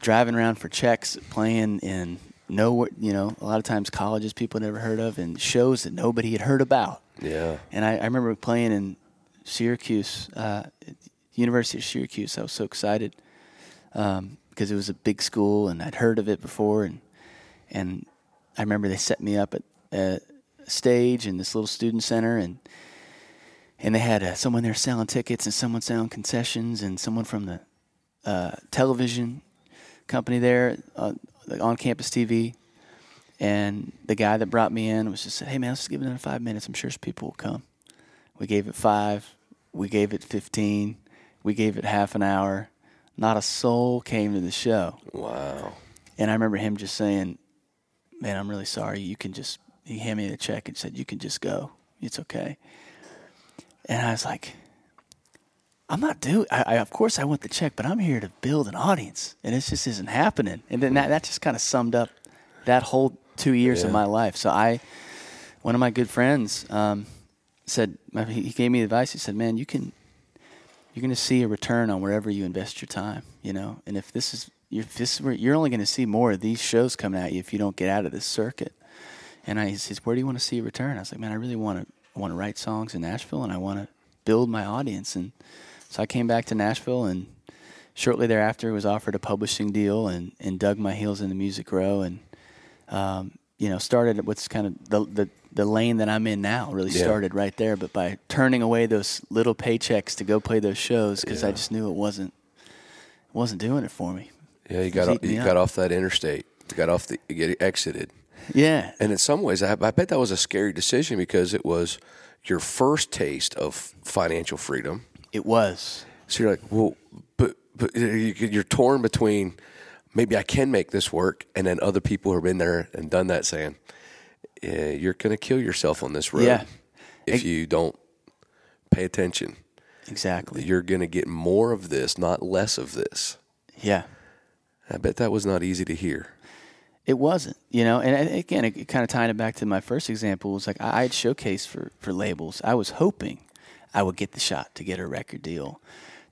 driving 0.01 0.36
around 0.36 0.55
for 0.55 0.70
checks, 0.70 1.18
playing 1.30 1.80
in 1.80 2.20
nowhere, 2.47 2.89
you 2.99 3.13
know, 3.13 3.36
a 3.41 3.45
lot 3.45 3.57
of 3.57 3.63
times 3.63 3.89
colleges 3.89 4.34
people 4.34 4.59
never 4.59 4.80
heard 4.80 4.99
of 4.99 5.18
and 5.18 5.39
shows 5.39 5.84
that 5.84 5.93
nobody 5.93 6.32
had 6.32 6.41
heard 6.41 6.61
about. 6.61 7.01
Yeah. 7.22 7.57
And 7.72 7.84
I, 7.86 7.97
I 7.97 8.03
remember 8.03 8.36
playing 8.36 8.72
in 8.72 8.97
Syracuse, 9.43 10.30
uh, 10.36 10.63
University 11.34 11.80
of 11.80 11.84
Syracuse. 11.84 12.38
I 12.38 12.41
was 12.41 12.51
so 12.51 12.63
excited 12.63 13.16
um, 13.93 14.38
because 14.49 14.72
it 14.72 14.76
was 14.76 14.89
a 14.89 14.93
big 14.93 15.22
school 15.22 15.70
and 15.70 15.82
I'd 15.82 15.95
heard 15.95 16.20
of 16.20 16.30
it 16.30 16.41
before. 16.41 16.84
And 16.84 17.01
and 17.72 18.05
I 18.57 18.61
remember 18.61 18.88
they 18.88 18.97
set 18.97 19.22
me 19.22 19.38
up 19.38 19.53
at 19.53 19.63
a 19.91 20.20
stage 20.66 21.28
in 21.28 21.38
this 21.38 21.55
little 21.55 21.68
student 21.68 22.03
center 22.03 22.38
and 22.38 22.59
and 23.80 23.93
they 23.93 23.99
had 23.99 24.23
uh, 24.23 24.34
someone 24.34 24.63
there 24.63 24.73
selling 24.73 25.07
tickets 25.07 25.45
and 25.45 25.53
someone 25.53 25.82
selling 25.82 26.09
concessions 26.09 26.82
and 26.82 26.99
someone 26.99 27.26
from 27.26 27.45
the 27.45 27.59
uh, 28.26 28.51
television 28.71 29.41
company 30.07 30.39
there 30.39 30.78
uh, 30.95 31.13
on 31.61 31.78
campus 31.78 32.09
TV. 32.09 32.55
And 33.39 33.91
the 34.05 34.15
guy 34.15 34.38
that 34.38 34.45
brought 34.45 34.71
me 34.71 34.89
in 34.89 35.11
was 35.11 35.23
just 35.23 35.38
said, 35.38 35.49
"Hey 35.49 35.57
man, 35.57 35.71
let's 35.71 35.82
just 35.82 35.89
give 35.89 36.01
it 36.01 36.05
another 36.05 36.19
five 36.19 36.41
minutes. 36.41 36.67
I'm 36.67 36.73
sure 36.73 36.89
some 36.89 36.99
people 36.99 37.30
will 37.30 37.36
come." 37.36 37.63
We 38.38 38.47
gave 38.47 38.67
it 38.67 38.76
five. 38.76 39.36
We 39.73 39.89
gave 39.89 40.13
it 40.13 40.23
fifteen. 40.23 40.97
We 41.43 41.53
gave 41.53 41.78
it 41.78 41.84
half 41.84 42.15
an 42.15 42.23
hour. 42.23 42.69
Not 43.17 43.36
a 43.38 43.41
soul 43.41 44.01
came 44.01 44.34
to 44.34 44.39
the 44.39 44.51
show. 44.51 44.99
Wow. 45.13 45.73
And 46.17 46.32
I 46.32 46.34
remember 46.34 46.57
him 46.57 46.78
just 46.78 46.95
saying, 46.95 47.38
"Man, 48.21 48.38
I'm 48.38 48.49
really 48.49 48.65
sorry. 48.65 49.01
You 49.01 49.17
can 49.17 49.34
just." 49.34 49.59
He 49.84 49.99
handed 49.99 50.23
me 50.23 50.30
the 50.30 50.38
check 50.38 50.69
and 50.69 50.78
said, 50.78 50.97
"You 50.97 51.03
can 51.03 51.19
just 51.19 51.41
go. 51.41 51.71
It's 52.01 52.19
okay." 52.19 52.57
And 53.88 54.05
I 54.05 54.11
was 54.11 54.25
like, 54.25 54.53
"I'm 55.89 55.99
not 55.99 56.19
doing. 56.19 56.47
I, 56.51 56.63
I 56.67 56.75
of 56.77 56.89
course 56.89 57.19
I 57.19 57.23
want 57.23 57.41
the 57.41 57.49
check, 57.49 57.73
but 57.75 57.86
I'm 57.86 57.99
here 57.99 58.19
to 58.19 58.29
build 58.41 58.67
an 58.67 58.75
audience, 58.75 59.36
and 59.43 59.53
it 59.53 59.61
just 59.61 59.88
isn't 59.88 60.07
happening." 60.07 60.63
And 60.69 60.81
then 60.81 60.95
that, 60.95 61.09
that 61.09 61.23
just 61.23 61.41
kind 61.41 61.55
of 61.55 61.61
summed 61.61 61.95
up 61.95 62.09
that 62.65 62.83
whole 62.83 63.17
two 63.38 63.53
years 63.53 63.83
of 63.83 63.91
my 63.91 64.05
life. 64.05 64.36
So 64.36 64.49
I, 64.49 64.79
one 65.61 65.75
of 65.75 65.79
my 65.79 65.91
good 65.91 66.09
friends, 66.09 66.65
um, 66.69 67.05
said 67.65 67.97
he 68.27 68.41
he 68.43 68.51
gave 68.51 68.71
me 68.71 68.81
advice. 68.81 69.11
He 69.11 69.19
said, 69.19 69.36
"Man, 69.36 69.57
you 69.57 69.65
can 69.65 69.91
you're 70.93 71.01
going 71.01 71.09
to 71.09 71.15
see 71.15 71.43
a 71.43 71.47
return 71.47 71.89
on 71.89 72.01
wherever 72.01 72.29
you 72.29 72.45
invest 72.45 72.81
your 72.81 72.88
time, 72.88 73.23
you 73.41 73.51
know. 73.51 73.81
And 73.86 73.97
if 73.97 74.11
this 74.11 74.33
is 74.33 74.49
if 74.71 74.95
this 74.95 75.19
you're 75.19 75.55
only 75.55 75.69
going 75.69 75.79
to 75.79 75.86
see 75.86 76.05
more 76.05 76.31
of 76.31 76.39
these 76.39 76.61
shows 76.61 76.95
coming 76.95 77.21
at 77.21 77.33
you 77.33 77.39
if 77.39 77.53
you 77.53 77.59
don't 77.59 77.75
get 77.75 77.89
out 77.89 78.05
of 78.05 78.11
this 78.11 78.25
circuit." 78.25 78.73
And 79.47 79.59
I 79.59 79.67
he 79.67 79.75
says, 79.75 80.03
"Where 80.03 80.15
do 80.15 80.19
you 80.19 80.25
want 80.25 80.39
to 80.39 80.43
see 80.43 80.59
a 80.59 80.63
return?" 80.63 80.97
I 80.97 81.01
was 81.01 81.11
like, 81.11 81.19
"Man, 81.19 81.31
I 81.31 81.36
really 81.36 81.55
want 81.55 81.86
to 81.86 81.93
I 82.16 82.20
want 82.20 82.32
to 82.32 82.36
write 82.38 82.57
songs 82.57 82.95
in 82.95 83.01
Nashville, 83.01 83.43
and 83.43 83.51
I 83.51 83.57
want 83.57 83.80
to 83.80 83.88
build 84.24 84.49
my 84.49 84.66
audience." 84.66 85.16
And 85.16 85.32
so 85.89 86.01
I 86.01 86.05
came 86.05 86.28
back 86.28 86.45
to 86.45 86.55
Nashville, 86.55 87.05
and 87.05 87.28
shortly 87.93 88.28
thereafter 88.28 88.72
was 88.72 88.86
offered 88.86 89.16
a 89.16 89.20
publishing 89.20 89.72
deal, 89.72 90.07
and 90.07 90.32
and 90.39 90.59
dug 90.59 90.78
my 90.78 90.93
heels 90.93 91.22
in 91.22 91.30
the 91.30 91.36
Music 91.36 91.72
Row, 91.72 92.01
and 92.01 92.20
um, 92.89 93.32
you 93.57 93.70
know 93.70 93.78
started 93.78 94.26
what's 94.26 94.47
kind 94.47 94.68
of 94.68 94.89
the 94.89 95.05
the 95.05 95.30
the 95.53 95.66
lane 95.66 95.97
that 95.97 96.09
I'm 96.09 96.28
in 96.28 96.41
now 96.41 96.70
really 96.72 96.91
Yeah. 96.91 97.03
started 97.03 97.34
right 97.34 97.55
there. 97.55 97.78
But 97.78 97.93
by 97.93 98.18
turning 98.28 98.61
away 98.61 98.86
those 98.88 99.22
little 99.30 99.55
paychecks 99.55 100.16
to 100.18 100.24
go 100.24 100.39
play 100.39 100.59
those 100.59 100.78
shows, 100.78 101.22
because 101.22 101.43
I 101.43 101.51
just 101.51 101.72
knew 101.72 101.88
it 101.89 101.95
wasn't 101.95 102.34
wasn't 103.34 103.61
doing 103.61 103.84
it 103.84 103.91
for 103.91 104.13
me. 104.13 104.32
Yeah, 104.70 104.82
you 104.82 104.91
got 104.91 105.09
off, 105.09 105.20
you 105.22 105.30
me 105.30 105.36
got 105.36 105.57
off 105.57 105.76
that 105.76 105.91
interstate. 105.91 106.45
You 106.70 106.78
got 106.78 106.89
off 106.89 107.07
the 107.07 107.20
you 107.30 107.36
get 107.36 107.61
exited. 107.61 108.09
Yeah, 108.53 108.91
And 108.99 109.11
in 109.11 109.17
some 109.17 109.41
ways, 109.41 109.63
I, 109.63 109.71
I 109.73 109.91
bet 109.91 110.09
that 110.09 110.19
was 110.19 110.31
a 110.31 110.37
scary 110.37 110.71
decision 110.73 111.17
because 111.17 111.53
it 111.53 111.65
was 111.65 111.97
your 112.45 112.59
first 112.59 113.11
taste 113.11 113.55
of 113.55 113.73
financial 114.03 114.57
freedom. 114.57 115.05
it 115.33 115.45
was. 115.45 116.05
So 116.27 116.43
you're 116.43 116.51
like, 116.51 116.61
well, 116.71 116.95
but 117.37 117.55
but 117.75 117.95
you- 117.95 118.33
you're 118.51 118.63
torn 118.63 119.01
between 119.01 119.53
maybe 120.13 120.37
I 120.37 120.43
can 120.43 120.71
make 120.71 120.91
this 120.91 121.11
work, 121.11 121.45
and 121.55 121.67
then 121.67 121.79
other 121.81 121.99
people 121.99 122.31
who've 122.33 122.43
been 122.43 122.57
there 122.57 122.87
and 122.93 123.09
done 123.09 123.27
that 123.27 123.45
saying, 123.45 123.75
yeah, 124.63 124.89
you're 124.91 125.13
going 125.13 125.31
to 125.35 125.37
kill 125.37 125.59
yourself 125.59 126.01
on 126.03 126.13
this 126.13 126.33
road 126.33 126.43
Yeah. 126.45 126.63
if 127.27 127.33
Ex- 127.35 127.43
you 127.43 127.65
don't 127.67 127.95
pay 128.91 129.03
attention. 129.03 129.57
Exactly. 130.07 130.63
You're 130.63 130.81
going 130.83 131.01
to 131.01 131.07
get 131.07 131.27
more 131.27 131.71
of 131.73 131.89
this, 131.89 132.17
not 132.17 132.41
less 132.41 132.77
of 132.77 132.93
this. 132.93 133.37
Yeah. 133.81 134.03
I 134.89 134.97
bet 134.97 135.15
that 135.17 135.31
was 135.31 135.45
not 135.45 135.63
easy 135.63 135.83
to 135.85 135.95
hear. 135.95 136.27
It 137.06 137.20
wasn't, 137.20 137.58
you 137.70 137.84
know, 137.84 137.99
and 137.99 138.30
again, 138.36 138.66
it, 138.66 138.88
kind 138.88 139.03
of 139.03 139.10
tying 139.10 139.30
it 139.30 139.38
back 139.38 139.56
to 139.58 139.66
my 139.66 139.80
first 139.80 140.10
example 140.10 140.53
was 140.53 140.66
like 140.66 140.82
I, 140.82 140.99
I 140.99 141.01
had 141.03 141.12
showcased 141.12 141.68
for 141.68 141.91
for 141.99 142.12
labels. 142.12 142.62
I 142.64 142.74
was 142.74 142.91
hoping 142.91 143.39
I 143.93 144.01
would 144.03 144.16
get 144.16 144.32
the 144.32 144.39
shot 144.39 144.74
to 144.76 144.84
get 144.84 144.99
a 144.99 145.06
record 145.08 145.41
deal, 145.41 145.80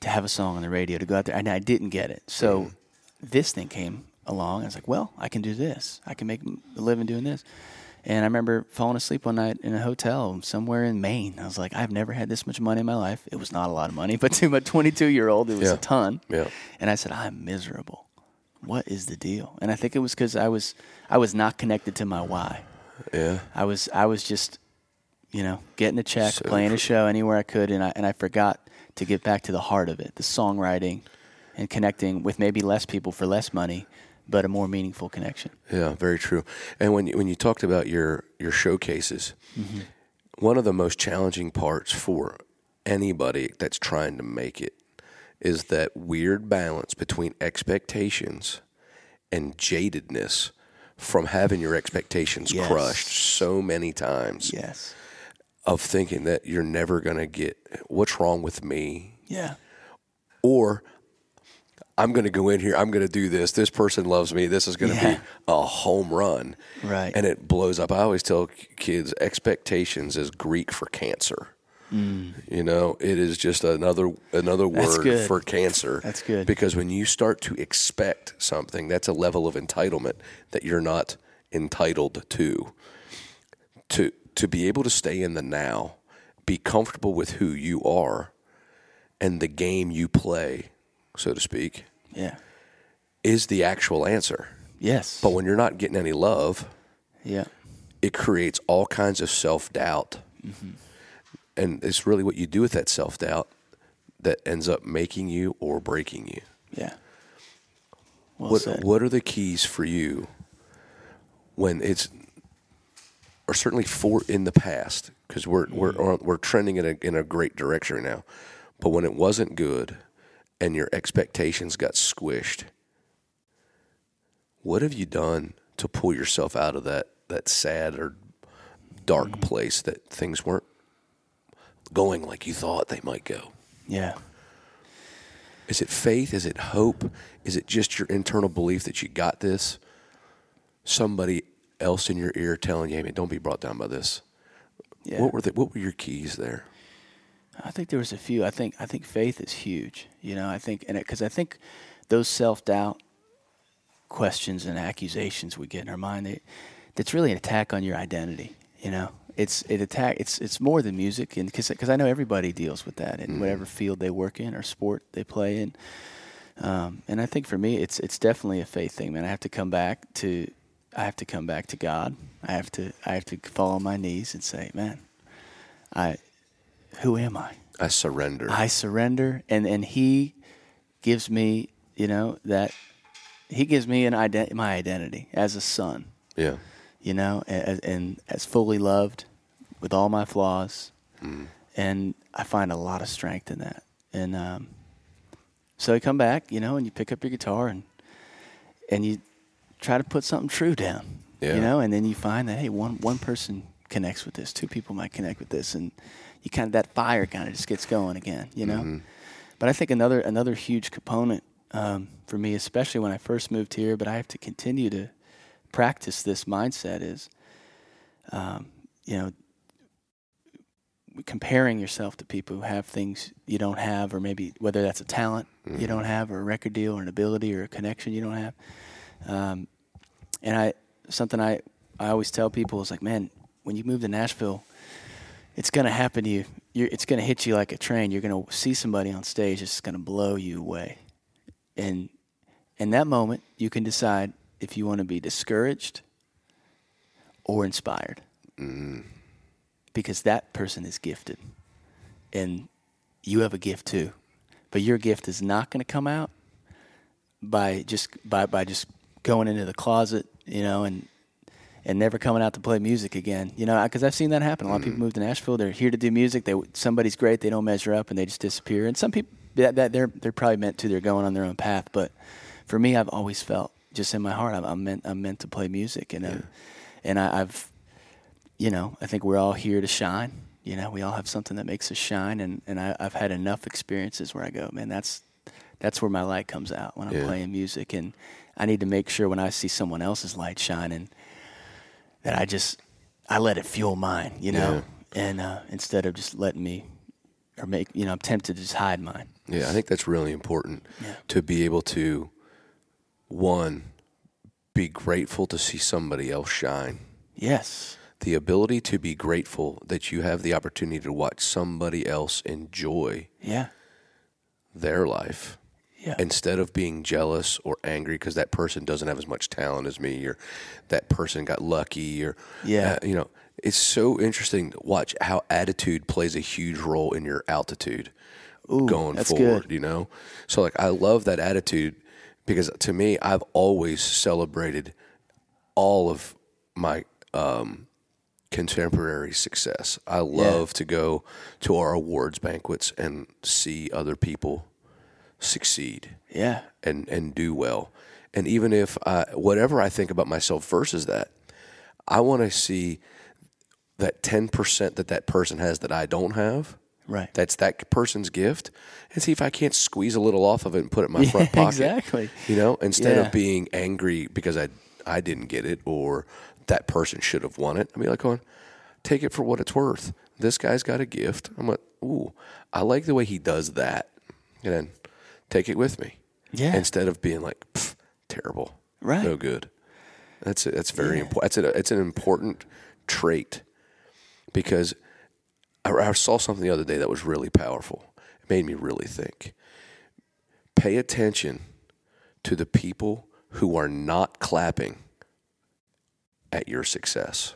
to 0.01 0.09
have 0.09 0.25
a 0.25 0.29
song 0.29 0.55
on 0.55 0.63
the 0.63 0.69
radio, 0.69 0.97
to 0.97 1.05
go 1.05 1.15
out 1.15 1.25
there, 1.25 1.35
and 1.35 1.47
I 1.47 1.59
didn't 1.59 1.89
get 1.89 2.09
it. 2.09 2.23
So 2.27 2.59
mm-hmm. 2.59 2.69
this 3.21 3.51
thing 3.51 3.67
came 3.67 4.05
along. 4.25 4.63
I 4.63 4.65
was 4.65 4.75
like, 4.75 4.87
well, 4.87 5.13
I 5.17 5.29
can 5.29 5.41
do 5.41 5.53
this. 5.53 6.01
I 6.05 6.13
can 6.13 6.27
make 6.27 6.41
a 6.43 6.81
living 6.81 7.05
doing 7.05 7.23
this. 7.23 7.43
And 8.05 8.19
I 8.19 8.23
remember 8.25 8.65
falling 8.69 8.97
asleep 8.97 9.25
one 9.25 9.35
night 9.35 9.59
in 9.63 9.73
a 9.73 9.79
hotel 9.81 10.37
somewhere 10.43 10.83
in 10.83 10.99
Maine. 10.99 11.35
I 11.39 11.45
was 11.45 11.57
like, 11.57 11.73
I've 11.73 11.91
never 11.91 12.11
had 12.11 12.27
this 12.27 12.45
much 12.45 12.59
money 12.59 12.81
in 12.81 12.85
my 12.85 12.95
life. 12.95 13.25
It 13.31 13.37
was 13.37 13.51
not 13.53 13.69
a 13.69 13.71
lot 13.71 13.89
of 13.89 13.95
money, 13.95 14.17
but 14.23 14.33
to 14.33 14.49
my 14.49 14.59
22 14.59 15.05
year 15.05 15.29
old, 15.29 15.49
it 15.49 15.57
was 15.57 15.69
Yeah. 15.69 15.75
a 15.75 15.77
ton. 15.77 16.19
Yeah. 16.29 16.49
And 16.79 16.89
I 16.89 16.95
said, 16.95 17.13
I'm 17.13 17.45
miserable. 17.45 18.02
What 18.65 18.87
is 18.87 19.07
the 19.07 19.15
deal? 19.17 19.57
And 19.61 19.71
I 19.71 19.75
think 19.75 19.95
it 19.95 19.99
was 19.99 20.13
because 20.15 20.35
I 20.35 20.47
was 20.47 20.75
I 21.09 21.17
was 21.17 21.35
not 21.35 21.57
connected 21.57 21.95
to 21.95 22.05
my 22.05 22.21
why. 22.21 22.61
Yeah. 23.13 23.39
I 23.55 23.65
was 23.65 23.89
I 23.93 24.05
was 24.05 24.23
just, 24.23 24.59
you 25.31 25.43
know, 25.43 25.59
getting 25.75 25.99
a 25.99 26.03
check, 26.03 26.33
So 26.33 26.45
playing 26.47 26.71
a 26.71 26.77
show 26.77 27.07
anywhere 27.07 27.37
I 27.37 27.43
could, 27.43 27.71
and 27.71 27.83
I 27.83 27.93
and 27.95 28.05
I 28.05 28.13
forgot 28.13 28.59
to 28.95 29.05
get 29.05 29.23
back 29.23 29.41
to 29.43 29.51
the 29.51 29.59
heart 29.59 29.89
of 29.89 29.99
it, 29.99 30.15
the 30.15 30.23
songwriting, 30.23 31.01
and 31.57 31.69
connecting 31.69 32.23
with 32.23 32.39
maybe 32.39 32.61
less 32.61 32.85
people 32.85 33.11
for 33.11 33.25
less 33.25 33.53
money, 33.53 33.85
but 34.27 34.45
a 34.45 34.47
more 34.47 34.67
meaningful 34.67 35.09
connection. 35.09 35.51
Yeah, 35.71 35.95
very 35.95 36.19
true. 36.19 36.43
And 36.79 36.93
when 36.93 37.07
you, 37.07 37.17
when 37.17 37.27
you 37.27 37.35
talked 37.35 37.63
about 37.63 37.87
your 37.87 38.23
your 38.39 38.51
showcases, 38.51 39.33
mm-hmm. 39.59 39.81
one 40.37 40.57
of 40.57 40.63
the 40.63 40.73
most 40.73 40.99
challenging 40.99 41.51
parts 41.51 41.91
for 41.91 42.37
anybody 42.85 43.51
that's 43.59 43.79
trying 43.79 44.17
to 44.17 44.23
make 44.23 44.61
it 44.61 44.73
is 45.43 45.65
that 45.65 45.95
weird 45.95 46.49
balance 46.49 46.93
between 46.93 47.35
expectations 47.41 48.61
and 49.31 49.57
jadedness 49.57 50.51
from 50.97 51.25
having 51.27 51.59
your 51.59 51.75
expectations 51.75 52.53
Yes. 52.53 52.67
crushed 52.67 53.07
so 53.07 53.61
many 53.61 53.91
times 53.93 54.51
Yes. 54.53 54.93
of 55.65 55.81
thinking 55.81 56.23
that 56.25 56.45
you're 56.45 56.63
never 56.63 57.01
going 57.01 57.17
to 57.17 57.27
get 57.27 57.57
what's 57.87 58.19
wrong 58.19 58.41
with 58.41 58.63
me 58.63 59.17
Yeah. 59.25 59.55
or 60.41 60.83
I'm 61.97 62.11
going 62.11 62.23
to 62.25 62.31
go 62.31 62.49
in 62.49 62.59
here. 62.59 62.75
I'm 62.75 62.89
going 62.89 63.05
to 63.05 63.11
do 63.11 63.29
this. 63.29 63.51
This 63.51 63.69
person 63.69 64.05
loves 64.05 64.33
me. 64.33 64.47
This 64.47 64.67
is 64.67 64.77
going 64.77 64.91
to 64.93 64.97
Yeah. 64.97 65.15
be 65.15 65.21
a 65.47 65.61
home 65.61 66.09
run. 66.11 66.55
Right. 66.83 67.11
And 67.15 67.23
it 67.25 67.47
blows 67.47 67.79
up. 67.79 67.91
I 67.91 67.99
always 68.01 68.23
tell 68.23 68.47
kids 68.77 69.13
expectations 69.21 70.17
is 70.17 70.31
Greek 70.31 70.71
for 70.71 70.87
cancer. 70.87 71.49
You 71.93 72.63
know, 72.63 72.97
it 72.99 73.19
is 73.19 73.37
just 73.37 73.63
another 73.63 74.11
another 74.31 74.65
Mm. 74.65 75.05
Word 75.05 75.27
for 75.27 75.39
cancer. 75.39 75.99
That's 76.03 76.23
good. 76.23 76.47
Because 76.47 76.75
when 76.75 76.89
you 76.89 77.05
start 77.05 77.39
to 77.41 77.53
expect 77.55 78.33
something, 78.39 78.87
that's 78.87 79.07
a 79.07 79.13
level 79.13 79.45
of 79.47 79.53
entitlement 79.55 80.13
that 80.51 80.63
you're 80.63 80.81
not 80.81 81.17
entitled 81.51 82.23
to. 82.29 82.73
To 83.89 84.11
to 84.35 84.47
be 84.47 84.67
able 84.67 84.81
to 84.83 84.89
stay 84.89 85.21
in 85.21 85.35
the 85.35 85.43
now, 85.43 85.95
be 86.47 86.57
comfortable 86.57 87.13
with 87.13 87.33
who 87.33 87.47
you 87.49 87.83
are 87.83 88.31
and 89.21 89.39
the 89.39 89.47
game 89.47 89.91
you 89.91 90.07
play, 90.07 90.69
so 91.15 91.33
to 91.35 91.39
speak, 91.39 91.85
Yeah. 92.11 92.35
is 93.23 93.45
the 93.47 93.63
actual 93.63 94.07
answer. 94.07 94.47
Yes. 94.79 95.19
But 95.21 95.29
when 95.33 95.45
you're 95.45 95.55
not 95.55 95.77
getting 95.77 95.95
any 95.95 96.11
love, 96.13 96.67
yeah. 97.23 97.45
it 98.01 98.13
creates 98.13 98.59
all 98.65 98.87
kinds 98.87 99.21
of 99.21 99.29
self 99.29 99.71
doubt 99.71 100.17
and 101.57 101.83
it's 101.83 102.05
really 102.07 102.23
what 102.23 102.35
you 102.35 102.47
do 102.47 102.61
with 102.61 102.71
that 102.73 102.89
self 102.89 103.17
doubt 103.17 103.47
that 104.19 104.39
ends 104.45 104.69
up 104.69 104.83
making 104.85 105.27
you 105.29 105.55
or 105.59 105.79
breaking 105.79 106.27
you. 106.27 106.41
Yeah. 106.71 106.93
Well 108.37 108.51
what 108.51 108.61
said. 108.61 108.83
what 108.83 109.01
are 109.03 109.09
the 109.09 109.21
keys 109.21 109.63
for 109.65 109.83
you 109.85 110.27
when 111.55 111.81
it's 111.81 112.09
or 113.47 113.53
certainly 113.53 113.83
for 113.83 114.21
in 114.27 114.43
the 114.45 114.51
past 114.51 115.11
because 115.27 115.45
we're 115.45 115.67
we're 115.69 115.93
Mm-hmm. 115.93 116.25
we're 116.25 116.37
trending 116.37 116.77
in 116.77 116.85
a 116.85 116.97
in 117.01 117.15
a 117.15 117.23
great 117.23 117.55
direction 117.55 118.01
now 118.03 118.23
but 118.79 118.89
when 118.89 119.05
it 119.05 119.13
wasn't 119.13 119.55
good 119.55 119.97
and 120.59 120.75
your 120.75 120.89
expectations 120.91 121.75
got 121.75 121.93
squished 121.93 122.63
what 124.63 124.81
have 124.81 124.93
you 124.93 125.05
done 125.05 125.53
to 125.77 125.87
pull 125.87 126.13
yourself 126.13 126.55
out 126.55 126.75
of 126.75 126.83
that 126.85 127.07
that 127.27 127.47
sad 127.47 127.95
or 127.99 128.15
dark 129.05 129.27
Mm-hmm. 129.29 129.41
place 129.41 129.81
that 129.83 130.03
things 130.09 130.45
weren't 130.45 130.63
going 131.91 132.23
like 132.23 132.47
you 132.47 132.53
thought 132.53 132.87
they 132.87 132.99
might 133.03 133.23
go 133.25 133.51
Yeah. 133.87 134.15
is 135.67 135.81
it 135.81 135.89
faith? 135.89 136.33
Is 136.33 136.45
it 136.45 136.57
hope? 136.57 137.11
Is 137.43 137.55
it 137.57 137.67
just 137.67 137.97
your 137.99 138.07
internal 138.07 138.49
belief 138.49 138.83
that 138.83 139.01
you 139.01 139.07
got 139.09 139.39
this? 139.39 139.79
Somebody 140.85 141.43
else 141.79 142.09
in 142.09 142.17
your 142.17 142.31
ear 142.35 142.57
telling 142.57 142.89
you, 142.89 142.97
"Hey, 142.97 143.03
man, 143.03 143.13
don't 143.13 143.29
be 143.29 143.37
brought 143.37 143.61
down 143.61 143.77
by 143.77 143.87
this." 143.87 144.21
Yeah. 145.03 145.21
What 145.21 145.33
were 145.33 145.41
the, 145.41 145.51
What 145.53 145.73
were 145.73 145.79
your 145.79 145.91
keys 145.93 146.35
there? 146.35 146.65
I 147.63 147.71
think 147.71 147.89
there 147.89 147.99
was 147.99 148.11
a 148.11 148.17
few. 148.17 148.43
I 148.43 148.49
think 148.49 148.75
I 148.79 148.85
think 148.85 149.05
faith 149.05 149.39
is 149.39 149.51
huge. 149.51 150.07
You 150.21 150.35
know, 150.35 150.49
I 150.49 150.57
think 150.57 150.85
and 150.87 150.97
because 150.97 151.21
I 151.21 151.29
think 151.29 151.57
those 152.09 152.27
self 152.27 152.65
doubt 152.65 153.01
questions 154.09 154.65
and 154.65 154.77
accusations 154.77 155.57
we 155.57 155.67
get 155.67 155.81
in 155.83 155.89
our 155.89 155.97
mind, 155.97 156.25
they, 156.25 156.39
that's 156.95 157.13
really 157.13 157.31
an 157.31 157.37
attack 157.37 157.73
on 157.73 157.83
your 157.83 157.95
identity. 157.95 158.55
You 158.81 158.91
know, 158.91 159.09
it's 159.37 159.63
it 159.63 159.81
attack. 159.81 160.17
It's 160.19 160.39
it's 160.39 160.59
more 160.59 160.81
than 160.81 160.95
music, 160.95 161.37
and 161.37 161.51
because 161.51 161.89
I 161.89 161.95
know 161.95 162.05
everybody 162.05 162.51
deals 162.51 162.85
with 162.85 162.95
that 162.97 163.19
in 163.19 163.39
whatever 163.39 163.65
field 163.65 163.99
they 163.99 164.09
work 164.09 164.39
in 164.39 164.53
or 164.55 164.63
sport 164.63 165.03
they 165.13 165.23
play 165.23 165.61
in. 165.61 165.75
Um, 166.61 167.01
and 167.07 167.19
I 167.19 167.25
think 167.25 167.47
for 167.47 167.57
me, 167.57 167.77
it's 167.77 167.99
it's 167.99 168.19
definitely 168.19 168.61
a 168.61 168.65
faith 168.65 168.93
thing, 168.93 169.13
man. 169.13 169.25
I 169.25 169.27
have 169.29 169.39
to 169.41 169.49
come 169.49 169.69
back 169.69 170.13
to 170.15 170.49
I 170.95 171.03
have 171.03 171.15
to 171.17 171.25
come 171.25 171.47
back 171.47 171.67
to 171.67 171.77
God. 171.77 172.15
I 172.43 172.51
have 172.51 172.71
to 172.73 172.93
I 173.05 173.13
have 173.13 173.25
to 173.25 173.37
fall 173.37 173.71
on 173.71 173.83
my 173.83 173.97
knees 173.97 174.33
and 174.33 174.43
say, 174.43 174.69
man, 174.73 174.99
I 175.95 176.17
who 177.01 177.17
am 177.17 177.35
I? 177.35 177.55
I 177.79 177.87
surrender. 177.87 178.47
I 178.51 178.67
surrender, 178.67 179.41
and 179.49 179.65
and 179.65 179.83
He 179.83 180.35
gives 181.01 181.29
me, 181.29 181.69
you 181.95 182.07
know, 182.07 182.37
that 182.45 182.71
He 183.49 183.65
gives 183.65 183.87
me 183.87 184.05
an 184.05 184.13
ident- 184.13 184.53
my 184.53 184.75
identity 184.75 185.29
as 185.33 185.55
a 185.55 185.61
son, 185.61 186.05
yeah, 186.35 186.57
you 187.03 187.13
know, 187.13 187.43
and, 187.47 187.83
and 187.83 188.19
as 188.29 188.45
fully 188.45 188.77
loved 188.79 189.25
with 189.81 189.93
all 189.93 190.09
my 190.09 190.25
flaws, 190.25 190.91
and 191.77 192.13
I 192.33 192.43
find 192.43 192.71
a 192.71 192.75
lot 192.75 193.01
of 193.01 193.07
strength 193.07 193.51
in 193.51 193.59
that. 193.59 193.83
And 194.11 194.35
um, 194.35 194.67
so 195.77 195.93
I 195.93 195.99
come 195.99 196.17
back, 196.17 196.51
you 196.51 196.59
know, 196.59 196.75
and 196.77 196.85
you 196.85 196.91
pick 196.91 197.11
up 197.11 197.23
your 197.23 197.31
guitar 197.31 197.67
and 197.67 197.83
and 198.89 199.05
you 199.05 199.19
try 199.79 199.97
to 199.97 200.03
put 200.03 200.23
something 200.23 200.49
true 200.49 200.75
down, 200.75 201.05
Yeah. 201.41 201.55
you 201.55 201.61
know, 201.61 201.79
and 201.79 201.91
then 201.93 202.05
you 202.05 202.15
find 202.15 202.47
that 202.49 202.59
hey, 202.59 202.69
one 202.69 202.97
one 203.01 203.17
person 203.17 203.63
connects 203.89 204.25
with 204.25 204.33
this, 204.33 204.51
two 204.53 204.67
people 204.67 204.95
might 204.95 205.11
connect 205.13 205.39
with 205.39 205.49
this, 205.49 205.75
and 205.75 205.91
you 206.41 206.49
kind 206.51 206.67
of 206.67 206.73
that 206.73 206.93
fire 206.93 207.25
kind 207.25 207.47
of 207.47 207.53
just 207.53 207.67
gets 207.67 207.85
going 207.85 208.17
again, 208.17 208.49
you 208.55 208.65
know. 208.65 209.01
But 209.59 209.69
I 209.69 209.73
think 209.73 209.91
another 209.91 210.19
another 210.19 210.55
huge 210.55 210.91
component 210.91 211.43
um, 211.71 212.07
for 212.27 212.37
me, 212.37 212.53
especially 212.55 212.99
when 212.99 213.11
I 213.11 213.17
first 213.17 213.49
moved 213.51 213.73
here, 213.75 213.95
but 213.97 214.07
I 214.07 214.15
have 214.15 214.27
to 214.29 214.37
continue 214.37 214.89
to 214.89 215.09
practice 215.73 216.23
this 216.23 216.45
mindset 216.45 217.01
is, 217.01 217.29
um, 218.31 218.67
you 219.03 219.17
know, 219.17 219.31
comparing 221.25 221.79
yourself 221.79 222.15
to 222.17 222.25
people 222.25 222.55
who 222.55 222.61
have 222.61 222.85
things 222.85 223.33
you 223.45 223.57
don't 223.57 223.77
have, 223.77 224.13
or 224.13 224.21
maybe 224.21 224.53
whether 224.59 224.81
that's 224.81 225.01
a 225.01 225.05
talent 225.05 225.47
you 225.77 225.85
don't 225.85 226.05
have, 226.05 226.31
or 226.31 226.39
a 226.39 226.43
record 226.43 226.71
deal, 226.71 226.97
or 226.97 227.01
an 227.01 227.09
ability, 227.09 227.53
or 227.53 227.63
a 227.63 227.67
connection 227.67 228.13
you 228.13 228.21
don't 228.21 228.33
have. 228.37 228.53
Um, 229.27 229.67
and 230.41 230.55
I 230.57 230.73
something 231.09 231.39
I 231.39 231.59
I 231.99 232.09
always 232.09 232.31
tell 232.31 232.49
people 232.49 232.81
is 232.81 232.89
like, 232.89 233.01
man, 233.01 233.29
when 233.63 233.75
you 233.75 233.83
move 233.83 234.01
to 234.01 234.07
Nashville, 234.07 234.63
it's 235.55 235.69
gonna 235.69 235.91
happen 235.91 236.23
to 236.23 236.29
you. 236.29 236.45
You're, 236.73 236.89
it's 236.91 237.05
gonna 237.05 237.21
hit 237.21 237.45
you 237.45 237.55
like 237.55 237.71
a 237.71 237.77
train. 237.77 238.11
You're 238.11 238.21
gonna 238.21 238.43
see 238.49 238.73
somebody 238.73 239.11
on 239.11 239.23
stage. 239.23 239.61
It's 239.61 239.81
gonna 239.81 239.99
blow 239.99 240.35
you 240.35 240.59
away, 240.59 240.99
and 241.75 242.09
in 242.77 242.91
that 242.91 243.07
moment, 243.07 243.43
you 243.57 243.69
can 243.69 243.83
decide 243.83 244.33
if 244.63 244.77
you 244.77 244.85
want 244.85 244.99
to 244.99 245.03
be 245.03 245.19
discouraged 245.19 246.01
or 247.43 247.65
inspired, 247.65 248.21
mm. 248.57 249.03
because 249.93 250.21
that 250.21 250.53
person 250.53 250.85
is 250.85 250.97
gifted, 250.97 251.37
and 252.31 252.69
you 253.23 253.41
have 253.41 253.53
a 253.53 253.57
gift 253.57 253.85
too. 253.85 254.13
But 254.71 254.81
your 254.81 254.97
gift 254.97 255.27
is 255.27 255.41
not 255.41 255.69
going 255.69 255.81
to 255.81 255.85
come 255.85 256.07
out 256.07 256.31
by 257.41 257.83
just 257.85 258.07
by 258.27 258.45
by 258.45 258.63
just 258.63 258.87
going 259.23 259.47
into 259.47 259.65
the 259.65 259.73
closet, 259.73 260.25
you 260.45 260.63
know, 260.63 260.85
and 260.85 261.07
and 261.85 261.99
never 261.99 262.17
coming 262.17 262.41
out 262.41 262.53
to 262.53 262.59
play 262.59 262.79
music 262.79 263.15
again. 263.15 263.51
You 263.57 263.65
know, 263.65 263.83
because 263.83 264.03
I've 264.03 264.15
seen 264.15 264.29
that 264.29 264.41
happen. 264.41 264.67
A 264.67 264.69
lot 264.69 264.77
of 264.77 264.83
people 264.83 264.97
mm. 264.97 265.01
move 265.01 265.13
to 265.13 265.19
Nashville. 265.19 265.57
They're 265.57 265.71
here 265.71 265.91
to 265.91 265.97
do 265.97 266.09
music. 266.09 266.45
They 266.45 266.55
somebody's 266.73 267.15
great. 267.15 267.41
They 267.41 267.49
don't 267.49 267.65
measure 267.65 267.93
up, 267.93 268.09
and 268.09 268.17
they 268.17 268.25
just 268.25 268.41
disappear. 268.41 268.87
And 268.87 268.97
some 268.97 269.11
people 269.11 269.31
that, 269.55 269.75
that 269.75 269.91
they're 269.91 270.07
they're 270.07 270.31
probably 270.31 270.57
meant 270.57 270.77
to. 270.79 270.87
They're 270.87 271.01
going 271.01 271.25
on 271.25 271.33
their 271.33 271.43
own 271.43 271.55
path. 271.55 271.89
But 271.91 272.11
for 272.65 272.79
me, 272.79 272.95
I've 272.95 273.09
always 273.09 273.43
felt 273.43 273.71
just 273.93 274.13
in 274.13 274.21
my 274.21 274.31
heart, 274.31 274.55
I'm, 274.55 274.65
I'm 274.65 274.83
meant 274.83 275.01
I'm 275.05 275.21
meant 275.21 275.39
to 275.39 275.47
play 275.47 275.67
music, 275.67 276.13
and 276.13 276.25
uh, 276.25 276.37
and 277.03 277.19
I, 277.19 277.41
I've 277.41 277.69
you 278.57 278.69
know 278.71 278.97
I 279.01 279.05
think 279.07 279.23
we're 279.23 279.37
all 279.37 279.53
here 279.53 279.81
to 279.81 279.87
shine. 279.87 280.31
You 280.63 280.77
know, 280.77 280.89
we 280.89 281.01
all 281.01 281.11
have 281.11 281.27
something 281.27 281.57
that 281.57 281.65
makes 281.65 281.91
us 281.91 281.97
shine, 281.97 282.39
and 282.39 282.61
and 282.67 282.79
I, 282.79 282.95
I've 282.99 283.13
had 283.13 283.31
enough 283.31 283.67
experiences 283.67 284.33
where 284.33 284.43
I 284.43 284.49
go, 284.49 284.69
man, 284.73 284.89
that's 284.89 285.21
that's 285.79 286.01
where 286.01 286.09
my 286.09 286.23
light 286.23 286.47
comes 286.47 286.71
out 286.71 286.97
when 286.97 287.07
I'm 287.07 287.15
Yeah. 287.15 287.25
playing 287.25 287.51
music, 287.51 287.93
and 287.93 288.13
I 288.57 288.65
need 288.65 288.79
to 288.79 288.85
make 288.85 289.09
sure 289.09 289.27
when 289.27 289.39
I 289.39 289.49
see 289.49 289.67
someone 289.67 290.01
else's 290.01 290.37
light 290.37 290.59
shining 290.59 291.09
that 292.23 292.37
I 292.39 292.45
just 292.45 292.81
I 293.29 293.39
let 293.39 293.57
it 293.57 293.65
fuel 293.65 293.95
mine, 293.95 294.33
you 294.39 294.51
know, 294.51 294.83
and 295.13 295.39
uh, 295.41 295.59
instead 295.69 296.05
of 296.05 296.13
just 296.13 296.35
letting 296.35 296.63
me 296.63 296.85
or 297.57 297.65
make 297.67 297.89
you 297.93 298.05
know 298.05 298.13
I'm 298.13 298.19
tempted 298.19 298.55
to 298.55 298.61
just 298.61 298.75
hide 298.75 298.99
mine. 299.01 299.27
yeah. 299.47 299.69
I 299.69 299.73
think 299.73 299.87
that's 299.87 300.07
really 300.07 300.31
important 300.31 300.85
Yeah. 301.03 301.15
to 301.27 301.41
be 301.41 301.65
able 301.65 301.81
to 301.81 302.29
one 303.33 303.83
be 304.73 304.87
grateful 304.87 305.45
to 305.47 305.57
see 305.57 305.77
somebody 305.77 306.31
else 306.31 306.49
shine. 306.49 306.99
Yes, 307.35 307.97
The 308.21 308.33
ability 308.35 308.79
to 308.81 308.97
be 308.99 309.15
grateful 309.15 309.81
that 309.85 310.11
you 310.11 310.21
have 310.21 310.41
the 310.43 310.53
opportunity 310.53 310.99
to 311.01 311.11
watch 311.11 311.41
somebody 311.41 312.07
else 312.07 312.41
enjoy 312.45 313.27
yeah, 313.41 313.67
their 314.73 315.05
life 315.07 315.57
yeah, 315.99 316.15
instead 316.19 316.59
of 316.59 316.73
being 316.73 317.03
jealous 317.03 317.59
or 317.63 317.77
angry 317.83 318.15
because 318.15 318.35
that 318.35 318.51
person 318.51 318.85
doesn't 318.85 319.07
have 319.07 319.17
as 319.17 319.27
much 319.27 319.49
talent 319.49 319.87
as 319.87 319.99
me 319.99 320.25
or 320.25 320.37
that 320.89 321.09
person 321.09 321.43
got 321.45 321.61
lucky 321.61 322.23
or 322.23 322.35
Yeah. 322.63 322.99
uh, 323.01 323.05
you 323.05 323.15
know 323.15 323.29
it's 323.63 323.77
so 323.77 324.19
interesting 324.19 324.71
to 324.71 324.79
watch 324.83 325.15
how 325.21 325.43
attitude 325.49 326.07
plays 326.07 326.35
a 326.35 326.39
huge 326.41 326.77
role 326.79 327.13
in 327.13 327.23
your 327.25 327.43
altitude 327.47 328.11
going 328.67 329.17
forward 329.17 329.63
good. 329.63 329.71
you 329.71 329.79
know 329.79 330.07
so 330.47 330.61
like 330.61 330.77
i 330.79 330.87
love 330.87 331.25
that 331.25 331.39
attitude 331.39 331.95
because 332.45 332.69
to 332.79 332.93
me 332.93 333.17
i've 333.19 333.43
always 333.53 334.01
celebrated 334.01 334.93
all 335.75 336.09
of 336.09 336.35
my 336.75 337.03
um, 337.33 337.87
contemporary 338.51 339.33
success. 339.33 339.97
I 340.05 340.19
love 340.19 340.73
to 340.73 340.85
go 340.85 341.23
to 341.61 341.75
our 341.75 341.93
awards 341.93 342.37
banquets 342.37 342.91
and 342.97 343.25
see 343.41 343.89
other 343.91 344.15
people 344.15 344.67
succeed 345.39 346.15
yeah, 346.29 346.61
and 346.83 347.07
and 347.09 347.35
do 347.35 347.53
well. 347.53 347.91
And 348.33 348.47
even 348.47 348.73
if 348.73 348.97
I, 349.05 349.25
whatever 349.33 349.79
I 349.81 349.89
think 349.89 350.09
about 350.09 350.27
myself 350.27 350.67
versus 350.67 351.05
that, 351.05 351.29
I 352.07 352.21
want 352.21 352.41
to 352.41 352.49
see 352.49 352.99
that 353.97 354.23
ten 354.23 354.47
percent 354.47 354.95
that 354.95 355.09
that 355.09 355.27
person 355.27 355.59
has 355.59 355.79
that 355.79 355.91
I 355.91 356.05
don't 356.05 356.31
have. 356.31 356.77
Right. 357.07 357.33
That's 357.33 357.55
that 357.57 357.89
person's 357.89 358.29
gift, 358.29 358.71
and 359.13 359.21
see 359.21 359.31
if 359.31 359.41
I 359.41 359.49
can't 359.49 359.73
squeeze 359.73 360.15
a 360.15 360.19
little 360.19 360.43
off 360.45 360.65
of 360.65 360.75
it 360.75 360.79
and 360.79 360.91
put 360.91 361.03
it 361.03 361.07
in 361.07 361.13
my 361.13 361.25
front 361.31 361.51
pocket. 361.51 361.67
exactly. 361.69 362.29
You 362.47 362.55
know, 362.55 362.75
instead 362.75 363.17
Yeah. 363.17 363.25
of 363.25 363.31
being 363.31 363.67
angry 363.73 364.27
because 364.27 364.57
I 364.57 364.69
I 365.05 365.19
didn't 365.21 365.47
get 365.47 365.65
it 365.65 365.81
or 365.85 366.25
that 366.67 366.87
person 366.87 367.19
should 367.19 367.43
have 367.43 367.57
won 367.57 367.75
it. 367.77 367.89
I 367.95 367.99
mean, 367.99 368.09
like, 368.09 368.19
going, 368.19 368.39
take 369.03 369.21
it 369.21 369.33
for 369.33 369.43
what 369.43 369.59
it's 369.59 369.75
worth. 369.75 370.13
This 370.39 370.57
guy's 370.57 370.81
got 370.81 371.01
a 371.01 371.05
gift. 371.05 371.49
I'm 371.57 371.67
like, 371.67 371.81
ooh, 372.03 372.31
I 372.71 372.81
like 372.83 373.05
the 373.05 373.13
way 373.13 373.25
he 373.25 373.37
does 373.37 373.73
that, 373.73 374.09
and 374.63 374.73
then 374.73 374.89
take 375.49 375.67
it 375.67 375.77
with 375.77 375.99
me. 375.99 376.19
Yeah. 376.53 376.75
Instead 376.75 377.07
of 377.09 377.21
being 377.21 377.41
like, 377.41 377.65
terrible, 378.29 378.79
Right. 379.01 379.23
no 379.23 379.35
good. 379.35 379.69
That's 380.41 380.65
it. 380.67 380.73
that's 380.75 380.91
very 380.91 381.17
Yeah. 381.17 381.23
important. 381.23 381.53
That's 381.53 381.57
a, 381.57 381.77
it's 381.77 381.91
an 381.91 381.99
important 381.99 382.63
trait 383.07 383.61
because 384.53 384.93
I, 385.85 385.91
I 385.91 386.11
saw 386.13 386.37
something 386.37 386.63
the 386.63 386.69
other 386.69 386.83
day 386.83 386.97
that 386.97 387.09
was 387.09 387.25
really 387.25 387.49
powerful. 387.49 388.13
It 388.41 388.49
made 388.49 388.65
me 388.65 388.73
really 388.73 389.07
think. 389.07 389.53
Pay 390.75 390.97
attention 390.97 391.61
to 392.43 392.55
the 392.55 392.65
people 392.65 393.27
who 393.49 393.75
are 393.75 393.87
not 393.87 394.39
clapping 394.39 394.97
at 396.51 396.67
your 396.67 396.83
success. 396.83 397.55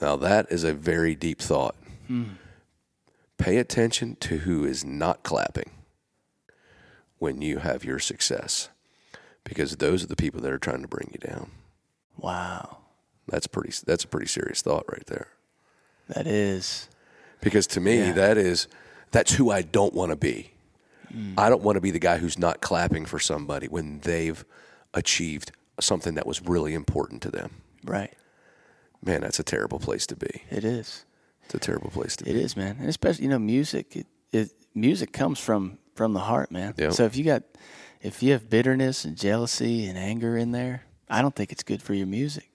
Now, 0.00 0.16
that 0.16 0.50
is 0.50 0.64
a 0.64 0.72
very 0.72 1.14
deep 1.14 1.40
thought. 1.40 1.76
Hmm. 2.06 2.24
Pay 3.38 3.58
attention 3.58 4.16
to 4.20 4.38
who 4.38 4.64
is 4.64 4.84
not 4.84 5.22
clapping 5.22 5.70
when 7.18 7.42
you 7.42 7.58
have 7.58 7.84
your 7.84 7.98
success, 7.98 8.70
because 9.44 9.76
those 9.76 10.02
are 10.02 10.06
the 10.06 10.16
people 10.16 10.40
that 10.40 10.52
are 10.52 10.58
trying 10.58 10.82
to 10.82 10.88
bring 10.88 11.10
you 11.12 11.18
down. 11.18 11.50
Wow. 12.16 12.78
That's 13.28 13.46
pretty. 13.46 13.72
That's 13.86 14.04
a 14.04 14.08
pretty 14.08 14.26
serious 14.26 14.62
thought 14.62 14.84
right 14.90 15.06
there. 15.06 15.28
That 16.14 16.26
is. 16.26 16.88
Because 17.40 17.66
to 17.68 17.80
me, 17.80 17.98
Yeah. 17.98 18.12
that 18.12 18.36
is 18.36 18.68
that's 19.10 19.32
who 19.32 19.50
I 19.50 19.62
don't 19.62 19.94
want 19.94 20.10
to 20.10 20.16
be. 20.16 20.52
Mm. 21.12 21.34
I 21.36 21.48
don't 21.48 21.62
want 21.62 21.76
to 21.76 21.80
be 21.80 21.90
the 21.90 21.98
guy 21.98 22.18
who's 22.18 22.38
not 22.38 22.60
clapping 22.60 23.04
for 23.06 23.18
somebody 23.18 23.66
when 23.66 24.00
they've 24.00 24.44
achieved 24.94 25.50
something 25.80 26.14
that 26.14 26.26
was 26.26 26.42
really 26.42 26.74
important 26.74 27.22
to 27.22 27.30
them. 27.30 27.62
Right. 27.84 28.12
Man, 29.04 29.22
that's 29.22 29.40
a 29.40 29.42
terrible 29.42 29.78
place 29.78 30.06
to 30.08 30.16
be. 30.16 30.42
It 30.50 30.64
is. 30.64 31.04
It's 31.44 31.54
a 31.54 31.58
terrible 31.58 31.90
place 31.90 32.14
to 32.16 32.28
It 32.28 32.34
be. 32.34 32.40
is, 32.42 32.56
man. 32.56 32.76
And 32.78 32.88
especially, 32.88 33.24
you 33.24 33.30
know, 33.30 33.38
music. 33.38 33.96
It, 33.96 34.06
it 34.32 34.50
music 34.74 35.12
comes 35.12 35.38
from 35.40 35.78
from 35.94 36.12
the 36.12 36.20
heart, 36.20 36.50
man. 36.52 36.74
Yeah. 36.76 36.90
So 36.90 37.04
if 37.04 37.16
you 37.16 37.24
got 37.24 37.42
if 38.02 38.22
you 38.22 38.32
have 38.32 38.48
bitterness 38.50 39.04
and 39.04 39.16
jealousy 39.16 39.86
and 39.86 39.96
anger 39.98 40.36
in 40.36 40.52
there, 40.52 40.84
I 41.08 41.22
don't 41.22 41.34
think 41.34 41.50
it's 41.52 41.62
good 41.62 41.82
for 41.82 41.94
your 41.94 42.06
music. 42.06 42.49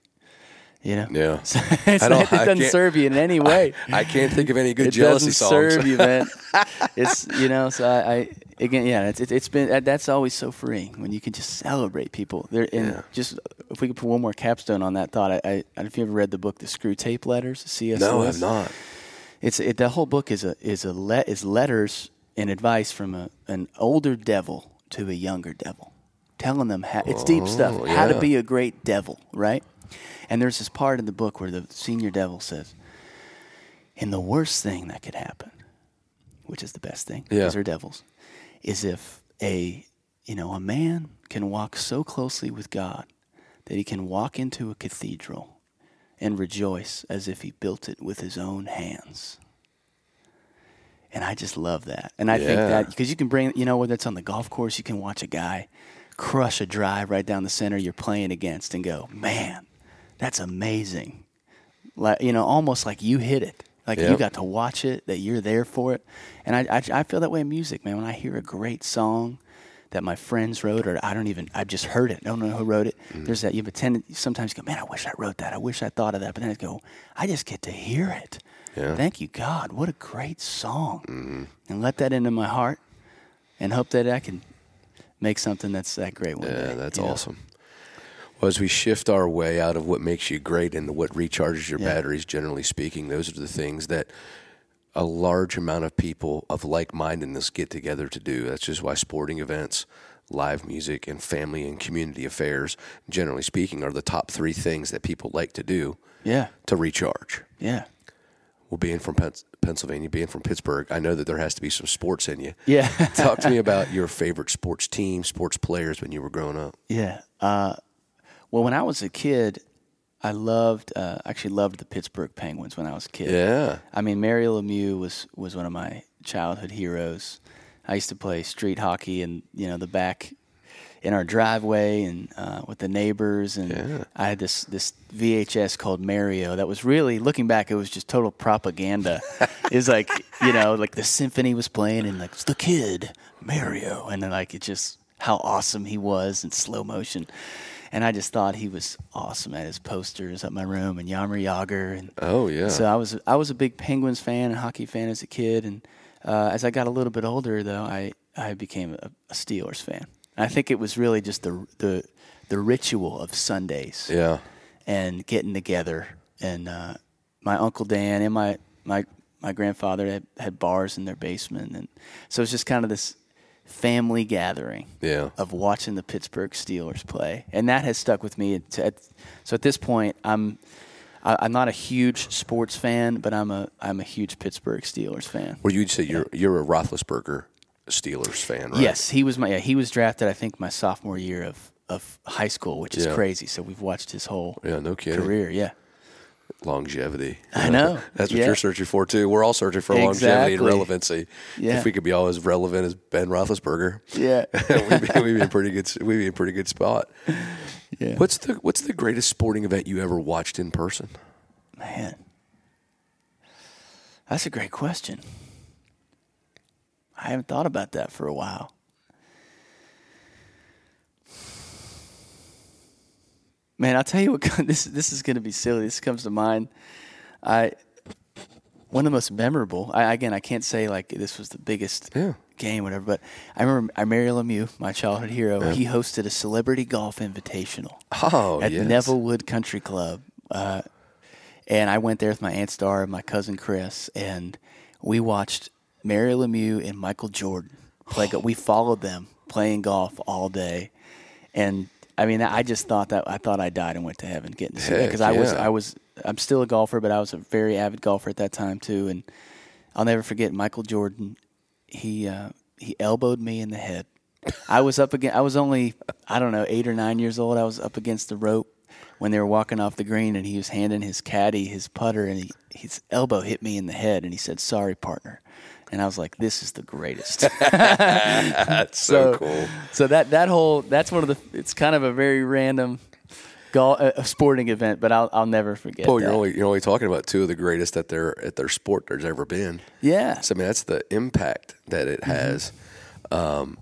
You 0.86 0.96
know. 0.98 1.08
Yeah. 1.10 1.40
So 1.44 1.60
it 1.90 2.00
doesn't 2.30 2.70
serve 2.70 2.96
you 2.96 3.08
in 3.08 3.14
any 3.14 3.40
way. 3.52 3.74
I 3.92 4.04
can't 4.04 4.32
think 4.32 4.50
of 4.50 4.58
any 4.58 4.74
good 4.74 4.88
it 4.88 4.92
jealousy 4.92 5.28
doesn't 5.28 5.34
songs. 5.34 5.74
serve 5.74 5.88
you, 5.88 5.98
man. 5.98 6.28
it's 6.96 7.28
you 7.40 7.50
know. 7.50 7.70
So 7.72 7.88
I, 7.90 8.14
I 8.14 8.30
again, 8.60 8.86
yeah. 8.86 9.08
It's, 9.10 9.20
it's 9.20 9.50
been 9.50 9.84
that's 9.84 10.08
always 10.10 10.34
so 10.36 10.52
freeing 10.52 11.02
when 11.02 11.12
you 11.12 11.20
can 11.20 11.34
just 11.34 11.58
celebrate 11.58 12.12
people. 12.12 12.48
There 12.52 12.68
and 12.72 12.88
Yeah. 12.94 13.02
just 13.12 13.40
if 13.72 13.82
we 13.82 13.88
could 13.88 13.98
put 13.98 14.08
one 14.08 14.22
more 14.22 14.34
capstone 14.34 14.84
on 14.84 14.94
that 14.94 15.12
thought, 15.12 15.32
I, 15.32 15.36
I, 15.44 15.50
I 15.50 15.54
don't 15.54 15.78
know 15.78 15.86
if 15.86 15.98
you 15.98 16.04
ever 16.04 16.14
read 16.14 16.30
the 16.32 16.38
book, 16.38 16.60
The 16.60 16.68
Screwtape 16.68 17.26
Letters, 17.26 17.62
C.S. 17.66 18.00
no, 18.00 18.20
Lewis. 18.20 18.36
I've 18.36 18.42
not. 18.42 18.72
It's 19.42 19.60
it, 19.60 19.78
the 19.78 19.90
whole 19.90 20.06
book 20.06 20.30
is 20.32 20.44
a 20.44 20.56
is 20.62 20.86
a 20.86 20.94
le, 20.94 21.24
is 21.26 21.44
letters 21.44 22.12
and 22.38 22.50
advice 22.50 22.92
from 22.92 23.16
a, 23.16 23.30
an 23.48 23.70
older 23.80 24.16
devil 24.16 24.72
to 24.92 25.10
a 25.10 25.14
younger 25.14 25.54
devil, 25.54 25.94
telling 26.38 26.68
them 26.68 26.84
how 26.84 27.02
it's 27.08 27.24
deep 27.24 27.48
stuff, 27.48 27.76
Oh, 27.80 27.86
how 27.86 28.08
to 28.08 28.20
be 28.20 28.36
a 28.36 28.44
great 28.44 28.84
devil, 28.84 29.20
right? 29.34 29.64
And 30.30 30.42
there's 30.42 30.58
this 30.60 30.70
part 30.70 31.00
in 31.00 31.06
the 31.06 31.12
book 31.12 31.40
where 31.40 31.52
the 31.52 31.66
senior 31.70 32.10
devil 32.12 32.40
says, 32.40 32.74
"And 33.98 34.12
the 34.12 34.20
worst 34.20 34.64
thing 34.64 34.88
that 34.88 35.02
could 35.02 35.16
happen, 35.16 35.52
which 36.46 36.64
is 36.64 36.72
the 36.74 36.80
best 36.80 37.08
thing, 37.08 37.26
Yeah. 37.30 37.40
because 37.40 37.54
they're 37.54 37.64
devils, 37.64 38.04
is 38.64 38.84
if 38.84 39.22
a 39.42 39.86
you 40.26 40.36
know 40.36 40.52
a 40.54 40.60
man 40.60 41.10
can 41.30 41.50
walk 41.50 41.76
so 41.76 42.04
closely 42.04 42.50
with 42.52 42.70
God 42.70 43.06
that 43.66 43.76
he 43.76 43.84
can 43.84 44.08
walk 44.08 44.40
into 44.40 44.72
a 44.72 44.76
cathedral 44.76 45.58
and 46.20 46.40
rejoice 46.40 47.04
as 47.10 47.28
if 47.28 47.42
he 47.42 47.52
built 47.52 47.90
it 47.90 48.02
with 48.02 48.20
his 48.22 48.38
own 48.38 48.68
hands. 48.68 49.38
And 51.12 51.24
I 51.24 51.34
just 51.34 51.56
love 51.58 51.86
that. 51.86 52.12
And 52.18 52.30
I 52.30 52.38
think 52.38 52.58
that 52.58 52.90
because 52.90 53.10
you 53.10 53.16
can 53.16 53.28
bring, 53.28 53.54
you 53.56 53.66
know, 53.66 53.78
whether 53.78 53.94
it's 53.94 54.06
on 54.06 54.16
the 54.16 54.22
golf 54.22 54.50
course, 54.50 54.78
you 54.78 54.84
can 54.84 55.00
watch 55.00 55.24
a 55.24 55.28
guy 55.28 55.68
crush 56.18 56.60
a 56.62 56.66
drive 56.66 57.10
right 57.10 57.26
down 57.26 57.44
the 57.44 57.50
center 57.50 57.78
you're 57.78 57.94
playing 57.94 58.32
against 58.32 58.74
and 58.74 58.84
go, 58.84 59.08
man, 59.12 59.66
that's 60.18 60.40
amazing. 60.40 61.24
Like, 61.96 62.22
you 62.22 62.34
know, 62.34 62.44
almost 62.46 62.86
like 62.86 63.02
you 63.02 63.18
hit 63.20 63.44
it. 63.44 63.64
Like 63.88 64.00
you 64.00 64.18
got 64.18 64.34
to 64.34 64.44
watch 64.44 64.84
it, 64.84 65.06
that 65.06 65.18
you're 65.20 65.42
there 65.42 65.64
for 65.64 65.94
it. 65.94 66.04
And 66.44 66.56
I, 66.56 66.78
I, 66.78 66.82
I 67.02 67.04
feel 67.04 67.20
that 67.20 67.30
way 67.30 67.42
in 67.42 67.50
music, 67.50 67.86
man. 67.86 67.98
When 67.98 68.06
I 68.06 68.14
hear 68.14 68.36
a 68.36 68.42
great 68.42 68.84
song 68.84 69.38
that 69.92 70.04
my 70.04 70.16
friends 70.16 70.64
wrote, 70.64 70.88
or 70.88 71.00
I 71.04 71.14
don't 71.14 71.28
even, 71.28 71.50
I've 71.54 71.68
just 71.68 71.86
heard 71.86 72.10
it. 72.10 72.20
I 72.26 72.28
don't 72.28 72.40
know 72.40 72.50
who 72.50 72.64
wrote 72.66 72.88
it. 72.88 72.98
Mm. 73.14 73.28
There's 73.28 73.42
that, 73.42 73.54
you 73.54 73.60
have 73.62 73.68
a 73.68 73.72
tendency, 73.72 74.14
sometimes 74.16 74.54
you 74.58 74.64
go, 74.64 74.66
man, 74.66 74.80
I 74.80 74.84
wish 74.86 75.06
I 75.06 75.12
wrote 75.20 75.38
that. 75.38 75.54
I 75.54 75.58
wish 75.58 75.84
I 75.84 75.90
thought 75.90 76.16
of 76.16 76.22
that. 76.22 76.34
But 76.34 76.42
then 76.42 76.50
I 76.52 76.56
go, 76.56 76.82
I 77.16 77.28
just 77.28 77.46
get 77.46 77.62
to 77.62 77.72
hear 77.72 78.10
it. 78.10 78.40
Yeah. 78.76 78.96
Thank 78.96 79.22
you, 79.22 79.28
God. 79.28 79.72
What 79.72 79.88
a 79.88 79.94
great 79.94 80.42
song. 80.42 81.02
Mm-hmm. 81.08 81.44
And 81.70 81.82
let 81.82 81.98
that 81.98 82.12
into 82.12 82.32
my 82.32 82.48
heart 82.48 82.80
and 83.60 83.72
hope 83.72 83.90
that 83.92 84.10
I 84.10 84.20
can 84.20 84.42
make 85.22 85.38
something 85.38 85.72
that's 85.72 85.94
that 85.96 86.16
great 86.16 86.38
one 86.40 86.48
Yeah, 86.48 86.62
day. 86.70 86.74
that's 86.74 86.98
awesome. 87.00 87.36
know? 87.36 87.55
Well, 88.40 88.48
as 88.50 88.60
we 88.60 88.68
shift 88.68 89.10
our 89.10 89.28
way 89.30 89.60
out 89.62 89.76
of 89.78 89.86
what 89.86 90.02
makes 90.02 90.30
you 90.30 90.40
great 90.40 90.76
into 90.76 90.94
what 90.94 91.12
recharges 91.12 91.70
your 91.70 91.80
Yeah. 91.80 91.86
batteries, 91.94 92.26
generally 92.26 92.64
speaking, 92.64 93.08
those 93.08 93.30
are 93.30 93.40
the 93.40 93.48
things 93.48 93.88
that 93.88 94.08
a 94.94 95.04
large 95.04 95.58
amount 95.58 95.84
of 95.86 95.96
people 95.98 96.46
of 96.50 96.64
like 96.64 96.94
mindedness 96.94 97.50
get 97.50 97.70
together 97.70 98.08
to 98.08 98.20
do. 98.20 98.44
That's 98.46 98.62
just 98.62 98.82
why 98.84 98.94
sporting 98.94 99.40
events, 99.40 99.86
live 100.30 100.66
music, 100.66 101.08
and 101.08 101.22
family 101.22 101.68
and 101.68 101.80
community 101.80 102.26
affairs, 102.26 102.78
generally 103.10 103.42
speaking, 103.44 103.84
are 103.84 103.92
the 103.92 104.02
top 104.02 104.32
three 104.32 104.54
things 104.54 104.92
that 104.92 105.02
people 105.02 105.32
like 105.34 105.54
to 105.54 105.64
do 105.64 105.98
Yeah. 106.24 106.48
to 106.68 106.76
recharge. 106.76 107.44
Yeah. 107.60 107.86
Well, 108.70 108.78
being 108.80 109.00
from 109.00 109.16
Pennsylvania, 109.62 110.10
being 110.10 110.28
from 110.28 110.42
Pittsburgh, 110.42 110.88
I 110.90 111.00
know 111.00 111.14
that 111.16 111.28
there 111.28 111.38
has 111.38 111.54
to 111.56 111.62
be 111.62 111.70
some 111.70 111.88
sports 111.88 112.28
in 112.28 112.40
you. 112.40 112.54
Yeah. 112.66 112.88
Talk 113.16 113.40
to 113.42 113.50
me 113.50 113.58
about 113.66 113.94
your 113.94 114.08
favorite 114.08 114.50
sports 114.50 114.88
team, 114.88 115.24
sports 115.24 115.58
players 115.58 116.02
when 116.02 116.12
you 116.12 116.22
were 116.22 116.30
growing 116.32 116.58
up. 116.58 116.76
Yeah. 116.90 117.22
Uh, 117.40 117.76
well, 118.52 118.64
when 118.64 118.74
I 118.74 118.84
was 118.84 119.02
a 119.02 119.10
kid, 119.10 119.60
I 120.24 120.32
loved, 120.32 120.92
uh, 120.96 121.18
actually 121.26 121.54
loved 121.54 121.78
the 121.80 121.86
Pittsburgh 121.86 122.32
Penguins 122.36 122.78
when 122.78 122.88
I 122.88 122.94
was 122.94 123.06
a 123.06 123.10
kid. 123.10 123.32
Yeah. 123.32 123.80
I 123.94 124.02
mean, 124.02 124.20
Mario 124.22 124.60
Lemieux 124.62 124.98
was, 124.98 125.28
was 125.36 125.56
one 125.56 125.66
of 125.66 125.72
my 125.72 126.04
childhood 126.24 126.72
heroes. 126.72 127.40
I 127.88 127.96
used 127.96 128.10
to 128.10 128.16
play 128.16 128.42
street 128.44 128.80
hockey 128.80 129.22
in, 129.22 129.44
you 129.54 129.68
know, 129.68 129.78
the 129.78 129.88
back 129.88 130.34
in 131.04 131.14
our 131.14 131.24
driveway 131.24 132.04
and 132.04 132.30
uh, 132.36 132.64
with 132.68 132.80
the 132.80 132.88
neighbors. 132.88 133.58
And 133.58 133.70
Yeah. 133.70 134.04
I 134.16 134.28
had 134.30 134.40
this, 134.40 134.64
this 134.64 134.94
VHS 135.16 135.78
called 135.78 136.04
Mario 136.04 136.56
that 136.56 136.68
was 136.68 136.84
really, 136.84 137.20
looking 137.20 137.46
back, 137.46 137.70
it 137.70 137.76
was 137.76 137.92
just 137.92 138.08
total 138.08 138.32
propaganda. 138.32 139.22
it 139.72 139.76
was 139.76 139.88
like, 139.88 140.10
you 140.42 140.52
know, 140.54 140.74
like 140.74 140.96
the 140.96 141.04
symphony 141.04 141.54
was 141.54 141.68
playing 141.68 142.08
and 142.08 142.18
like, 142.18 142.32
it's 142.32 142.46
the 142.46 142.56
kid, 142.56 143.12
Mario. 143.42 144.08
And 144.08 144.24
then 144.24 144.32
like, 144.32 144.56
it 144.56 144.64
just, 144.64 144.98
how 145.20 145.36
awesome 145.44 145.86
he 145.86 146.00
was 146.00 146.44
in 146.44 146.50
slow 146.52 146.84
motion. 146.84 147.28
And 147.96 148.04
I 148.04 148.12
just 148.12 148.34
thought 148.34 148.56
he 148.56 148.68
was 148.68 148.98
awesome 149.14 149.54
at 149.54 149.66
his 149.66 149.80
posters 149.80 150.44
at 150.44 150.52
my 150.52 150.64
room 150.64 151.00
and 151.00 151.08
Jaromir 151.08 151.42
Jagr 151.42 151.98
and 151.98 152.12
Oh, 152.22 152.50
yeah. 152.50 152.68
so 152.68 152.84
I 152.84 152.98
was 152.98 153.18
I 153.26 153.38
was 153.38 153.50
a 153.52 153.56
big 153.56 153.78
Penguins 153.78 154.20
fan 154.20 154.52
and 154.52 154.60
hockey 154.60 154.86
fan 154.86 155.08
as 155.08 155.24
a 155.24 155.28
kid, 155.28 155.64
and 155.64 155.82
uh, 156.26 156.50
as 156.52 156.66
I 156.66 156.72
got 156.72 156.88
a 156.88 156.90
little 156.90 157.10
bit 157.10 157.24
older, 157.24 157.64
though, 157.64 157.84
I 157.84 158.12
I 158.36 158.54
became 158.54 158.96
a, 158.96 159.10
a 159.30 159.34
Steelers 159.34 159.82
fan. 159.82 160.08
I 160.36 160.50
think 160.50 160.72
it 160.72 160.78
was 160.78 160.98
really 160.98 161.22
just 161.22 161.44
the 161.44 161.66
the 161.78 162.04
the 162.50 162.60
ritual 162.60 163.18
of 163.18 163.34
Sundays 163.34 164.10
yeah. 164.12 164.40
and 164.86 165.26
getting 165.26 165.54
together. 165.54 166.10
And 166.42 166.68
uh, 166.68 166.96
my 167.44 167.56
uncle 167.56 167.86
Dan 167.86 168.22
and 168.22 168.34
my 168.34 168.58
my 168.84 169.06
my 169.42 169.54
grandfather 169.54 170.06
had, 170.06 170.28
had 170.38 170.60
bars 170.60 170.98
in 170.98 171.06
their 171.06 171.16
basement, 171.16 171.78
and 171.78 171.88
so 172.28 172.42
it's 172.42 172.52
just 172.52 172.66
kind 172.66 172.84
of 172.84 172.90
this 172.90 173.16
family 173.66 174.24
gathering 174.24 174.88
Yeah. 175.02 175.30
of 175.38 175.52
watching 175.52 175.96
the 175.96 176.04
Pittsburgh 176.04 176.52
Steelers 176.52 177.06
play, 177.06 177.46
and 177.52 177.68
that 177.70 177.84
has 177.84 177.98
stuck 177.98 178.24
with 178.24 178.38
me. 178.38 178.62
So 178.70 178.84
at 179.56 179.62
this 179.62 179.78
point, 179.78 180.16
I'm 180.24 180.58
I'm 181.24 181.52
not 181.52 181.68
a 181.68 181.72
huge 181.72 182.32
sports 182.32 182.76
fan, 182.76 183.16
but 183.16 183.34
I'm 183.34 183.50
a 183.52 183.70
I'm 183.82 184.00
a 184.00 184.04
huge 184.04 184.38
Pittsburgh 184.40 184.84
Steelers 184.84 185.24
fan. 185.28 185.58
Well, 185.64 185.74
you'd 185.74 185.90
say 185.90 186.04
you're 186.04 186.28
you're 186.32 186.60
a 186.62 186.64
Roethlisberger 186.66 187.46
Steelers 187.88 188.44
fan, 188.44 188.72
right? 188.72 188.82
Yes, 188.82 189.10
he 189.10 189.24
was 189.24 189.38
my 189.38 189.50
yeah, 189.50 189.58
he 189.60 189.76
was 189.76 189.90
drafted 189.90 190.28
I 190.28 190.34
think 190.34 190.60
my 190.60 190.70
sophomore 190.70 191.18
year 191.18 191.44
of 191.44 191.72
of 191.90 192.20
high 192.26 192.48
school, 192.48 192.80
which 192.80 192.96
is 192.98 193.06
Yeah. 193.06 193.14
crazy. 193.14 193.46
So 193.48 193.62
we've 193.62 193.82
watched 193.82 194.12
his 194.12 194.26
whole 194.28 194.58
Yeah, 194.64 194.80
no 194.80 194.96
kidding. 194.96 195.22
career. 195.22 195.50
Yeah, 195.52 195.72
Longevity. 196.64 197.38
I 197.54 197.70
know. 197.70 198.00
That's 198.16 198.32
what 198.32 198.40
Yeah. 198.40 198.46
you're 198.48 198.56
searching 198.56 198.86
for 198.86 199.06
too. 199.06 199.30
We're 199.30 199.44
all 199.44 199.54
searching 199.54 199.82
for 199.82 199.96
longevity 199.96 200.56
and 200.56 200.66
relevancy. 200.66 201.28
Yeah. 201.58 201.78
If 201.80 201.86
we 201.86 201.92
could 201.92 202.04
be 202.04 202.12
all 202.12 202.28
as 202.28 202.40
relevant 202.44 202.86
as 202.86 202.96
Ben 202.96 203.28
Roethlisberger, 203.28 204.02
yeah, 204.14 204.46
we'd, 204.90 205.02
be, 205.02 205.22
we'd 205.22 205.34
be 205.36 205.42
in 205.42 205.50
pretty 205.50 205.72
good. 205.72 205.92
We'd 206.02 206.18
be 206.18 206.24
in 206.26 206.30
a 206.30 206.34
pretty 206.34 206.54
good 206.54 206.68
spot. 206.68 207.10
yeah. 208.00 208.16
What's 208.18 208.38
the 208.40 208.54
What's 208.56 208.82
the 208.82 208.94
greatest 208.94 209.30
sporting 209.30 209.64
event 209.64 209.86
you 209.88 210.00
ever 210.02 210.20
watched 210.20 210.58
in 210.58 210.72
person? 210.72 211.10
Man, 211.78 212.16
that's 214.30 214.46
a 214.46 214.50
great 214.50 214.72
question. 214.72 215.20
I 217.18 217.30
haven't 217.30 217.48
thought 217.48 217.66
about 217.66 217.92
that 217.94 218.12
for 218.12 218.28
a 218.28 218.34
while. 218.34 218.72
Man, 223.78 223.96
I'll 223.96 224.04
tell 224.04 224.22
you 224.22 224.32
what. 224.34 224.42
This 224.66 224.86
this 224.86 225.12
is 225.12 225.22
going 225.22 225.36
to 225.36 225.42
be 225.42 225.52
silly. 225.52 225.82
This 225.86 226.00
comes 226.00 226.24
to 226.24 226.30
mind. 226.30 226.70
I 227.44 227.72
one 228.90 229.06
of 229.06 229.12
the 229.12 229.16
most 229.16 229.32
memorable. 229.32 229.92
I, 229.94 230.14
again, 230.14 230.34
I 230.34 230.40
can't 230.40 230.64
say 230.64 230.88
like 230.88 231.10
this 231.10 231.38
was 231.38 231.50
the 231.50 231.58
biggest 231.58 232.12
Yeah. 232.16 232.34
game, 232.58 232.84
whatever. 232.84 233.04
But 233.06 233.22
I 233.56 233.64
remember 233.64 233.94
I 233.98 234.06
Mario 234.06 234.42
Lemieux, 234.42 234.70
my 234.80 234.94
childhood 234.94 235.30
hero. 235.32 235.72
He 235.72 235.86
hosted 235.86 236.26
a 236.26 236.30
celebrity 236.30 236.86
golf 236.86 237.18
invitational 237.20 238.00
Oh, 238.24 238.62
at 238.62 238.72
yes. 238.72 238.86
Nevillewood 238.88 239.46
Country 239.46 239.80
Club. 239.82 240.22
Uh, 240.50 240.82
and 241.68 241.90
I 241.90 241.98
went 241.98 242.20
there 242.20 242.30
with 242.30 242.42
my 242.42 242.52
Aunt 242.52 242.70
Star 242.70 243.04
and 243.04 243.12
my 243.12 243.22
cousin 243.24 243.58
Chris, 243.58 244.10
and 244.16 244.58
we 245.02 245.20
watched 245.20 245.70
Mario 246.04 246.46
Lemieux 246.46 246.88
and 246.88 246.98
Michael 246.98 247.30
Jordan 247.30 247.76
play. 248.10 248.30
we 248.44 248.54
followed 248.54 249.02
them 249.02 249.28
playing 249.50 249.82
golf 249.82 250.20
all 250.28 250.48
day, 250.48 250.92
and 251.54 251.90
I 252.18 252.26
mean, 252.26 252.42
I 252.42 252.64
just 252.64 252.88
thought 252.88 253.10
that 253.10 253.30
I 253.30 253.38
thought 253.38 253.60
I 253.60 253.70
died 253.70 253.96
and 253.96 254.06
went 254.06 254.20
to 254.20 254.26
heaven 254.26 254.52
getting 254.52 254.78
to 254.78 254.82
see 254.82 254.94
that 254.94 255.06
because 255.06 255.22
I 255.22 255.32
was. 255.32 255.54
I 255.54 255.70
was 255.70 255.96
I'm 256.24 256.38
still 256.38 256.62
a 256.62 256.68
golfer, 256.68 257.02
but 257.02 257.12
I 257.12 257.20
was 257.20 257.34
a 257.34 257.38
very 257.38 257.78
avid 257.78 258.02
golfer 258.02 258.30
at 258.30 258.38
that 258.38 258.52
time 258.54 258.80
too, 258.80 259.08
and 259.10 259.24
I'll 259.96 260.06
never 260.06 260.24
forget 260.24 260.54
Michael 260.54 260.84
Jordan. 260.84 261.36
He 261.88 262.28
uh, 262.28 262.50
he 262.78 262.96
elbowed 263.00 263.40
me 263.40 263.60
in 263.60 263.70
the 263.70 263.78
head. 263.78 264.06
I 264.70 264.82
was 264.82 265.00
up 265.00 265.14
against. 265.14 265.36
I 265.36 265.42
was 265.42 265.56
only 265.58 265.94
I 266.28 266.40
don't 266.40 266.52
know 266.52 266.66
eight 266.68 266.88
or 266.88 266.94
nine 266.94 267.20
years 267.20 267.38
old. 267.40 267.58
I 267.58 267.64
was 267.64 267.80
up 267.80 267.98
against 267.98 268.30
the 268.30 268.38
rope 268.38 268.72
when 269.18 269.32
they 269.32 269.40
were 269.40 269.46
walking 269.46 269.80
off 269.80 269.96
the 269.96 270.04
green, 270.04 270.36
and 270.36 270.46
he 270.46 270.58
was 270.58 270.70
handing 270.70 271.02
his 271.02 271.20
caddy 271.20 271.66
his 271.66 271.88
putter, 271.88 272.26
and 272.26 272.44
he, 272.44 272.52
his 272.74 273.02
elbow 273.12 273.42
hit 273.42 273.62
me 273.62 273.78
in 273.78 273.88
the 273.88 273.94
head, 273.94 274.24
and 274.24 274.34
he 274.34 274.38
said, 274.38 274.60
"Sorry, 274.60 274.96
partner." 274.96 275.42
And 275.96 276.02
I 276.02 276.06
was 276.06 276.18
like, 276.18 276.36
"This 276.36 276.62
is 276.62 276.74
the 276.74 276.82
greatest." 276.82 277.40
That's 277.62 279.00
so, 279.00 279.36
cool. 279.36 279.66
So 279.94 280.08
that 280.08 280.32
that 280.32 280.50
whole 280.50 280.82
that's 280.82 281.10
one 281.10 281.24
of 281.24 281.30
the 281.30 281.58
it's 281.58 281.74
kind 281.74 281.96
of 281.96 282.04
a 282.04 282.12
very 282.12 282.44
random 282.44 283.00
golf 283.72 284.02
uh, 284.02 284.12
a 284.18 284.26
sporting 284.26 284.68
event, 284.68 285.00
but 285.00 285.14
I'll 285.14 285.30
I'll 285.32 285.46
never 285.46 285.78
forget. 285.78 286.06
Well, 286.06 286.18
that. 286.18 286.24
you're 286.24 286.34
only 286.34 286.58
you're 286.58 286.66
only 286.66 286.82
talking 286.82 287.08
about 287.08 287.28
two 287.28 287.44
of 287.44 287.48
the 287.48 287.56
greatest 287.56 287.96
at 287.96 288.10
their 288.10 288.38
at 288.44 288.58
their 288.58 288.68
sport 288.68 289.06
there's 289.08 289.24
ever 289.24 289.46
been. 289.46 289.80
yeah, 290.02 290.42
So 290.42 290.54
I 290.54 290.58
mean, 290.58 290.68
that's 290.68 290.84
the 290.84 291.02
impact 291.14 291.76
that 291.88 292.10
it 292.10 292.20
mm-hmm. 292.20 292.32
has 292.32 292.74
um, 293.32 293.78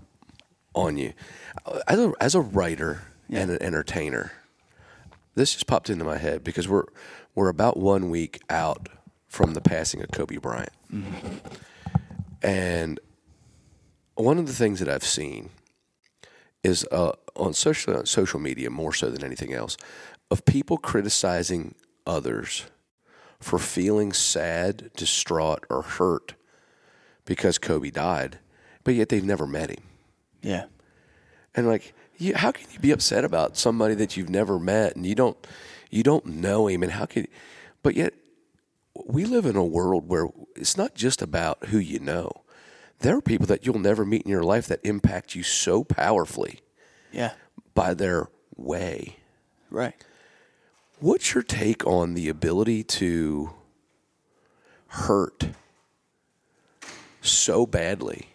on 0.72 0.96
you. 0.96 1.14
As 1.88 1.98
a 1.98 2.12
as 2.20 2.36
a 2.36 2.40
writer 2.40 3.02
and 3.28 3.50
an 3.50 3.60
entertainer, 3.60 4.30
this 5.34 5.54
just 5.54 5.66
popped 5.66 5.90
into 5.90 6.04
my 6.04 6.18
head 6.18 6.44
because 6.44 6.68
we're 6.68 6.86
we're 7.34 7.48
about 7.48 7.76
one 7.76 8.08
week 8.08 8.40
out 8.48 8.88
from 9.26 9.54
the 9.54 9.60
passing 9.60 10.00
of 10.00 10.12
Kobe 10.12 10.36
Bryant, 10.36 10.70
mm-hmm. 10.92 11.38
And 12.44 13.00
one 14.14 14.38
of 14.38 14.46
the 14.46 14.52
things 14.52 14.78
that 14.78 14.88
I've 14.88 15.04
seen 15.04 15.50
is 16.62 16.86
uh, 16.92 17.12
on 17.34 17.54
social 17.54 17.96
on 17.96 18.06
social 18.06 18.38
media 18.38 18.70
more 18.70 18.92
so 18.92 19.10
than 19.10 19.24
anything 19.24 19.52
else 19.52 19.76
of 20.30 20.44
people 20.44 20.76
criticizing 20.76 21.74
others 22.06 22.66
for 23.40 23.58
feeling 23.58 24.12
sad, 24.12 24.90
distraught, 24.96 25.64
or 25.68 25.82
hurt 25.82 26.34
because 27.24 27.58
Kobe 27.58 27.90
died, 27.90 28.38
but 28.84 28.94
yet 28.94 29.08
they've 29.08 29.24
never 29.24 29.46
met 29.46 29.70
him. 29.70 29.82
yeah, 30.42 30.64
And 31.54 31.66
like, 31.66 31.94
you, 32.18 32.34
how 32.34 32.52
can 32.52 32.66
you 32.72 32.78
be 32.78 32.90
upset 32.90 33.24
about 33.24 33.56
somebody 33.56 33.94
that 33.96 34.16
you've 34.16 34.30
never 34.30 34.58
met 34.58 34.96
and 34.96 35.04
you 35.04 35.14
don't 35.14 35.36
you 35.90 36.02
don't 36.02 36.26
know 36.26 36.66
him? 36.68 36.82
And 36.82 36.92
how 36.92 37.06
can? 37.06 37.26
But 37.82 37.96
yet, 37.96 38.14
we 39.04 39.24
live 39.24 39.46
in 39.46 39.56
a 39.56 39.64
world 39.64 40.08
where 40.08 40.28
it's 40.56 40.76
not 40.76 40.94
just 40.94 41.22
about 41.22 41.66
who 41.66 41.78
you 41.78 41.98
know. 41.98 42.30
There 43.00 43.16
are 43.16 43.22
people 43.22 43.46
that 43.46 43.66
you'll 43.66 43.78
never 43.78 44.04
meet 44.04 44.22
in 44.22 44.30
your 44.30 44.42
life 44.42 44.66
that 44.68 44.80
impact 44.82 45.34
you 45.34 45.42
so 45.42 45.84
powerfully 45.84 46.60
yeah, 47.12 47.32
by 47.74 47.94
their 47.94 48.28
way. 48.56 49.16
right. 49.70 49.94
What's 51.00 51.34
your 51.34 51.42
take 51.42 51.86
on 51.86 52.14
the 52.14 52.28
ability 52.28 52.82
to 52.84 53.50
hurt 54.88 55.48
so 57.20 57.66
badly 57.66 58.28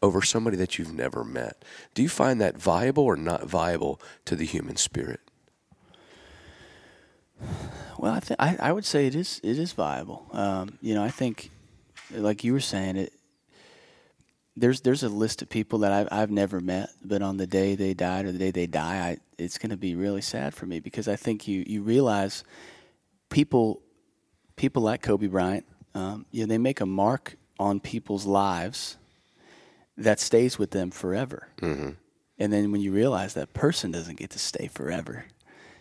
over 0.00 0.22
somebody 0.22 0.56
that 0.56 0.78
you've 0.78 0.94
never 0.94 1.22
met? 1.24 1.64
Do 1.92 2.02
you 2.02 2.08
find 2.08 2.40
that 2.40 2.56
viable 2.56 3.04
or 3.04 3.16
not 3.16 3.44
viable 3.44 4.00
to 4.24 4.36
the 4.36 4.46
human 4.46 4.76
spirit? 4.76 5.20
Well, 7.98 8.12
I 8.12 8.20
think 8.20 8.38
I 8.40 8.72
would 8.72 8.84
say 8.84 9.06
it 9.06 9.14
is 9.14 9.40
it 9.42 9.58
is 9.58 9.72
viable. 9.72 10.26
Um, 10.32 10.78
you 10.80 10.94
know, 10.94 11.02
I 11.02 11.08
think, 11.08 11.50
like 12.12 12.44
you 12.44 12.52
were 12.52 12.60
saying, 12.60 12.96
it. 12.96 13.12
There's 14.56 14.80
there's 14.80 15.02
a 15.02 15.08
list 15.08 15.42
of 15.42 15.48
people 15.48 15.80
that 15.80 15.92
I've 15.92 16.08
I've 16.10 16.30
never 16.30 16.60
met, 16.60 16.90
but 17.02 17.22
on 17.22 17.36
the 17.36 17.46
day 17.46 17.74
they 17.74 17.94
died 17.94 18.26
or 18.26 18.32
the 18.32 18.38
day 18.38 18.50
they 18.50 18.66
die, 18.66 18.96
I, 19.08 19.18
it's 19.38 19.58
going 19.58 19.70
to 19.70 19.76
be 19.76 19.94
really 19.94 20.22
sad 20.22 20.54
for 20.54 20.66
me 20.66 20.80
because 20.80 21.08
I 21.08 21.16
think 21.16 21.46
you 21.46 21.64
you 21.66 21.82
realize 21.82 22.44
people 23.28 23.82
people 24.56 24.82
like 24.82 25.02
Kobe 25.02 25.26
Bryant, 25.26 25.66
um, 25.94 26.26
you 26.30 26.40
know, 26.40 26.48
they 26.48 26.58
make 26.58 26.80
a 26.80 26.86
mark 26.86 27.36
on 27.58 27.80
people's 27.80 28.26
lives 28.26 28.96
that 29.96 30.20
stays 30.20 30.58
with 30.58 30.70
them 30.70 30.90
forever. 30.90 31.48
Mm-hmm. 31.60 31.90
And 32.38 32.52
then 32.52 32.72
when 32.72 32.80
you 32.80 32.92
realize 32.92 33.34
that 33.34 33.54
person 33.54 33.90
doesn't 33.90 34.18
get 34.18 34.30
to 34.30 34.38
stay 34.38 34.68
forever, 34.68 35.26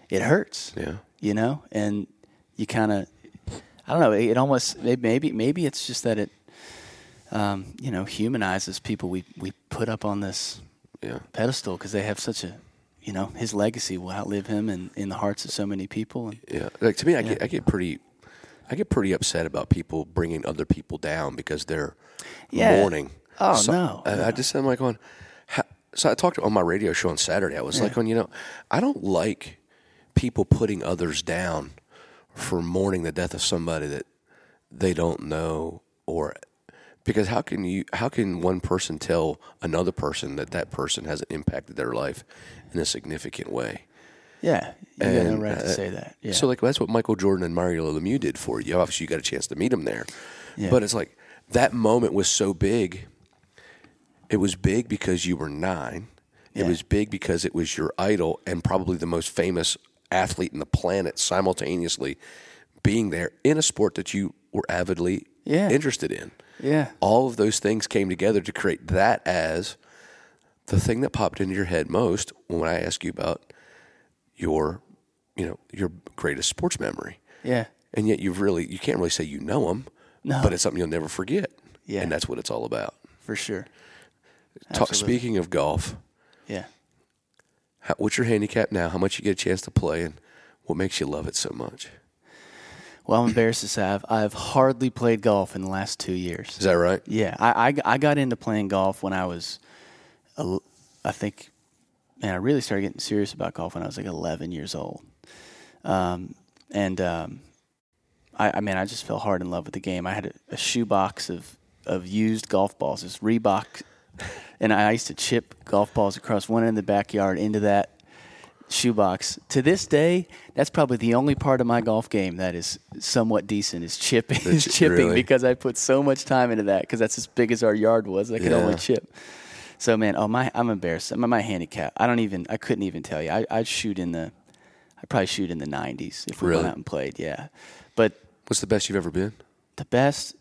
it 0.09 0.21
hurts 0.21 0.73
Yeah. 0.77 0.97
You 1.25 1.33
know, 1.33 1.63
and 1.71 2.05
you 2.55 2.65
kind 2.67 2.91
of, 2.91 3.07
I 3.87 3.91
don't 3.93 3.99
know, 3.99 4.11
it 4.11 4.37
almost 4.37 4.77
maybe 4.81 5.31
maybe 5.31 5.65
it's 5.65 5.87
just 5.87 6.03
that 6.03 6.17
it, 6.19 6.29
um, 7.31 7.65
you 7.81 7.91
know, 7.91 8.05
humanizes 8.05 8.79
people 8.79 9.09
we 9.09 9.23
we 9.37 9.51
put 9.69 9.89
up 9.89 10.05
on 10.05 10.19
this 10.19 10.61
Yeah. 11.01 11.19
pedestal 11.33 11.77
because 11.77 11.91
they 11.91 12.03
have 12.03 12.19
such 12.19 12.43
a, 12.43 12.53
you 13.01 13.13
know, 13.13 13.27
his 13.35 13.53
legacy 13.53 13.97
will 13.97 14.11
outlive 14.11 14.47
him 14.47 14.69
and 14.69 14.89
in 14.95 15.09
the 15.09 15.15
hearts 15.15 15.45
of 15.45 15.51
so 15.51 15.65
many 15.65 15.87
people. 15.87 16.27
And 16.29 16.39
Yeah. 16.51 16.69
Like 16.81 16.97
to 16.97 17.05
me, 17.07 17.15
I 17.15 17.21
get 17.23 17.41
I 17.41 17.47
get 17.47 17.65
pretty 17.65 17.99
I 18.69 18.75
get 18.75 18.89
pretty 18.89 19.13
upset 19.13 19.45
about 19.45 19.69
people 19.69 20.05
bringing 20.05 20.45
other 20.45 20.65
people 20.65 20.97
down 20.99 21.35
because 21.35 21.65
they're 21.65 21.95
Yeah. 22.51 22.77
mourning. 22.77 23.09
Oh, 23.39 23.55
So- 23.55 23.71
no, 23.71 24.01
I, 24.05 24.25
I 24.25 24.31
just 24.31 24.53
I'm 24.55 24.65
like 24.65 24.81
on. 24.81 24.97
So 25.97 26.11
I 26.11 26.13
talked 26.13 26.37
on 26.39 26.51
my 26.51 26.59
radio 26.61 26.91
show 26.93 27.09
on 27.09 27.17
Saturday. 27.17 27.55
I 27.57 27.61
was 27.61 27.79
like 27.79 27.97
on, 27.97 28.05
you 28.05 28.15
know, 28.15 28.29
I 28.69 28.81
don't 28.81 29.01
like 29.01 29.57
people 30.15 30.45
putting 30.45 30.83
others 30.83 31.21
down 31.21 31.71
for 32.33 32.61
mourning 32.61 33.03
the 33.03 33.11
death 33.11 33.33
of 33.33 33.41
somebody 33.41 33.87
that 33.87 34.05
they 34.71 34.93
don't 34.93 35.21
know 35.23 35.81
or 36.05 36.33
because 37.03 37.27
how 37.27 37.41
can 37.41 37.63
you 37.63 37.85
how 37.93 38.09
can 38.09 38.41
one 38.41 38.59
person 38.59 38.97
tell 38.97 39.39
another 39.61 39.91
person 39.91 40.35
that 40.37 40.51
that 40.51 40.71
person 40.71 41.05
hasn't 41.05 41.31
impacted 41.31 41.75
their 41.75 41.93
life 41.93 42.23
in 42.73 42.79
a 42.79 42.85
significant 42.85 43.51
way? 43.51 43.83
yeah, 44.41 44.73
you 44.97 45.05
got 45.05 45.11
no 45.11 45.19
And, 45.31 45.41
right 45.41 45.57
to 45.59 45.65
uh, 45.65 45.69
say 45.69 45.89
that. 45.89 46.15
Yeah, 46.21 46.33
So 46.33 46.45
like 46.47 46.61
that's 46.61 46.79
what 46.79 46.89
Michael 46.89 47.15
Jordan 47.15 47.43
and 47.45 47.55
Mario 47.55 47.91
Lemieux 47.91 48.19
did 48.19 48.37
for 48.37 48.59
you. 48.61 48.77
Obviously, 48.79 49.05
you 49.05 49.07
got 49.07 49.19
a 49.19 49.23
chance 49.23 49.47
to 49.47 49.55
meet 49.55 49.71
him 49.73 49.85
there, 49.85 50.05
Yeah. 50.57 50.69
but 50.69 50.83
it's 50.83 50.93
like 50.93 51.17
that 51.49 51.73
moment 51.73 52.13
was 52.13 52.27
so 52.27 52.53
big. 52.53 53.07
It 54.29 54.37
was 54.37 54.55
big 54.55 54.87
because 54.87 55.25
you 55.25 55.35
were 55.37 55.49
nine. 55.49 56.07
It 56.53 56.65
was 56.65 56.81
big 56.83 57.09
because 57.09 57.43
it 57.43 57.53
was 57.53 57.75
your 57.77 57.93
idol 57.97 58.39
and 58.47 58.63
probably 58.63 58.95
the 58.97 59.05
most 59.05 59.29
famous 59.29 59.77
athlete 60.11 60.53
in 60.53 60.59
the 60.59 60.65
planet 60.65 61.17
simultaneously 61.19 62.17
being 62.83 63.09
there 63.09 63.31
in 63.43 63.57
a 63.57 63.61
sport 63.61 63.95
that 63.95 64.13
you 64.13 64.33
were 64.51 64.63
avidly 64.69 65.25
Yeah. 65.43 65.69
interested 65.69 66.11
in. 66.11 66.31
yeah, 66.59 66.91
All 66.99 67.27
of 67.27 67.35
those 67.37 67.59
things 67.59 67.87
came 67.87 68.09
together 68.09 68.41
to 68.41 68.51
create 68.51 68.87
that 68.87 69.25
as 69.27 69.75
the 70.67 70.79
thing 70.79 71.01
that 71.01 71.09
popped 71.11 71.39
into 71.41 71.53
your 71.55 71.65
head 71.65 71.89
most 71.89 72.31
when 72.47 72.69
I 72.69 72.79
asked 72.81 73.03
you 73.03 73.09
about 73.09 73.53
your, 74.35 74.81
you 75.35 75.45
know, 75.45 75.59
your 75.71 75.91
greatest 76.15 76.49
sports 76.49 76.79
memory. 76.79 77.19
yeah, 77.43 77.65
And 77.93 78.07
yet 78.07 78.19
you've 78.19 78.41
really, 78.41 78.65
you 78.71 78.79
can't 78.79 78.97
really 78.97 79.09
say 79.09 79.23
you 79.23 79.39
know 79.39 79.67
them, 79.67 79.85
No. 80.23 80.41
but 80.43 80.53
it's 80.53 80.63
something 80.63 80.79
you'll 80.79 80.87
never 80.87 81.07
forget. 81.09 81.51
Yeah. 81.85 82.01
And 82.01 82.11
that's 82.11 82.27
what 82.27 82.39
it's 82.39 82.49
all 82.51 82.65
about. 82.65 82.95
for 83.19 83.35
sure. 83.35 83.65
Talk, 84.73 84.89
Absolutely. 84.91 85.15
speaking 85.17 85.37
of 85.37 85.49
golf, 85.49 85.95
Yeah. 86.47 86.65
How, 87.85 87.93
what's 87.99 88.17
your 88.17 88.25
handicap 88.25 88.71
now? 88.71 88.89
How 88.89 88.97
much 88.97 89.19
you 89.19 89.23
get 89.23 89.31
a 89.31 89.35
chance 89.35 89.61
to 89.61 89.71
play 89.71 90.01
and 90.01 90.15
what 90.63 90.75
makes 90.75 90.99
you 90.99 91.05
love 91.05 91.27
it 91.27 91.35
so 91.35 91.51
much? 91.53 91.89
Well, 93.05 93.21
I'm 93.21 93.29
embarrassed 93.29 93.61
to 93.61 93.67
say 93.67 93.83
I've, 93.83 94.03
I've 94.09 94.33
hardly 94.33 94.89
played 94.89 95.21
golf 95.21 95.55
in 95.55 95.61
the 95.61 95.69
last 95.69 95.99
two 95.99 96.13
years. 96.13 96.49
Is 96.57 96.63
that 96.63 96.73
right? 96.73 96.99
Yeah, 97.05 97.35
I, 97.37 97.69
I, 97.69 97.93
I 97.93 97.97
got 97.99 98.17
into 98.17 98.35
playing 98.35 98.69
golf 98.69 99.03
when 99.03 99.13
I 99.13 99.27
was, 99.27 99.59
I 100.35 101.11
think, 101.11 101.51
man, 102.19 102.33
I 102.33 102.37
really 102.37 102.61
started 102.61 102.81
getting 102.81 102.99
serious 102.99 103.33
about 103.33 103.53
golf 103.53 103.75
when 103.75 103.83
I 103.83 103.85
was 103.85 103.97
like 103.97 104.07
11 104.07 104.51
years 104.51 104.73
old. 104.73 105.03
Um, 105.83 106.33
and 106.71 106.99
um, 106.99 107.41
I, 108.35 108.53
I 108.55 108.59
mean, 108.61 108.77
I 108.77 108.85
just 108.85 109.05
fell 109.05 109.19
hard 109.19 109.41
in 109.43 109.51
love 109.51 109.65
with 109.65 109.75
the 109.75 109.79
game. 109.79 110.07
I 110.07 110.13
had 110.13 110.25
a, 110.25 110.31
a 110.49 110.57
shoebox 110.57 111.29
of, 111.29 111.55
of 111.85 112.07
used 112.07 112.49
golf 112.49 112.79
balls, 112.79 113.03
this 113.03 113.19
Reebok, 113.19 113.83
and 114.59 114.73
I 114.73 114.91
used 114.91 115.07
to 115.07 115.13
chip 115.13 115.55
golf 115.65 115.93
balls 115.93 116.17
across 116.17 116.47
one 116.49 116.63
end 116.63 116.69
of 116.77 116.85
the 116.85 116.91
backyard 116.91 117.37
into 117.37 117.61
that 117.61 117.91
shoebox. 118.69 119.39
To 119.49 119.61
this 119.61 119.85
day, 119.85 120.27
that's 120.55 120.69
probably 120.69 120.97
the 120.97 121.13
only 121.13 121.35
part 121.35 121.61
of 121.61 121.67
my 121.67 121.81
golf 121.81 122.09
game 122.09 122.37
that 122.37 122.55
is 122.55 122.79
somewhat 122.99 123.47
decent 123.47 123.83
is 123.83 123.97
chipping. 123.97 124.39
Is 124.45 124.65
ch- 124.69 124.71
chipping 124.73 124.97
really? 125.07 125.15
because 125.15 125.43
I 125.43 125.53
put 125.53 125.77
so 125.77 126.01
much 126.01 126.25
time 126.25 126.51
into 126.51 126.63
that 126.63 126.81
because 126.81 126.99
that's 126.99 127.17
as 127.17 127.27
big 127.27 127.51
as 127.51 127.63
our 127.63 127.73
yard 127.75 128.07
was. 128.07 128.31
I 128.31 128.39
could 128.39 128.51
Yeah. 128.51 128.57
only 128.57 128.75
chip. 128.75 129.13
So 129.77 129.97
man, 129.97 130.15
oh 130.15 130.27
my, 130.27 130.49
I'm 130.55 130.69
embarrassed. 130.69 131.15
My, 131.15 131.27
my 131.27 131.41
handicap. 131.41 131.93
I 131.97 132.07
don't 132.07 132.19
even. 132.19 132.45
I 132.49 132.57
couldn't 132.57 132.83
even 132.83 133.03
tell 133.03 133.21
you. 133.21 133.29
I, 133.29 133.45
I'd 133.51 133.67
shoot 133.67 133.99
in 133.99 134.13
the. 134.13 134.31
I'd 134.97 135.09
probably 135.09 135.25
shoot 135.27 135.51
in 135.51 135.57
the 135.59 135.67
90s 135.67 136.25
if 136.31 136.41
we 136.41 136.47
Really? 136.49 136.61
went 136.63 136.71
out 136.71 136.75
and 136.77 136.85
played. 136.85 137.19
Yeah, 137.19 137.49
but 137.95 138.13
What's 138.47 138.61
the 138.61 138.67
best 138.67 138.87
you've 138.89 138.95
ever 138.95 139.11
been? 139.11 139.33
the 139.75 139.85
best. 139.85 140.35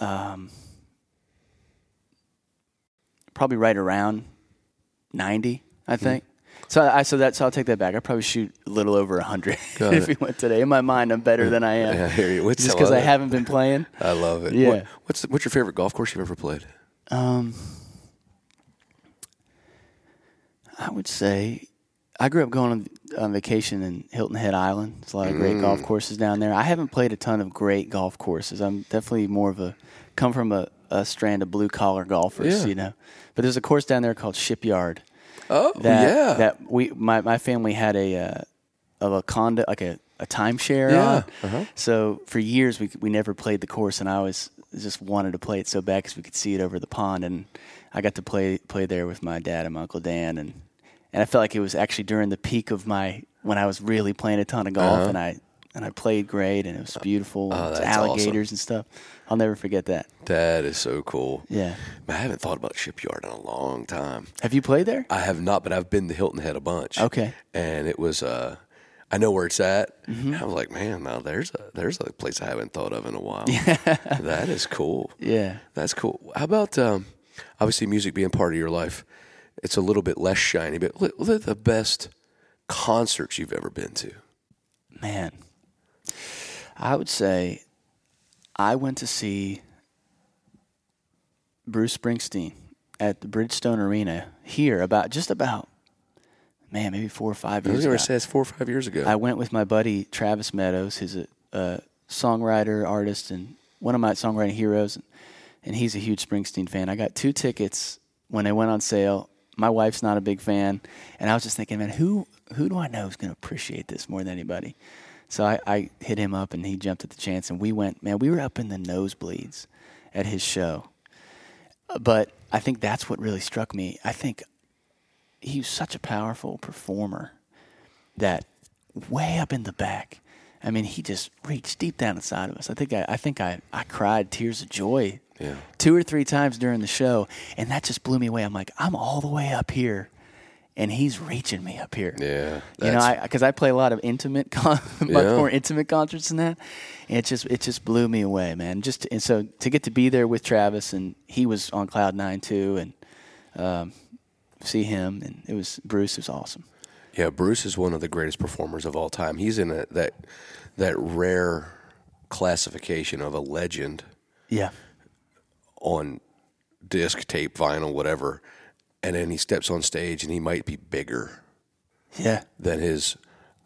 Um, 0.00 0.50
probably 3.40 3.56
right 3.56 3.78
around 3.78 4.22
90, 5.14 5.62
I 5.88 5.96
Hmm. 5.96 6.04
think. 6.04 6.24
So 6.68 6.82
I 6.82 7.04
so 7.04 7.16
that 7.16 7.34
so 7.34 7.46
I'll 7.46 7.50
take 7.50 7.64
that 7.66 7.78
back. 7.78 7.94
I 7.94 8.00
probably 8.00 8.20
shoot 8.22 8.54
a 8.66 8.70
little 8.70 8.94
over 8.94 9.16
100 9.16 9.56
if 9.80 10.08
we 10.08 10.16
went 10.20 10.36
today. 10.36 10.60
In 10.60 10.68
my 10.68 10.82
mind, 10.82 11.10
I'm 11.10 11.20
better 11.22 11.48
than 11.48 11.64
I 11.64 11.72
am. 11.76 11.94
Yeah, 11.96 12.04
I 12.04 12.08
hear 12.08 12.30
you. 12.30 12.44
What's- 12.44 12.62
Just 12.62 12.76
because 12.76 12.90
love 12.90 12.98
I 12.98 13.00
haven't 13.02 13.30
been 13.30 13.46
playing. 13.46 13.86
I 14.00 14.12
love 14.12 14.44
it. 14.44 14.52
Yeah. 14.52 14.68
What- 14.68 14.86
what's 15.06 15.22
what's 15.22 15.44
your 15.46 15.50
favorite 15.50 15.74
golf 15.74 15.94
course 15.94 16.14
you've 16.14 16.20
ever 16.20 16.36
played? 16.36 16.66
Um, 17.10 17.54
I 20.78 20.90
would 20.90 21.08
say 21.08 21.66
I 22.20 22.28
grew 22.28 22.42
up 22.42 22.50
going 22.50 22.72
on, 22.72 22.86
on 23.18 23.32
vacation 23.32 23.82
in 23.82 24.04
Hilton 24.12 24.36
Head 24.36 24.52
Island. 24.52 24.96
There's 25.00 25.14
a 25.14 25.16
lot 25.16 25.28
of 25.28 25.36
great 25.36 25.56
Mm. 25.56 25.62
golf 25.62 25.82
courses 25.82 26.18
down 26.18 26.40
there. 26.40 26.52
I 26.52 26.62
haven't 26.62 26.88
played 26.88 27.12
a 27.14 27.16
ton 27.16 27.40
of 27.40 27.48
great 27.54 27.88
golf 27.88 28.18
courses. 28.18 28.60
I'm 28.60 28.82
definitely 28.90 29.28
more 29.28 29.48
of 29.48 29.58
a 29.60 29.74
come 30.14 30.34
from 30.34 30.52
a, 30.52 30.68
a 30.90 31.06
strand 31.06 31.42
of 31.42 31.50
blue 31.50 31.68
collar 31.68 32.04
golfers, 32.04 32.60
Yeah. 32.60 32.66
you 32.66 32.74
know. 32.74 32.92
But 33.40 33.44
there's 33.44 33.56
a 33.56 33.62
course 33.62 33.86
down 33.86 34.02
there 34.02 34.12
called 34.14 34.36
Shipyard. 34.36 35.00
Oh 35.48 35.72
That 35.80 36.08
yeah. 36.14 36.34
that 36.34 36.70
we 36.70 36.90
my, 36.94 37.22
my 37.22 37.38
family 37.38 37.72
had 37.72 37.96
a 37.96 38.16
uh, 38.18 38.40
of 39.00 39.12
a 39.14 39.22
condo 39.22 39.64
like 39.66 39.80
a, 39.80 39.98
a 40.18 40.26
timeshare 40.26 40.90
Yeah, 40.90 41.08
on. 41.08 41.24
uh-huh. 41.42 41.64
So 41.74 42.20
for 42.26 42.38
years 42.38 42.78
we 42.78 42.90
we 43.00 43.08
never 43.08 43.32
played 43.32 43.62
the 43.62 43.66
course, 43.66 43.98
and 43.98 44.10
I 44.10 44.16
always 44.16 44.50
just 44.78 45.00
wanted 45.00 45.32
to 45.32 45.38
play 45.38 45.58
it 45.58 45.66
so 45.68 45.80
bad 45.80 46.02
because 46.02 46.18
we 46.18 46.22
could 46.22 46.34
see 46.34 46.54
it 46.54 46.60
over 46.60 46.78
the 46.78 46.86
pond, 46.86 47.24
and 47.24 47.46
I 47.94 48.02
got 48.02 48.14
to 48.16 48.22
play 48.22 48.58
play 48.68 48.84
there 48.84 49.06
with 49.06 49.22
my 49.22 49.38
dad 49.40 49.64
and 49.64 49.72
my 49.72 49.80
uncle 49.82 50.00
Dan, 50.00 50.36
and 50.36 50.52
and 51.14 51.22
I 51.22 51.24
felt 51.24 51.40
like 51.40 51.56
it 51.56 51.60
was 51.60 51.74
actually 51.74 52.04
during 52.04 52.28
the 52.28 52.36
peak 52.36 52.70
of 52.70 52.86
my 52.86 53.22
when 53.42 53.56
I 53.56 53.64
was 53.64 53.80
really 53.80 54.12
playing 54.12 54.40
a 54.40 54.44
ton 54.44 54.66
of 54.66 54.74
golf, 54.74 54.98
Uh-huh. 54.98 55.08
and 55.08 55.16
I 55.16 55.40
and 55.74 55.84
I 55.84 55.90
played 55.90 56.26
great, 56.26 56.66
and 56.66 56.76
it 56.76 56.80
was 56.82 56.96
beautiful, 57.02 57.52
it's 57.54 57.78
that's 57.80 57.96
alligators 57.96 58.50
and 58.50 58.58
stuff. 58.58 58.84
I'll 59.30 59.36
never 59.36 59.54
forget 59.54 59.86
that. 59.86 60.06
that 60.24 60.64
is 60.64 60.76
so 60.76 61.02
cool. 61.02 61.44
Yeah. 61.48 61.76
I 62.08 62.12
haven't 62.14 62.40
thought 62.40 62.56
about 62.56 62.76
Shipyard 62.76 63.20
in 63.22 63.30
a 63.30 63.40
long 63.40 63.86
time. 63.86 64.26
Have 64.42 64.52
you 64.52 64.60
played 64.60 64.86
there? 64.86 65.06
I 65.08 65.20
have 65.20 65.40
not, 65.40 65.62
but 65.62 65.72
I've 65.72 65.88
been 65.88 66.08
to 66.08 66.14
Hilton 66.14 66.40
Head 66.40 66.56
a 66.56 66.60
bunch. 66.60 66.98
Okay. 66.98 67.32
And 67.54 67.86
it 67.86 67.96
was, 67.96 68.24
uh, 68.24 68.56
I 69.12 69.18
know 69.18 69.30
where 69.30 69.46
it's 69.46 69.60
at. 69.60 70.04
Mm-hmm. 70.06 70.34
I 70.34 70.44
was 70.44 70.52
like, 70.54 70.72
man, 70.72 71.04
now 71.04 71.20
there's 71.20 71.52
a 71.52 71.70
there's 71.74 71.98
a 72.00 72.12
place 72.12 72.40
I 72.42 72.46
haven't 72.46 72.72
thought 72.72 72.92
of 72.92 73.06
in 73.06 73.14
a 73.14 73.20
while. 73.20 73.44
that 73.46 74.48
is 74.48 74.66
cool. 74.66 75.12
Yeah. 75.20 75.58
That's 75.74 75.94
cool. 75.94 76.32
How 76.34 76.44
about 76.44 76.76
um, 76.76 77.06
obviously 77.60 77.86
music 77.86 78.14
being 78.14 78.30
part 78.30 78.52
of 78.52 78.58
your 78.58 78.70
life? 78.70 79.04
It's 79.62 79.76
a 79.76 79.80
little 79.80 80.02
bit 80.02 80.18
less 80.18 80.38
shiny, 80.38 80.78
but 80.78 80.98
what 80.98 81.12
are 81.28 81.38
the 81.38 81.54
best 81.54 82.08
concerts 82.66 83.38
you've 83.38 83.52
ever 83.52 83.70
been 83.70 83.92
to? 83.94 84.12
Man, 85.00 85.32
I 86.76 86.96
would 86.96 87.08
say 87.08 87.62
I 88.60 88.76
went 88.76 88.98
to 88.98 89.06
see 89.06 89.62
Bruce 91.66 91.96
Springsteen 91.96 92.52
at 93.00 93.22
the 93.22 93.26
Bridgestone 93.26 93.78
Arena 93.78 94.26
here 94.42 94.82
about 94.82 95.08
just 95.08 95.30
about 95.30 95.66
man 96.70 96.92
maybe 96.92 97.08
four 97.08 97.30
or 97.30 97.34
five 97.34 97.66
years 97.66 97.86
ago. 97.86 97.92
to 97.94 97.98
say 97.98 98.14
it's 98.16 98.26
four 98.26 98.42
or 98.42 98.44
five 98.44 98.68
years 98.68 98.86
ago. 98.86 99.02
I 99.06 99.16
went 99.16 99.38
with 99.38 99.50
my 99.50 99.64
buddy 99.64 100.04
Travis 100.04 100.52
Meadows, 100.52 100.98
who's 100.98 101.16
a, 101.16 101.26
a 101.54 101.80
songwriter, 102.10 102.86
artist, 102.86 103.30
and 103.30 103.54
one 103.78 103.94
of 103.94 104.00
my 104.02 104.12
songwriting 104.12 104.52
heroes. 104.52 104.98
And 105.64 105.74
he's 105.74 105.94
a 105.96 105.98
huge 105.98 106.28
Springsteen 106.28 106.68
fan. 106.68 106.90
I 106.90 106.96
got 106.96 107.14
two 107.14 107.32
tickets 107.32 107.98
when 108.28 108.44
they 108.44 108.52
went 108.52 108.70
on 108.70 108.82
sale. 108.82 109.30
My 109.56 109.70
wife's 109.70 110.02
not 110.02 110.18
a 110.18 110.20
big 110.20 110.38
fan, 110.38 110.82
and 111.18 111.30
I 111.30 111.34
was 111.34 111.44
just 111.44 111.56
thinking, 111.56 111.78
man, 111.78 111.88
who 111.88 112.26
who 112.56 112.68
do 112.68 112.76
I 112.76 112.88
know 112.88 113.06
is 113.06 113.16
going 113.16 113.30
to 113.30 113.32
appreciate 113.32 113.88
this 113.88 114.06
more 114.06 114.22
than 114.22 114.32
anybody? 114.34 114.76
So 115.30 115.44
I, 115.44 115.58
I 115.66 115.90
hit 116.00 116.18
him 116.18 116.34
up, 116.34 116.52
and 116.52 116.66
he 116.66 116.76
jumped 116.76 117.04
at 117.04 117.10
the 117.10 117.16
chance, 117.16 117.48
and 117.48 117.58
we 117.58 117.72
went. 117.72 118.02
Man, 118.02 118.18
we 118.18 118.28
were 118.30 118.40
up 118.40 118.58
in 118.58 118.68
the 118.68 118.76
nosebleeds 118.76 119.66
at 120.12 120.26
his 120.26 120.42
show. 120.42 120.90
But 122.00 122.30
I 122.52 122.58
think 122.58 122.80
that's 122.80 123.08
what 123.08 123.18
really 123.18 123.40
struck 123.40 123.74
me. 123.74 123.98
I 124.04 124.12
think 124.12 124.42
he 125.40 125.58
was 125.58 125.68
such 125.68 125.94
a 125.94 125.98
powerful 125.98 126.58
performer 126.58 127.32
that 128.16 128.44
way 129.08 129.38
up 129.38 129.52
in 129.52 129.62
the 129.62 129.72
back. 129.72 130.20
I 130.62 130.70
mean, 130.70 130.84
he 130.84 131.00
just 131.02 131.30
reached 131.46 131.78
deep 131.78 131.96
down 131.96 132.16
inside 132.16 132.50
of 132.50 132.56
us. 132.56 132.68
I 132.68 132.74
think 132.74 132.92
I, 132.92 133.06
I 133.08 133.16
think 133.16 133.40
I, 133.40 133.60
I 133.72 133.84
cried 133.84 134.30
tears 134.30 134.60
of 134.60 134.68
joy 134.68 135.20
Yeah. 135.40 135.54
two 135.78 135.94
or 135.96 136.02
three 136.02 136.24
times 136.24 136.58
during 136.58 136.80
the 136.80 136.86
show, 136.86 137.28
and 137.56 137.70
that 137.70 137.82
just 137.84 138.02
blew 138.02 138.18
me 138.18 138.26
away. 138.26 138.42
I'm 138.42 138.52
like, 138.52 138.70
I'm 138.78 138.94
all 138.94 139.20
the 139.22 139.28
way 139.28 139.52
up 139.54 139.70
here, 139.70 140.10
and 140.76 140.90
he's 140.92 141.18
reaching 141.18 141.62
me 141.64 141.78
up 141.78 141.94
here. 141.94 142.14
yeah. 142.18 142.60
You 142.82 142.92
know, 142.92 143.18
because 143.22 143.42
I, 143.42 143.50
play 143.50 143.68
a 143.70 143.74
lot 143.74 143.92
of 143.92 144.00
intimate, 144.02 144.50
con- 144.52 144.78
much 145.00 145.08
Yeah. 145.10 145.36
more 145.36 145.50
intimate 145.50 145.88
concerts 145.88 146.28
than 146.28 146.36
that, 146.38 146.58
and 147.08 147.18
it 147.18 147.24
just 147.24 147.46
it 147.46 147.60
just 147.60 147.84
blew 147.84 148.08
me 148.08 148.20
away, 148.22 148.54
man. 148.54 148.80
Just 148.82 149.06
and 149.10 149.22
so 149.22 149.42
to 149.60 149.70
get 149.70 149.82
to 149.84 149.90
be 149.90 150.08
there 150.08 150.26
with 150.28 150.42
Travis, 150.42 150.92
and 150.92 151.14
he 151.26 151.44
was 151.46 151.70
on 151.70 151.86
cloud 151.86 152.14
nine 152.14 152.40
too, 152.40 152.76
and 152.76 152.92
um, 153.56 153.92
see 154.62 154.84
him, 154.84 155.22
and 155.24 155.42
it 155.48 155.54
was 155.54 155.80
Bruce. 155.84 156.16
Was 156.16 156.28
awesome. 156.28 156.64
Yeah, 157.16 157.30
Bruce 157.30 157.66
is 157.66 157.76
one 157.76 157.92
of 157.92 158.00
the 158.00 158.08
greatest 158.08 158.38
performers 158.38 158.86
of 158.86 158.94
all 158.94 159.10
time. 159.10 159.36
He's 159.38 159.58
in 159.58 159.70
a, 159.70 159.84
that 159.90 160.14
that 160.76 160.96
rare 160.96 161.72
classification 162.28 163.20
of 163.20 163.34
a 163.34 163.40
legend 163.40 164.04
Yeah, 164.48 164.70
on 165.80 166.20
disc, 166.86 167.26
tape, 167.26 167.56
vinyl, 167.56 167.92
whatever, 167.92 168.40
and 169.02 169.14
then 169.16 169.30
he 169.30 169.36
steps 169.36 169.70
on 169.70 169.82
stage 169.82 170.22
and 170.22 170.32
he 170.32 170.40
might 170.40 170.64
be 170.64 170.76
bigger 170.76 171.42
yeah, 172.18 172.42
than 172.58 172.80
his 172.80 173.16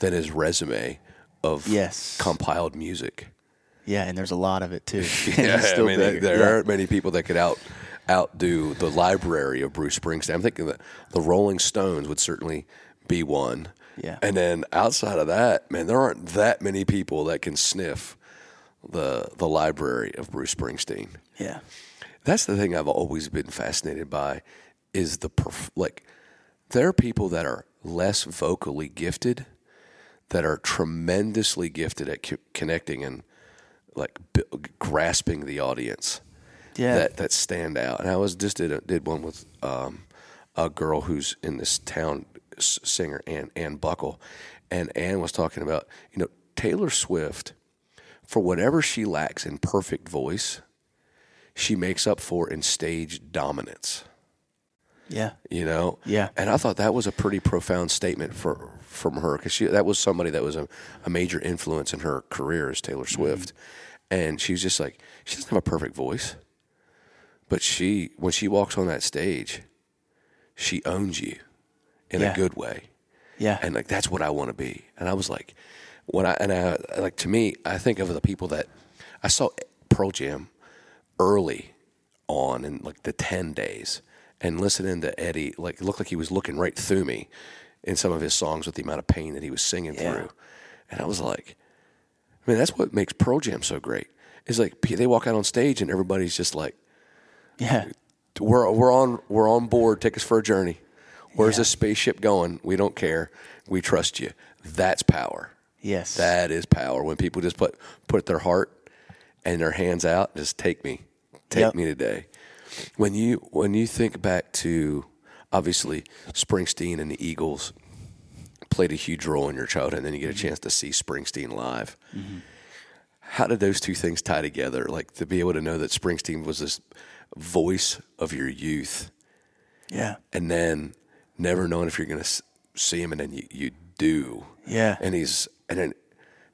than 0.00 0.12
his 0.12 0.30
resume 0.30 0.98
of 1.42 1.66
Yes. 1.68 2.16
compiled 2.20 2.74
music. 2.74 3.28
yeah, 3.86 4.04
and 4.04 4.16
there's 4.16 4.30
a 4.30 4.36
lot 4.36 4.62
of 4.62 4.72
it 4.72 4.86
too. 4.86 5.04
Yeah, 5.38 5.62
I 5.76 5.78
mean, 5.82 5.98
there, 5.98 6.12
bigger. 6.12 6.20
there 6.20 6.38
Yeah. 6.40 6.48
aren't 6.50 6.66
many 6.66 6.86
people 6.86 7.10
that 7.12 7.24
could 7.24 7.36
out 7.36 7.58
outdo 8.10 8.74
the 8.74 8.90
library 8.90 9.62
of 9.62 9.72
Bruce 9.72 9.98
Springsteen. 9.98 10.34
I'm 10.34 10.42
thinking 10.42 10.66
that 10.66 10.80
the 11.12 11.20
Rolling 11.22 11.58
Stones 11.58 12.06
would 12.08 12.20
certainly 12.20 12.66
be 13.08 13.22
one. 13.22 13.68
Yeah. 13.96 14.18
And 14.22 14.36
then 14.36 14.64
outside 14.72 15.18
of 15.18 15.26
that, 15.28 15.70
man, 15.70 15.86
there 15.86 15.98
aren't 16.00 16.26
that 16.28 16.60
many 16.60 16.84
people 16.84 17.24
that 17.24 17.40
can 17.40 17.56
sniff 17.56 18.16
the 18.86 19.28
the 19.38 19.48
library 19.48 20.12
of 20.18 20.30
Bruce 20.30 20.54
Springsteen. 20.54 21.08
yeah, 21.38 21.60
That's 22.24 22.44
the 22.44 22.56
thing 22.56 22.76
I've 22.76 22.88
always 22.88 23.28
been 23.30 23.46
fascinated 23.46 24.10
by 24.10 24.42
is 24.94 25.18
the 25.18 25.30
perf- 25.30 25.70
like 25.76 26.04
there 26.70 26.88
are 26.88 26.92
people 26.92 27.28
that 27.28 27.44
are 27.44 27.66
less 27.82 28.24
vocally 28.24 28.88
gifted 28.88 29.46
that 30.30 30.44
are 30.44 30.56
tremendously 30.56 31.68
gifted 31.68 32.08
at 32.08 32.22
co- 32.22 32.36
connecting 32.54 33.04
and 33.04 33.22
like 33.94 34.18
b- 34.32 34.42
grasping 34.78 35.44
the 35.44 35.60
audience 35.60 36.20
yeah. 36.76 36.96
that 36.96 37.16
that 37.18 37.32
stand 37.32 37.76
out. 37.76 38.00
And 38.00 38.08
I 38.08 38.16
was 38.16 38.34
just 38.34 38.56
did 38.56 38.72
a, 38.72 38.80
did 38.80 39.06
one 39.06 39.22
with 39.22 39.44
um, 39.62 40.04
a 40.56 40.70
girl 40.70 41.02
who's 41.02 41.36
in 41.42 41.58
this 41.58 41.78
town 41.78 42.26
s- 42.56 42.80
singer 42.82 43.20
Ann 43.26 43.50
Ann 43.54 43.76
Buckle, 43.76 44.20
and 44.70 44.96
Ann 44.96 45.20
was 45.20 45.32
talking 45.32 45.62
about 45.62 45.86
you 46.12 46.18
know 46.20 46.28
Taylor 46.56 46.90
Swift 46.90 47.52
for 48.26 48.40
whatever 48.40 48.80
she 48.80 49.04
lacks 49.04 49.44
in 49.44 49.58
perfect 49.58 50.08
voice, 50.08 50.62
she 51.54 51.76
makes 51.76 52.06
up 52.06 52.20
for 52.20 52.48
in 52.48 52.62
stage 52.62 53.20
dominance. 53.30 54.04
Yeah, 55.08 55.32
You 55.50 55.64
know, 55.64 55.98
Yeah. 56.04 56.30
And 56.36 56.48
I 56.50 56.56
thought 56.56 56.76
that 56.76 56.94
was 56.94 57.06
a 57.06 57.12
pretty 57.12 57.40
profound 57.40 57.90
statement 57.90 58.34
for 58.34 58.70
from 58.82 59.16
her 59.18 59.36
because 59.36 59.58
that 59.58 59.84
was 59.84 59.98
somebody 59.98 60.30
that 60.30 60.42
was 60.42 60.56
a, 60.56 60.68
a 61.04 61.10
major 61.10 61.40
influence 61.40 61.92
in 61.92 62.00
her 62.00 62.22
career 62.30 62.70
as 62.70 62.80
Taylor 62.80 63.04
Mm-hmm. 63.04 63.14
Swift, 63.22 63.52
and 64.10 64.40
she 64.40 64.52
was 64.52 64.62
just 64.62 64.78
like 64.80 64.98
she 65.24 65.34
doesn't 65.36 65.50
have 65.50 65.58
a 65.58 65.62
perfect 65.62 65.94
voice, 65.96 66.36
but 67.48 67.60
she 67.62 68.10
when 68.16 68.32
she 68.32 68.48
walks 68.48 68.78
on 68.78 68.86
that 68.86 69.02
stage, 69.02 69.62
she 70.54 70.82
owns 70.84 71.20
you 71.20 71.36
in 72.10 72.20
Yeah. 72.20 72.32
a 72.32 72.36
good 72.36 72.54
way, 72.54 72.84
yeah, 73.38 73.58
and 73.62 73.74
like 73.74 73.88
that's 73.88 74.08
what 74.10 74.22
I 74.22 74.30
want 74.30 74.48
to 74.48 74.54
be. 74.54 74.84
And 74.96 75.08
I 75.08 75.12
was 75.14 75.28
like, 75.28 75.54
when 76.06 76.24
I 76.26 76.34
and 76.40 76.52
I 76.52 76.78
like 77.00 77.16
to 77.16 77.28
me, 77.28 77.54
I 77.64 77.78
think 77.78 77.98
of 77.98 78.08
the 78.08 78.20
people 78.20 78.46
that 78.48 78.66
I 79.22 79.28
saw 79.28 79.48
Pearl 79.88 80.12
Jam 80.12 80.48
early 81.18 81.72
on 82.28 82.64
in 82.64 82.78
like 82.82 83.02
the 83.02 83.12
ten 83.12 83.52
days, 83.52 84.02
and 84.44 84.60
listening 84.60 85.00
to 85.00 85.18
Eddie, 85.18 85.54
like 85.58 85.76
it 85.76 85.82
looked 85.82 85.98
like 85.98 86.08
he 86.10 86.16
was 86.16 86.30
looking 86.30 86.56
right 86.58 86.76
through 86.76 87.04
me 87.04 87.28
in 87.82 87.96
some 87.96 88.12
of 88.12 88.20
his 88.20 88.34
songs 88.34 88.66
with 88.66 88.74
the 88.76 88.82
amount 88.82 88.98
of 89.00 89.06
pain 89.06 89.34
that 89.34 89.42
he 89.42 89.50
was 89.50 89.62
singing 89.62 89.94
Yeah. 89.94 90.12
through, 90.12 90.28
and 90.90 91.00
I 91.00 91.04
was 91.06 91.20
like, 91.20 91.56
I 92.46 92.50
mean, 92.50 92.58
that's 92.58 92.76
what 92.76 92.92
makes 92.92 93.12
Pearl 93.14 93.40
Jam 93.40 93.62
so 93.62 93.80
great. 93.80 94.08
Is 94.46 94.58
like 94.58 94.80
they 94.82 95.06
walk 95.06 95.26
out 95.26 95.34
on 95.34 95.44
stage 95.44 95.80
and 95.80 95.90
everybody's 95.90 96.36
just 96.36 96.54
like, 96.54 96.76
yeah, 97.58 97.86
we're 98.38 98.70
we're 98.70 98.92
on 98.92 99.20
we're 99.28 99.48
on 99.48 99.66
board. 99.68 100.00
Take 100.02 100.16
us 100.16 100.22
for 100.22 100.38
a 100.38 100.42
journey. 100.42 100.78
Where's 101.34 101.54
Yeah. 101.56 101.60
this 101.62 101.70
spaceship 101.70 102.20
going? 102.20 102.60
We 102.62 102.76
don't 102.76 102.94
care. 102.94 103.30
We 103.68 103.80
trust 103.80 104.20
you. 104.20 104.30
That's 104.64 105.02
power. 105.02 105.50
yes, 105.80 106.14
That 106.16 106.50
is 106.50 106.64
power. 106.66 107.02
When 107.02 107.16
people 107.16 107.40
just 107.42 107.56
put 107.56 107.76
put 108.08 108.26
their 108.26 108.38
heart 108.40 108.70
and 109.44 109.60
their 109.60 109.72
hands 109.72 110.04
out, 110.04 110.34
just 110.36 110.58
take 110.58 110.84
me, 110.84 111.02
take 111.50 111.60
Yep. 111.62 111.74
me 111.74 111.84
today. 111.86 112.26
When 112.96 113.14
you 113.14 113.36
when 113.50 113.74
you 113.74 113.86
think 113.86 114.20
back 114.20 114.52
to 114.52 115.06
obviously 115.52 116.04
Springsteen 116.32 116.98
and 116.98 117.10
the 117.10 117.24
Eagles 117.24 117.72
played 118.70 118.92
a 118.92 118.96
huge 118.96 119.26
role 119.26 119.48
in 119.48 119.56
your 119.56 119.66
childhood, 119.66 119.98
and 119.98 120.06
then 120.06 120.14
you 120.14 120.20
get 120.20 120.30
a 120.30 120.32
mm-hmm. 120.32 120.48
chance 120.48 120.58
to 120.60 120.70
see 120.70 120.90
Springsteen 120.90 121.52
live. 121.52 121.96
Mm-hmm. 122.14 122.38
How 123.20 123.46
did 123.46 123.60
those 123.60 123.80
two 123.80 123.94
things 123.94 124.22
tie 124.22 124.42
together? 124.42 124.86
Like 124.86 125.12
to 125.14 125.26
be 125.26 125.40
able 125.40 125.54
to 125.54 125.60
know 125.60 125.78
that 125.78 125.90
Springsteen 125.90 126.44
was 126.44 126.58
this 126.58 126.80
voice 127.36 128.00
of 128.18 128.32
your 128.32 128.48
youth, 128.48 129.10
yeah, 129.88 130.16
and 130.32 130.50
then 130.50 130.94
never 131.38 131.68
knowing 131.68 131.88
if 131.88 131.98
you're 131.98 132.06
going 132.06 132.22
to 132.22 132.42
see 132.74 133.00
him, 133.00 133.12
and 133.12 133.20
then 133.20 133.32
you, 133.32 133.46
you 133.50 133.70
do. 133.98 134.44
Yeah. 134.66 134.96
And 135.00 135.14
he's 135.14 135.48
and 135.68 135.78
then 135.78 135.94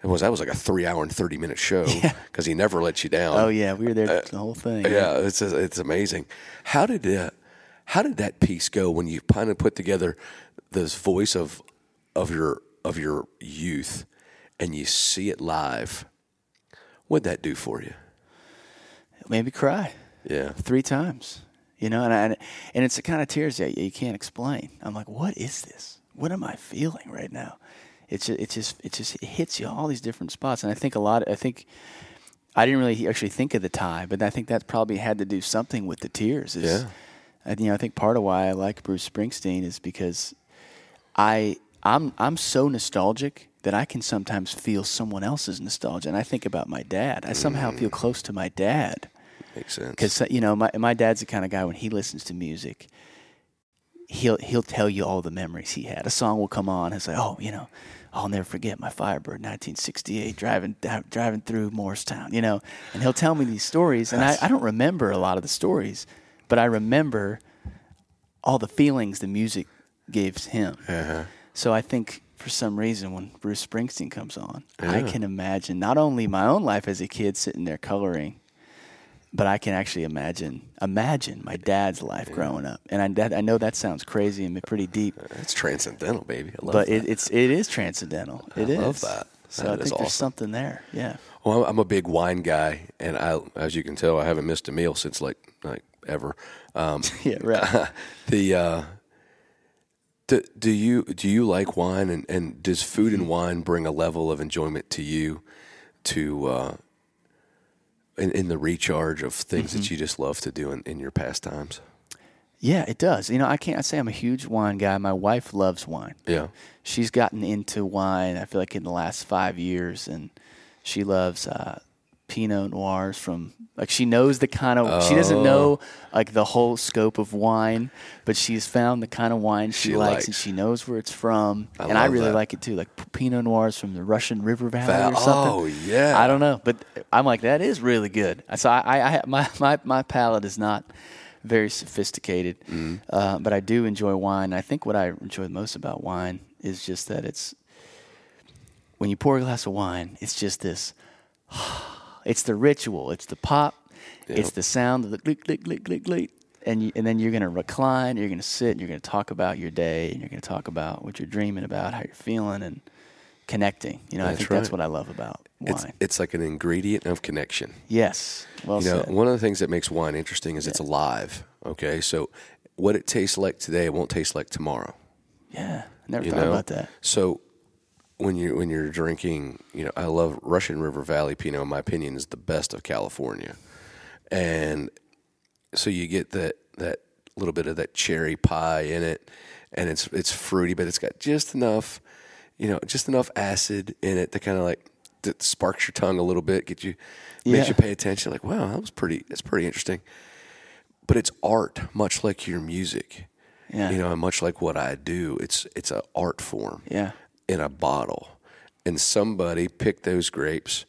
it 0.02 0.06
was 0.06 0.20
that 0.22 0.30
was 0.30 0.40
like 0.40 0.48
a 0.48 0.54
three 0.54 0.86
hour 0.86 1.02
and 1.02 1.14
thirty 1.14 1.36
minute 1.38 1.58
show 1.58 1.84
because 2.26 2.46
he 2.46 2.54
never 2.54 2.82
lets 2.82 3.04
you 3.04 3.10
down. 3.10 3.38
Oh 3.38 3.48
yeah, 3.48 3.74
we 3.74 3.86
were 3.86 3.94
there 3.94 4.06
the 4.22 4.38
whole 4.38 4.54
thing. 4.54 4.84
yeah, 4.84 5.18
it's 5.18 5.40
it's 5.42 5.78
amazing. 5.78 6.26
How 6.64 6.86
did 6.86 7.06
uh, 7.06 7.30
how 7.86 8.02
did 8.02 8.16
that 8.18 8.40
piece 8.40 8.68
go 8.68 8.90
when 8.90 9.06
you 9.08 9.20
kind 9.22 9.50
of 9.50 9.58
put 9.58 9.74
together 9.76 10.16
this 10.70 10.94
voice 10.96 11.34
of 11.36 11.62
of 12.14 12.30
your 12.30 12.62
of 12.84 12.96
your 12.98 13.26
youth 13.40 14.06
and 14.58 14.74
you 14.74 14.84
see 14.84 15.30
it 15.30 15.40
live, 15.40 16.04
what'd 17.08 17.24
that 17.24 17.42
do 17.42 17.54
for 17.54 17.82
you? 17.82 17.92
It 19.20 19.28
made 19.30 19.44
me 19.44 19.50
cry 19.50 19.92
Yeah. 20.24 20.50
three 20.52 20.82
times. 20.82 21.42
You 21.78 21.88
know, 21.88 22.04
and 22.04 22.12
I, 22.12 22.36
and 22.74 22.84
it's 22.84 22.96
the 22.96 23.02
kind 23.02 23.22
of 23.22 23.28
tears 23.28 23.56
that 23.56 23.78
you 23.78 23.90
can't 23.90 24.14
explain. 24.14 24.68
I'm 24.82 24.92
like, 24.92 25.08
what 25.08 25.38
is 25.38 25.62
this? 25.62 25.96
What 26.14 26.30
am 26.30 26.44
I 26.44 26.56
feeling 26.56 27.10
right 27.10 27.32
now? 27.32 27.56
It's 28.10 28.28
it 28.28 28.50
just 28.50 28.80
it 28.84 28.92
just 28.92 29.14
it 29.16 29.24
hits 29.24 29.60
you 29.60 29.68
all 29.68 29.86
these 29.86 30.00
different 30.00 30.32
spots, 30.32 30.62
and 30.62 30.70
I 30.70 30.74
think 30.74 30.94
a 30.94 30.98
lot. 30.98 31.26
I 31.28 31.36
think 31.36 31.66
I 32.56 32.66
didn't 32.66 32.80
really 32.80 33.08
actually 33.08 33.28
think 33.28 33.54
of 33.54 33.62
the 33.62 33.68
tie, 33.68 34.06
but 34.06 34.20
I 34.20 34.30
think 34.30 34.48
that 34.48 34.66
probably 34.66 34.96
had 34.96 35.18
to 35.18 35.24
do 35.24 35.40
something 35.40 35.86
with 35.86 36.00
the 36.00 36.08
tears. 36.08 36.56
Is, 36.56 36.82
Yeah. 36.82 36.88
I, 37.46 37.56
you 37.58 37.66
know, 37.66 37.74
I 37.74 37.76
think 37.76 37.94
part 37.94 38.16
of 38.16 38.22
why 38.22 38.48
I 38.48 38.52
like 38.52 38.82
Bruce 38.82 39.08
Springsteen 39.08 39.62
is 39.62 39.78
because 39.78 40.34
I 41.16 41.56
I'm 41.82 42.12
I'm 42.18 42.36
so 42.36 42.68
nostalgic 42.68 43.48
that 43.62 43.74
I 43.74 43.84
can 43.84 44.02
sometimes 44.02 44.52
feel 44.52 44.84
someone 44.84 45.22
else's 45.22 45.60
nostalgia, 45.60 46.08
and 46.08 46.16
I 46.16 46.22
think 46.22 46.44
about 46.44 46.68
my 46.68 46.82
dad. 46.82 47.24
I 47.26 47.32
somehow 47.32 47.70
feel 47.70 47.90
mm. 47.90 47.92
close 47.92 48.22
to 48.22 48.32
my 48.32 48.48
dad 48.48 49.08
Makes 49.54 49.74
sense. 49.74 49.90
because 49.90 50.20
uh, 50.20 50.26
you 50.30 50.40
know 50.40 50.56
my 50.56 50.70
my 50.76 50.94
dad's 50.94 51.20
the 51.20 51.26
kind 51.26 51.44
of 51.44 51.50
guy 51.50 51.64
when 51.64 51.76
he 51.76 51.88
listens 51.88 52.24
to 52.24 52.34
music, 52.34 52.88
he'll 54.08 54.38
he'll 54.38 54.62
tell 54.62 54.88
you 54.88 55.04
all 55.04 55.22
the 55.22 55.30
memories 55.30 55.72
he 55.72 55.82
had. 55.82 56.06
A 56.06 56.10
song 56.10 56.38
will 56.38 56.48
come 56.48 56.68
on 56.68 56.92
and 56.92 57.00
say, 57.00 57.14
"Oh, 57.16 57.36
you 57.40 57.50
know, 57.52 57.68
I'll 58.12 58.28
never 58.28 58.44
forget 58.44 58.80
my 58.80 58.90
Firebird, 58.90 59.42
1968, 59.42 60.36
driving 60.36 60.76
driving 61.10 61.40
through 61.40 61.70
Morristown." 61.70 62.32
You 62.32 62.42
know, 62.42 62.60
and 62.92 63.02
he'll 63.02 63.12
tell 63.12 63.34
me 63.34 63.44
these 63.44 63.64
stories, 63.64 64.12
and 64.12 64.22
I, 64.22 64.36
I 64.42 64.48
don't 64.48 64.62
remember 64.62 65.10
a 65.10 65.18
lot 65.18 65.36
of 65.36 65.42
the 65.42 65.48
stories, 65.48 66.06
but 66.48 66.58
I 66.58 66.64
remember 66.64 67.40
all 68.42 68.58
the 68.58 68.68
feelings 68.68 69.18
the 69.18 69.28
music 69.28 69.66
gives 70.10 70.46
him. 70.46 70.76
Uh-huh. 70.88 71.24
So 71.54 71.72
I 71.72 71.80
think 71.82 72.22
for 72.36 72.48
some 72.48 72.78
reason 72.78 73.12
when 73.12 73.32
Bruce 73.40 73.64
Springsteen 73.64 74.10
comes 74.10 74.38
on, 74.38 74.64
I 74.78 75.02
can 75.02 75.22
imagine 75.22 75.78
not 75.78 75.98
only 75.98 76.26
my 76.26 76.46
own 76.46 76.62
life 76.62 76.88
as 76.88 77.00
a 77.00 77.08
kid 77.08 77.36
sitting 77.36 77.64
there 77.64 77.78
coloring, 77.78 78.39
but 79.32 79.46
I 79.46 79.58
can 79.58 79.72
actually 79.74 80.04
imagine 80.04 80.62
imagine 80.82 81.42
my 81.44 81.56
dad's 81.56 82.02
life 82.02 82.30
growing 82.32 82.66
up. 82.66 82.80
And 82.90 83.00
I 83.02 83.08
that, 83.08 83.32
I 83.34 83.40
know 83.40 83.58
that 83.58 83.76
sounds 83.76 84.02
crazy 84.04 84.44
and 84.44 84.60
pretty 84.64 84.86
deep, 84.86 85.14
That's 85.36 85.52
transcendental, 85.54 86.24
baby. 86.24 86.50
I 86.60 86.64
love 86.64 86.72
but 86.72 86.86
that. 86.88 86.94
it, 87.04 87.08
it's 87.08 87.28
it 87.30 87.50
is 87.50 87.68
transcendental. 87.68 88.48
It 88.56 88.68
is. 88.70 88.78
love 88.78 89.00
that. 89.02 89.26
So 89.48 89.62
That 89.64 89.72
I 89.72 89.76
think 89.76 89.86
awesome. 89.92 89.98
there's 90.04 90.12
something 90.12 90.50
there. 90.52 90.82
Yeah. 90.92 91.16
Well, 91.44 91.64
I'm- 91.64 91.70
I'm 91.70 91.78
a 91.80 91.84
big 91.84 92.06
wine 92.06 92.42
guy, 92.42 92.82
and 93.00 93.16
I, 93.18 93.40
as 93.56 93.74
you 93.74 93.82
can 93.82 93.96
tell, 93.96 94.18
I 94.20 94.24
haven't 94.24 94.46
missed 94.46 94.68
a 94.68 94.72
meal 94.72 94.94
since 94.94 95.20
like 95.20 95.54
like 95.64 95.82
ever. 96.06 96.36
Um, 96.74 97.02
Yeah. 97.24 97.38
Right. 97.40 97.88
the 98.28 98.54
uh, 98.54 98.82
do, 100.28 100.42
do 100.58 100.70
you 100.70 101.02
do 101.04 101.28
you 101.28 101.44
like 101.46 101.76
wine, 101.76 102.10
and, 102.10 102.24
and 102.28 102.62
does 102.62 102.82
food 102.82 103.12
and 103.12 103.28
wine 103.28 103.62
bring 103.62 103.86
a 103.86 103.90
level 103.90 104.30
of 104.30 104.40
enjoyment 104.40 104.88
to 104.90 105.02
you, 105.02 105.42
to 106.04 106.46
uh, 106.46 106.76
in, 108.18 108.30
in 108.32 108.48
the 108.48 108.58
recharge 108.58 109.22
of 109.22 109.34
things 109.34 109.72
that 109.72 109.90
you 109.90 109.96
just 109.96 110.18
love 110.18 110.40
to 110.40 110.52
do 110.52 110.72
in, 110.72 110.82
in 110.82 110.98
your 110.98 111.10
pastimes? 111.10 111.80
yeah, 112.60 112.84
it 112.86 112.98
does. 112.98 113.30
You 113.30 113.38
know, 113.38 113.46
I 113.46 113.56
can't 113.56 113.84
say 113.84 113.98
I'm 113.98 114.06
a 114.06 114.12
huge 114.12 114.46
wine 114.46 114.76
guy. 114.76 114.96
My 114.98 115.14
wife 115.14 115.54
loves 115.54 115.88
wine. 115.88 116.14
Yeah, 116.26 116.48
she's 116.82 117.10
gotten 117.10 117.42
into 117.42 117.86
wine. 117.86 118.36
I 118.36 118.44
feel 118.44 118.60
like 118.60 118.76
in 118.76 118.84
the 118.84 118.90
last 118.90 119.24
five 119.24 119.58
years, 119.58 120.06
and 120.06 120.28
she 120.82 121.02
loves 121.02 121.48
uh, 121.48 121.80
Pinot 122.30 122.70
Noirs 122.70 123.18
from 123.18 123.52
like 123.76 123.90
she 123.90 124.04
knows 124.04 124.38
the 124.38 124.46
kind 124.46 124.78
of 124.78 125.02
she 125.04 125.14
doesn't 125.16 125.42
know 125.42 125.80
Oh. 125.80 125.80
like 126.14 126.32
the 126.32 126.44
whole 126.44 126.76
scope 126.76 127.18
of 127.18 127.32
wine, 127.32 127.90
but 128.24 128.36
she's 128.36 128.66
found 128.66 129.02
the 129.02 129.06
kind 129.08 129.32
of 129.32 129.40
wine 129.40 129.72
she, 129.72 129.90
She 129.90 129.96
likes, 129.96 130.26
and 130.26 130.34
she 130.34 130.52
knows 130.52 130.86
where 130.86 130.98
it's 130.98 131.10
from. 131.12 131.68
I 131.78 131.88
and 131.88 131.98
I 131.98 132.04
really 132.06 132.26
that. 132.26 132.34
like 132.34 132.52
it 132.52 132.60
too, 132.60 132.76
like 132.76 132.88
Pinot 133.12 133.44
Noirs 133.44 133.78
from 133.78 133.94
the 133.94 134.04
Russian 134.04 134.42
River 134.42 134.68
Valley 134.70 134.86
Val- 134.86 135.12
or 135.14 135.20
something. 135.20 135.52
oh, 135.52 135.64
yeah. 135.86 136.14
I 136.22 136.26
don't 136.28 136.40
know, 136.40 136.60
but 136.62 136.76
I'm 137.12 137.24
like 137.26 137.40
that 137.40 137.60
is 137.62 137.80
really 137.80 138.08
good. 138.10 138.42
So 138.56 138.70
I, 138.70 138.80
I, 138.84 138.98
I 139.18 139.22
my 139.26 139.48
my 139.58 139.78
my 139.84 140.02
palate 140.02 140.44
is 140.44 140.56
not 140.58 140.84
very 141.42 141.70
sophisticated, 141.70 142.56
Mm-hmm. 142.66 142.96
uh, 143.10 143.38
but 143.40 143.52
I 143.52 143.60
do 143.60 143.86
enjoy 143.86 144.14
wine. 144.14 144.52
I 144.52 144.60
think 144.60 144.86
what 144.86 144.94
I 144.94 145.08
enjoy 145.20 145.48
most 145.48 145.74
about 145.74 146.04
wine 146.04 146.40
is 146.60 146.84
just 146.86 147.08
that 147.08 147.24
it's 147.24 147.54
when 148.98 149.08
you 149.10 149.16
pour 149.16 149.38
a 149.38 149.40
glass 149.40 149.64
of 149.66 149.72
wine, 149.72 150.16
it's 150.20 150.34
just 150.38 150.60
this. 150.60 150.92
It's 152.24 152.42
the 152.42 152.54
ritual. 152.54 153.10
It's 153.10 153.26
the 153.26 153.36
pop. 153.36 153.74
It's 154.28 154.50
the 154.52 154.62
sound 154.62 155.04
of 155.04 155.10
the 155.10 155.18
click, 155.18 155.44
click, 155.44 155.64
click, 155.64 155.84
click, 155.84 156.04
click. 156.04 156.30
And, 156.66 156.82
you, 156.82 156.92
and 156.94 157.06
then 157.06 157.18
you're 157.18 157.30
going 157.30 157.42
to 157.42 157.48
recline, 157.48 158.16
you're 158.18 158.28
going 158.28 158.38
to 158.38 158.44
sit, 158.44 158.72
and 158.72 158.80
you're 158.80 158.88
going 158.88 159.00
to 159.00 159.10
talk 159.10 159.30
about 159.30 159.58
your 159.58 159.70
day, 159.70 160.10
and 160.10 160.20
you're 160.20 160.28
going 160.28 160.42
to 160.42 160.48
talk 160.48 160.68
about 160.68 161.02
what 161.04 161.18
you're 161.18 161.26
dreaming 161.26 161.64
about, 161.64 161.94
how 161.94 162.00
you're 162.00 162.14
feeling, 162.14 162.62
and 162.62 162.80
connecting. 163.46 164.00
You 164.10 164.18
know, 164.18 164.24
I 164.24 164.28
That's 164.28 164.38
think 164.40 164.50
that's 164.50 164.70
what 164.70 164.80
I 164.80 164.86
love 164.86 165.08
about 165.08 165.48
wine. 165.60 165.72
it's 165.74 165.86
it's 166.00 166.20
like 166.20 166.34
an 166.34 166.42
ingredient 166.42 167.06
of 167.06 167.22
connection. 167.22 167.72
yes. 167.88 168.46
Well 168.66 168.82
You 168.82 168.90
know, 168.90 169.02
said. 169.04 169.12
one 169.14 169.26
of 169.26 169.32
the 169.32 169.38
things 169.38 169.58
that 169.60 169.70
makes 169.70 169.90
wine 169.90 170.14
interesting 170.14 170.56
is 170.56 170.66
it's 170.66 170.78
alive. 170.80 171.44
Okay, 171.64 172.00
so 172.02 172.28
what 172.76 172.94
it 172.94 173.06
tastes 173.06 173.36
like 173.38 173.58
today 173.58 173.88
won't 173.88 174.10
taste 174.10 174.34
like 174.34 174.50
tomorrow. 174.50 174.94
yeah. 175.50 175.84
I 175.86 176.12
never 176.12 176.24
You 176.26 176.30
thought 176.32 176.40
know, 176.42 176.52
about 176.52 176.66
that. 176.66 176.90
so 177.00 177.40
when 178.20 178.36
you 178.36 178.56
when 178.56 178.70
you're 178.70 178.90
drinking, 178.90 179.62
you 179.74 179.84
know, 179.84 179.90
I 179.96 180.04
love 180.06 180.38
Russian 180.42 180.80
River 180.80 181.02
Valley 181.02 181.34
Pinot. 181.34 181.62
In 181.62 181.68
my 181.68 181.78
opinion, 181.78 182.16
is 182.16 182.26
the 182.26 182.36
best 182.36 182.74
of 182.74 182.82
California, 182.82 183.56
and 184.30 184.90
so 185.74 185.90
you 185.90 186.06
get 186.06 186.30
that 186.30 186.56
that 186.76 187.00
little 187.36 187.52
bit 187.52 187.66
of 187.66 187.76
that 187.76 187.94
cherry 187.94 188.36
pie 188.36 188.82
in 188.82 189.02
it, 189.02 189.30
and 189.72 189.88
it's 189.88 190.06
it's 190.08 190.32
fruity, 190.32 190.74
but 190.74 190.86
it's 190.86 190.98
got 190.98 191.18
just 191.18 191.54
enough, 191.54 192.00
you 192.58 192.68
know, 192.68 192.78
just 192.86 193.08
enough 193.08 193.30
acid 193.36 193.94
in 194.02 194.18
it 194.18 194.32
to 194.32 194.38
kind 194.38 194.58
of 194.58 194.64
like 194.64 194.84
that 195.22 195.42
sparks 195.42 195.86
your 195.86 195.92
tongue 195.92 196.18
a 196.18 196.22
little 196.22 196.42
bit, 196.42 196.66
get 196.66 196.82
you 196.84 196.94
makes 197.44 197.64
Yeah. 197.64 197.68
you 197.68 197.74
pay 197.74 197.90
attention. 197.92 198.32
Like, 198.32 198.44
wow, 198.44 198.68
that 198.68 198.80
was 198.80 198.90
pretty. 198.90 199.24
That's 199.28 199.42
pretty 199.42 199.66
interesting. 199.66 200.00
But 201.06 201.16
it's 201.16 201.30
art, 201.42 201.80
much 201.94 202.22
like 202.22 202.46
your 202.46 202.60
music. 202.60 203.26
Yeah. 203.72 203.90
You 203.90 203.98
know, 203.98 204.10
and 204.12 204.20
much 204.20 204.42
like 204.42 204.60
what 204.60 204.76
I 204.76 204.94
do, 204.96 205.36
it's 205.40 205.66
it's 205.76 205.90
an 205.90 206.00
art 206.14 206.40
form 206.40 206.82
Yeah. 206.90 207.12
In 207.50 207.60
a 207.60 207.68
bottle. 207.68 208.38
And 208.86 209.00
somebody 209.00 209.68
picked 209.68 210.04
those 210.04 210.30
grapes 210.30 210.84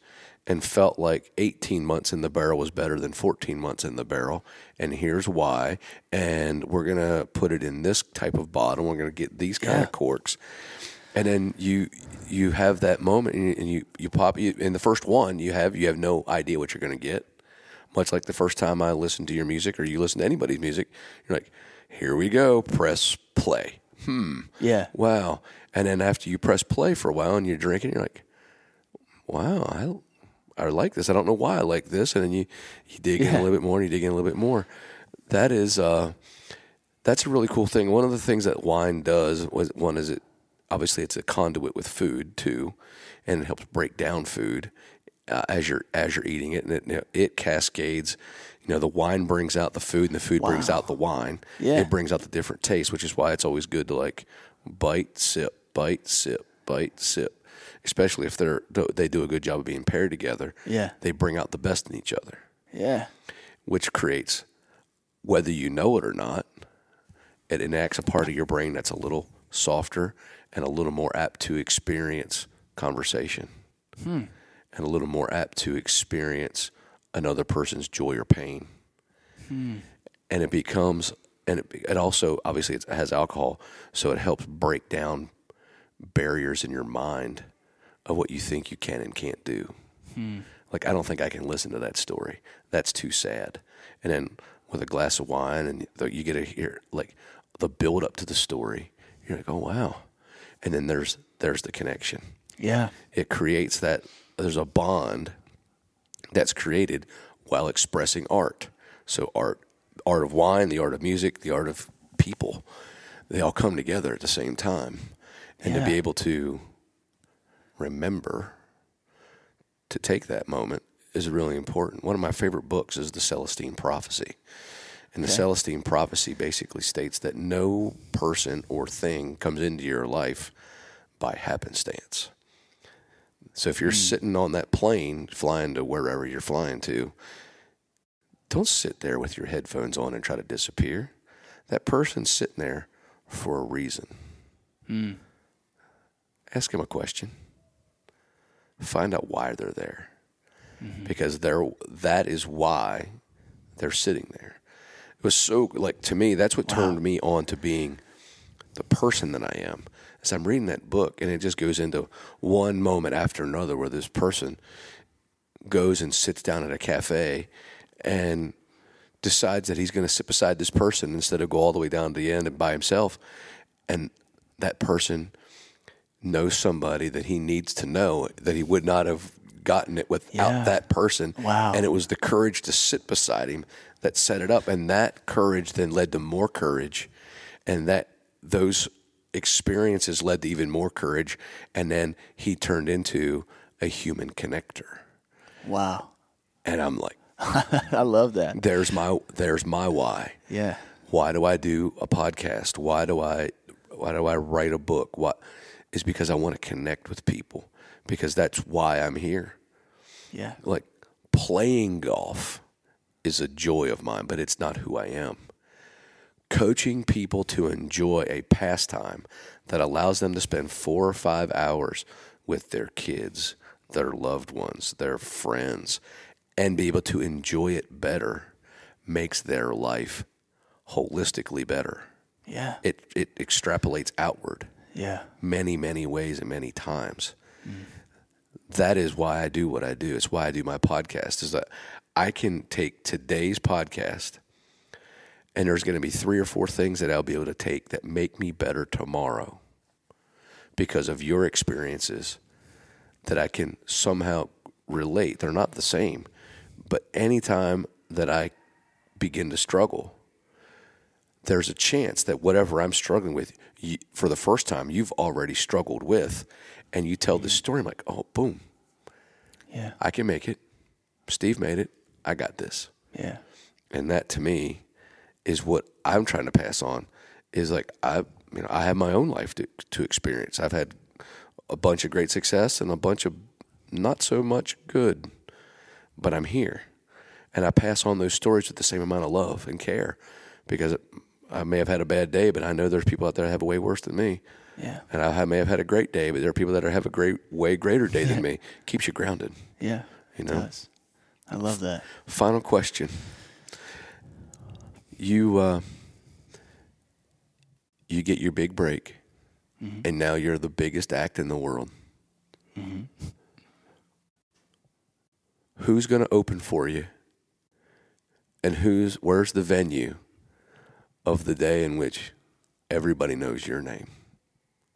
and 0.46 0.62
felt 0.64 0.98
like 0.98 1.30
18 1.38 1.84
months 1.84 2.12
in 2.12 2.20
the 2.20 2.30
barrel 2.30 2.58
was 2.58 2.70
better 2.70 2.98
than 2.98 3.12
14 3.12 3.58
months 3.60 3.84
in 3.84 3.96
the 3.96 4.04
barrel. 4.04 4.44
And 4.78 4.94
here's 4.94 5.28
why. 5.28 5.78
And 6.10 6.64
we're 6.64 6.84
going 6.84 6.96
to 6.96 7.26
put 7.26 7.52
it 7.52 7.62
in 7.62 7.82
this 7.82 8.02
type 8.14 8.34
of 8.34 8.50
bottle. 8.50 8.84
We're 8.86 8.96
going 8.96 9.10
to 9.10 9.14
get 9.14 9.38
these 9.38 9.58
kind 9.58 9.78
Yeah. 9.78 9.84
of 9.84 9.92
corks. 9.92 10.36
And 11.14 11.26
then 11.26 11.54
you 11.58 11.90
you 12.28 12.52
have 12.52 12.80
that 12.80 13.00
moment 13.02 13.36
and 13.36 13.44
you, 13.48 13.54
and 13.58 13.68
you, 13.70 13.84
you 13.98 14.08
pop 14.08 14.38
you 14.38 14.54
in 14.58 14.72
the 14.72 14.78
first 14.78 15.04
one 15.04 15.38
you 15.38 15.52
have 15.52 15.76
you 15.76 15.86
have 15.88 15.98
no 15.98 16.24
idea 16.26 16.58
what 16.58 16.72
you're 16.72 16.80
going 16.80 16.98
to 16.98 17.08
get. 17.12 17.26
Much 17.94 18.10
like 18.12 18.24
the 18.24 18.32
first 18.32 18.56
time 18.56 18.80
I 18.80 18.92
listened 18.92 19.28
to 19.28 19.34
your 19.34 19.44
music 19.44 19.78
or 19.78 19.84
you 19.84 20.00
listen 20.00 20.20
to 20.20 20.24
anybody's 20.24 20.58
music, 20.58 20.88
you're 21.28 21.36
like, 21.36 21.50
here 21.90 22.16
we 22.16 22.30
go, 22.30 22.62
press 22.62 23.18
play. 23.34 23.80
Yeah. 24.60 24.88
Wow. 24.92 25.40
And 25.74 25.86
then 25.86 26.00
after 26.00 26.28
you 26.28 26.38
press 26.38 26.62
play 26.62 26.94
for 26.94 27.10
a 27.10 27.14
while 27.14 27.36
and 27.36 27.46
you're 27.46 27.56
drinking, 27.56 27.92
you're 27.92 28.02
like, 28.02 28.22
wow, 29.26 30.02
I, 30.58 30.64
I 30.64 30.68
like 30.68 30.94
this. 30.94 31.08
I 31.08 31.12
don't 31.12 31.26
know 31.26 31.32
why 31.32 31.58
I 31.58 31.62
like 31.62 31.86
this. 31.86 32.14
And 32.14 32.24
then 32.24 32.32
you, 32.32 32.46
you 32.88 32.98
dig 32.98 33.20
in 33.22 33.28
a 33.34 33.42
little 33.42 33.56
bit 33.56 33.62
more 33.62 33.80
and 33.80 33.90
you 33.90 33.96
dig 33.96 34.04
in 34.04 34.12
a 34.12 34.14
little 34.14 34.30
bit 34.30 34.38
more. 34.38 34.66
That 35.28 35.50
is, 35.50 35.78
uh, 35.78 36.12
that's 37.04 37.26
a 37.26 37.30
really 37.30 37.48
cool 37.48 37.66
thing. 37.66 37.90
One 37.90 38.04
of 38.04 38.10
the 38.10 38.18
things 38.18 38.44
that 38.44 38.64
wine 38.64 39.02
does 39.02 39.46
was 39.48 39.70
one 39.74 39.96
is 39.96 40.10
it 40.10 40.22
obviously 40.70 41.02
it's 41.04 41.16
a 41.16 41.22
conduit 41.22 41.74
with 41.74 41.86
food 41.86 42.36
too, 42.36 42.74
and 43.26 43.42
it 43.42 43.44
helps 43.46 43.64
break 43.66 43.96
down 43.96 44.24
food 44.24 44.70
uh, 45.28 45.42
as 45.48 45.68
you're 45.68 45.84
as 45.92 46.16
you're 46.16 46.26
eating 46.26 46.52
it, 46.52 46.64
and 46.64 46.72
it 46.72 47.08
it 47.12 47.36
cascades. 47.36 48.16
You 48.66 48.74
know, 48.74 48.78
the 48.78 48.88
wine 48.88 49.24
brings 49.24 49.56
out 49.56 49.72
the 49.72 49.80
food, 49.80 50.06
and 50.06 50.14
the 50.14 50.20
food 50.20 50.42
brings 50.42 50.70
out 50.70 50.86
the 50.86 50.92
wine. 50.92 51.40
Yeah. 51.58 51.80
It 51.80 51.90
brings 51.90 52.12
out 52.12 52.20
the 52.20 52.28
different 52.28 52.62
tastes, 52.62 52.92
which 52.92 53.02
is 53.02 53.16
why 53.16 53.32
it's 53.32 53.44
always 53.44 53.66
good 53.66 53.88
to 53.88 53.94
like 53.94 54.24
bite, 54.64 55.18
sip, 55.18 55.74
bite, 55.74 56.06
sip, 56.06 56.46
bite, 56.64 57.00
sip. 57.00 57.44
Especially 57.84 58.26
if 58.26 58.36
they're 58.36 58.62
they 58.70 59.08
do 59.08 59.24
a 59.24 59.26
good 59.26 59.42
job 59.42 59.58
of 59.58 59.64
being 59.64 59.82
paired 59.82 60.12
together. 60.12 60.54
Yeah. 60.64 60.92
They 61.00 61.10
bring 61.10 61.36
out 61.36 61.50
the 61.50 61.58
best 61.58 61.90
in 61.90 61.96
each 61.96 62.12
other 62.12 62.38
Yeah. 62.72 63.06
which 63.64 63.92
creates, 63.92 64.44
whether 65.22 65.50
you 65.50 65.68
know 65.68 65.98
it 65.98 66.04
or 66.04 66.12
not, 66.12 66.46
it 67.48 67.60
enacts 67.60 67.98
a 67.98 68.02
part 68.02 68.28
of 68.28 68.34
your 68.34 68.46
brain 68.46 68.72
that's 68.72 68.90
a 68.90 68.96
little 68.98 69.28
softer 69.50 70.14
and 70.52 70.64
a 70.64 70.70
little 70.70 70.92
more 70.92 71.14
apt 71.16 71.40
to 71.40 71.56
experience 71.56 72.46
conversation 72.76 73.48
hmm. 74.02 74.22
and 74.72 74.86
a 74.86 74.88
little 74.88 75.08
more 75.08 75.32
apt 75.32 75.58
to 75.58 75.76
experience 75.76 76.70
another 77.14 77.44
person's 77.44 77.88
joy 77.88 78.16
or 78.16 78.24
pain. 78.24 78.66
And 80.30 80.42
it 80.42 80.50
becomes, 80.50 81.12
and 81.46 81.60
it, 81.60 81.66
it 81.72 81.96
also, 81.96 82.38
obviously, 82.44 82.74
it 82.74 82.84
has 82.88 83.12
alcohol, 83.12 83.60
so 83.92 84.10
it 84.12 84.18
helps 84.18 84.46
break 84.46 84.88
down 84.88 85.28
barriers 86.14 86.64
in 86.64 86.70
your 86.70 86.84
mind 86.84 87.44
of 88.06 88.16
what 88.16 88.30
you 88.30 88.40
think 88.40 88.70
you 88.70 88.76
can 88.76 89.00
and 89.02 89.14
can't 89.14 89.44
do. 89.44 89.74
Like, 90.72 90.86
I 90.86 90.92
don't 90.92 91.04
think 91.06 91.20
I 91.20 91.28
can 91.28 91.46
listen 91.46 91.70
to 91.72 91.78
that 91.80 91.96
story. 91.96 92.40
That's 92.70 92.92
too 92.92 93.10
sad. 93.10 93.60
And 94.02 94.12
then 94.12 94.30
with 94.70 94.80
a 94.80 94.86
glass 94.86 95.20
of 95.20 95.28
wine, 95.28 95.66
and 95.66 95.86
the, 95.96 96.12
you 96.12 96.22
get 96.22 96.32
to 96.32 96.44
hear 96.44 96.80
like 96.92 97.14
the 97.58 97.68
build 97.68 98.02
up 98.02 98.16
to 98.16 98.26
the 98.26 98.34
story, 98.34 98.90
You're 99.26 99.38
like, 99.38 99.48
oh 99.48 99.56
wow, 99.58 99.96
and 100.62 100.74
then 100.74 100.86
there's 100.86 101.18
there's 101.38 101.62
the 101.62 101.72
connection. 101.72 102.22
Yeah. 102.58 102.90
It 103.12 103.28
creates 103.28 103.80
that 103.80 104.04
there's 104.36 104.56
a 104.56 104.64
bond 104.64 105.32
that's 106.32 106.52
created 106.52 107.06
while 107.44 107.68
expressing 107.68 108.26
art. 108.30 108.68
So 109.06 109.30
art, 109.34 109.60
art 110.06 110.24
of 110.24 110.32
wine, 110.32 110.68
the 110.68 110.78
art 110.78 110.94
of 110.94 111.02
music, 111.02 111.40
the 111.40 111.50
art 111.50 111.68
of 111.68 111.90
people, 112.18 112.64
they 113.28 113.40
all 113.40 113.52
come 113.52 113.76
together 113.76 114.12
at 114.14 114.20
the 114.20 114.28
same 114.28 114.56
time, 114.56 114.98
and 115.60 115.74
to 115.74 115.84
be 115.84 115.94
able 115.94 116.14
to 116.14 116.60
remember 117.78 118.52
to 119.88 119.98
take 119.98 120.26
that 120.26 120.48
moment 120.48 120.82
is 121.14 121.28
really 121.28 121.56
important. 121.56 122.04
One 122.04 122.14
of 122.14 122.20
my 122.20 122.32
favorite 122.32 122.68
books 122.68 122.96
is 122.96 123.12
The 123.12 123.20
Celestine 123.20 123.74
Prophecy. 123.74 124.36
And 125.14 125.22
the 125.22 125.28
Okay. 125.28 125.36
Celestine 125.36 125.82
Prophecy 125.82 126.32
basically 126.32 126.80
states 126.82 127.18
that 127.18 127.36
no 127.36 127.96
person 128.12 128.64
or 128.68 128.86
thing 128.86 129.36
comes 129.36 129.60
into 129.60 129.84
your 129.84 130.06
life 130.06 130.52
by 131.18 131.36
happenstance. 131.36 132.30
So 133.54 133.70
if 133.70 133.80
you're 133.80 133.90
hmm. 133.90 133.96
sitting 133.96 134.36
on 134.36 134.52
that 134.52 134.70
plane 134.70 135.26
flying 135.26 135.74
to 135.74 135.84
wherever 135.84 136.26
you're 136.26 136.40
flying 136.40 136.80
to, 136.82 137.12
don't 138.48 138.68
sit 138.68 139.00
there 139.00 139.18
with 139.18 139.36
your 139.36 139.46
headphones 139.46 139.96
on 139.96 140.14
and 140.14 140.22
try 140.22 140.36
to 140.36 140.42
disappear. 140.42 141.12
That 141.68 141.84
person's 141.84 142.30
sitting 142.30 142.56
there 142.58 142.88
for 143.26 143.58
a 143.58 143.64
reason. 143.64 144.06
Hmm. 144.86 145.12
Ask 146.54 146.72
him 146.72 146.80
a 146.80 146.86
question. 146.86 147.30
Find 148.78 149.14
out 149.14 149.30
why 149.30 149.54
they're 149.54 149.72
there. 149.72 150.10
Mm-hmm. 150.82 151.04
Because 151.04 151.38
they're 151.38 151.64
that 151.88 152.26
is 152.26 152.46
why 152.46 153.10
they're 153.76 153.90
sitting 153.90 154.30
there. 154.38 154.60
It 155.18 155.24
was 155.24 155.34
so 155.34 155.70
like 155.72 156.02
to 156.02 156.14
me, 156.14 156.34
that's 156.34 156.56
what 156.56 156.68
turned 156.68 157.00
me 157.00 157.20
on 157.20 157.44
to 157.46 157.56
being 157.56 158.00
the 158.74 158.82
person 158.84 159.32
that 159.32 159.42
I 159.42 159.60
am. 159.60 159.84
As 160.22 160.32
I'm 160.32 160.46
reading 160.46 160.66
that 160.66 160.88
book, 160.88 161.20
and 161.20 161.30
it 161.30 161.38
just 161.38 161.56
goes 161.56 161.80
into 161.80 162.08
one 162.40 162.80
moment 162.80 163.14
after 163.14 163.42
another 163.42 163.76
where 163.76 163.88
this 163.88 164.06
person 164.06 164.56
goes 165.68 166.00
and 166.00 166.14
sits 166.14 166.42
down 166.42 166.62
at 166.64 166.70
a 166.72 166.78
cafe 166.78 167.48
and 168.02 168.52
decides 169.20 169.68
that 169.68 169.78
he's 169.78 169.90
going 169.90 170.06
to 170.06 170.12
sit 170.12 170.26
beside 170.26 170.58
this 170.58 170.70
person 170.70 171.12
instead 171.14 171.40
of 171.40 171.50
go 171.50 171.58
all 171.58 171.72
the 171.72 171.78
way 171.78 171.88
down 171.88 172.14
to 172.14 172.20
the 172.20 172.32
end 172.32 172.46
and 172.46 172.58
by 172.58 172.72
himself. 172.72 173.18
And 173.88 174.10
that 174.58 174.78
person 174.78 175.32
knows 176.22 176.56
somebody 176.56 177.08
that 177.08 177.26
he 177.26 177.38
needs 177.40 177.74
to 177.74 177.86
know 177.86 178.28
that 178.40 178.54
he 178.54 178.62
would 178.62 178.84
not 178.84 179.06
have 179.06 179.32
gotten 179.64 179.98
it 179.98 180.08
without 180.08 180.32
Yeah. 180.50 180.64
that 180.64 180.88
person. 180.88 181.34
Wow. 181.38 181.72
And 181.74 181.84
it 181.84 181.90
was 181.90 182.08
the 182.08 182.16
courage 182.16 182.62
to 182.62 182.72
sit 182.72 183.06
beside 183.08 183.48
him 183.48 183.64
that 184.02 184.16
set 184.16 184.40
it 184.40 184.50
up. 184.50 184.68
And 184.68 184.88
that 184.90 185.26
courage 185.26 185.72
then 185.72 185.90
led 185.90 186.12
to 186.12 186.18
more 186.20 186.48
courage. 186.48 187.08
And 187.66 187.88
that 187.88 188.08
those 188.42 188.88
experiences 189.34 190.22
led 190.22 190.42
to 190.42 190.48
even 190.48 190.70
more 190.70 190.90
courage. 190.90 191.38
And 191.74 191.90
then 191.90 192.16
he 192.36 192.54
turned 192.56 192.88
into 192.88 193.44
a 193.80 193.86
human 193.86 194.30
connector. 194.30 194.98
Wow. 195.66 196.10
And 196.64 196.80
I'm 196.80 196.98
like, 196.98 197.18
I 197.38 198.02
love 198.02 198.34
that. 198.34 198.62
there's 198.62 198.92
my 198.92 199.18
there's 199.34 199.66
my 199.66 199.88
why. 199.88 200.34
Yeah. 200.48 200.76
Why 201.10 201.32
do 201.32 201.44
I 201.44 201.56
do 201.56 201.92
a 202.00 202.06
podcast? 202.06 202.78
Why 202.78 203.04
do 203.04 203.20
I 203.20 203.50
why 203.90 204.12
do 204.12 204.26
I 204.26 204.36
write 204.36 204.72
a 204.72 204.78
book? 204.78 205.16
What 205.18 205.40
is 205.92 206.02
because 206.02 206.30
I 206.30 206.34
want 206.34 206.54
to 206.54 206.68
connect 206.68 207.08
with 207.08 207.24
people 207.24 207.68
because 208.06 208.34
that's 208.34 208.58
why 208.58 209.00
I'm 209.00 209.16
here. 209.16 209.56
Yeah. 210.32 210.54
Like 210.62 210.84
playing 211.32 212.00
golf 212.00 212.62
is 213.24 213.40
a 213.40 213.48
joy 213.48 213.90
of 213.90 214.02
mine, 214.02 214.26
but 214.26 214.38
it's 214.38 214.58
not 214.58 214.78
who 214.78 214.96
I 214.96 215.06
am. 215.06 215.36
Coaching 216.52 217.02
people 217.04 217.44
to 217.44 217.66
enjoy 217.68 218.24
a 218.28 218.42
pastime 218.42 219.24
that 219.68 219.80
allows 219.80 220.20
them 220.20 220.34
to 220.34 220.40
spend 220.40 220.70
4 220.70 221.08
or 221.08 221.12
5 221.12 221.50
hours 221.54 222.04
with 222.46 222.70
their 222.70 222.88
kids, 222.88 223.56
their 223.90 224.10
loved 224.12 224.50
ones, 224.50 224.94
their 224.98 225.18
friends 225.18 226.00
and 226.58 226.76
be 226.76 226.86
able 226.88 227.00
to 227.00 227.20
enjoy 227.22 227.72
it 227.72 228.00
better 228.00 228.52
makes 229.06 229.40
their 229.40 229.72
life 229.72 230.24
holistically 230.90 231.66
better. 231.66 232.02
Yeah. 232.46 232.74
It 232.82 233.06
it 233.16 233.34
extrapolates 233.36 234.12
outward 234.18 234.68
Yeah. 234.92 235.22
many 235.40 235.76
many 235.78 236.06
ways 236.06 236.38
and 236.38 236.48
many 236.50 236.70
times. 236.72 237.34
Mm. 237.66 237.84
That 238.68 238.96
is 238.98 239.16
why 239.16 239.42
I 239.42 239.48
do 239.48 239.68
what 239.68 239.82
I 239.84 239.94
do. 239.94 240.14
It's 240.16 240.30
why 240.30 240.48
I 240.48 240.50
do 240.50 240.62
my 240.64 240.76
podcast. 240.78 241.42
Is 241.42 241.52
that 241.52 241.68
I 242.14 242.30
can 242.30 242.64
take 242.64 243.04
today's 243.04 243.58
podcast, 243.58 244.38
and 245.54 245.68
there's 245.68 245.84
going 245.84 245.94
to 245.94 246.00
be 246.00 246.10
three 246.10 246.38
or 246.38 246.44
four 246.44 246.66
things 246.66 247.00
that 247.00 247.10
I'll 247.10 247.22
be 247.22 247.34
able 247.34 247.44
to 247.44 247.54
take 247.54 247.90
that 247.90 248.04
make 248.04 248.40
me 248.40 248.52
better 248.52 248.84
tomorrow, 248.84 249.60
because 250.76 251.08
of 251.08 251.22
your 251.22 251.44
experiences 251.44 252.38
that 253.24 253.38
I 253.38 253.48
can 253.48 253.76
somehow 253.86 254.48
relate. 254.88 255.38
They're 255.38 255.52
not 255.52 255.72
the 255.72 255.82
same, 255.82 256.24
but 256.88 257.06
anytime 257.14 257.86
that 258.10 258.30
I 258.30 258.50
begin 259.18 259.50
to 259.50 259.56
struggle, 259.56 260.16
there's 261.44 261.68
a 261.68 261.74
chance 261.74 262.22
that 262.22 262.42
whatever 262.42 262.80
I'm 262.80 262.92
struggling 262.92 263.34
with, 263.34 263.52
you, 263.78 263.98
for 264.12 264.28
the 264.28 264.36
first 264.36 264.66
time, 264.66 264.90
you've 264.90 265.12
already 265.12 265.54
struggled 265.54 266.02
with, 266.02 266.46
and 266.92 267.06
you 267.06 267.16
tell 267.16 267.38
this 267.38 267.52
mm-hmm. 267.52 267.58
story. 267.58 267.80
I'm 267.80 267.86
like, 267.86 268.02
oh, 268.06 268.26
boom, 268.32 268.60
Yeah. 269.72 269.92
I 270.00 270.10
can 270.10 270.26
make 270.26 270.48
it. 270.48 270.58
Steve 271.28 271.58
made 271.58 271.78
it. 271.78 271.90
I 272.24 272.34
got 272.34 272.58
this. 272.58 272.90
Yeah. 273.18 273.38
And 273.90 274.10
that 274.10 274.28
to 274.30 274.40
me 274.40 274.82
is 275.44 275.64
what 275.64 275.86
I'm 276.04 276.24
trying 276.24 276.46
to 276.46 276.52
pass 276.52 276.82
on. 276.82 277.06
Is 277.52 277.70
like 277.70 277.92
I, 278.02 278.18
you 278.54 278.62
know, 278.62 278.68
I 278.70 278.84
have 278.84 278.96
my 278.96 279.12
own 279.12 279.28
life 279.28 279.54
to 279.56 279.66
to 279.90 280.02
experience. 280.02 280.58
I've 280.60 280.72
had 280.72 280.94
a 281.68 281.76
bunch 281.76 282.04
of 282.04 282.10
great 282.10 282.30
success 282.30 282.80
and 282.80 282.90
a 282.90 282.96
bunch 282.96 283.26
of 283.26 283.34
not 283.90 284.22
so 284.22 284.42
much 284.42 284.76
good, 284.86 285.30
but 286.16 286.32
I'm 286.32 286.44
here, 286.44 286.82
and 287.54 287.64
I 287.66 287.70
pass 287.70 288.06
on 288.06 288.18
those 288.18 288.34
stories 288.34 288.68
with 288.68 288.76
the 288.76 288.82
same 288.84 289.02
amount 289.02 289.24
of 289.24 289.30
love 289.30 289.68
and 289.68 289.78
care, 289.78 290.16
because 290.66 290.96
I 291.50 291.64
may 291.64 291.78
have 291.78 291.88
had 291.88 292.00
a 292.00 292.06
bad 292.06 292.30
day, 292.30 292.50
but 292.50 292.62
I 292.62 292.72
know 292.72 292.88
there's 292.88 293.04
people 293.04 293.26
out 293.26 293.34
there 293.34 293.44
that 293.44 293.52
have 293.52 293.62
it 293.62 293.66
way 293.66 293.78
worse 293.78 294.00
than 294.00 294.16
me. 294.16 294.40
Yeah. 294.78 295.00
And 295.12 295.20
I 295.22 295.44
may 295.44 295.58
have 295.58 295.68
had 295.68 295.80
a 295.80 295.84
great 295.84 296.10
day, 296.14 296.30
but 296.30 296.40
there 296.40 296.48
are 296.48 296.54
people 296.54 296.72
that 296.72 296.82
are, 296.82 296.90
have 296.90 297.04
a 297.04 297.10
great, 297.10 297.36
way 297.50 297.76
greater 297.76 298.08
day 298.08 298.24
than 298.24 298.40
me. 298.40 298.58
Keeps 298.86 299.06
you 299.06 299.12
grounded. 299.12 299.52
Yeah. 299.78 300.04
You 300.38 300.46
It 300.46 300.50
know? 300.50 300.60
does. 300.62 300.88
I 301.50 301.56
love 301.56 301.80
that. 301.80 302.02
Final 302.26 302.62
question. 302.62 303.10
You 305.22 305.58
uh, 305.58 305.80
you 308.08 308.22
get 308.24 308.40
your 308.40 308.50
big 308.50 308.74
break, 308.74 309.16
and 310.04 310.18
now 310.18 310.34
you're 310.34 310.58
the 310.58 310.68
biggest 310.68 311.12
act 311.12 311.38
in 311.38 311.46
the 311.46 311.56
world. 311.56 311.90
Who's 315.78 316.06
going 316.08 316.22
to 316.22 316.28
open 316.34 316.58
for 316.58 316.88
you? 316.88 317.06
And 318.64 318.76
who's 318.76 319.14
where's 319.16 319.52
the 319.52 319.62
venue 319.62 320.16
of 321.24 321.44
the 321.44 321.54
day 321.54 321.84
in 321.84 321.98
which 321.98 322.32
everybody 322.90 323.36
knows 323.36 323.64
your 323.66 323.80
name? 323.80 324.08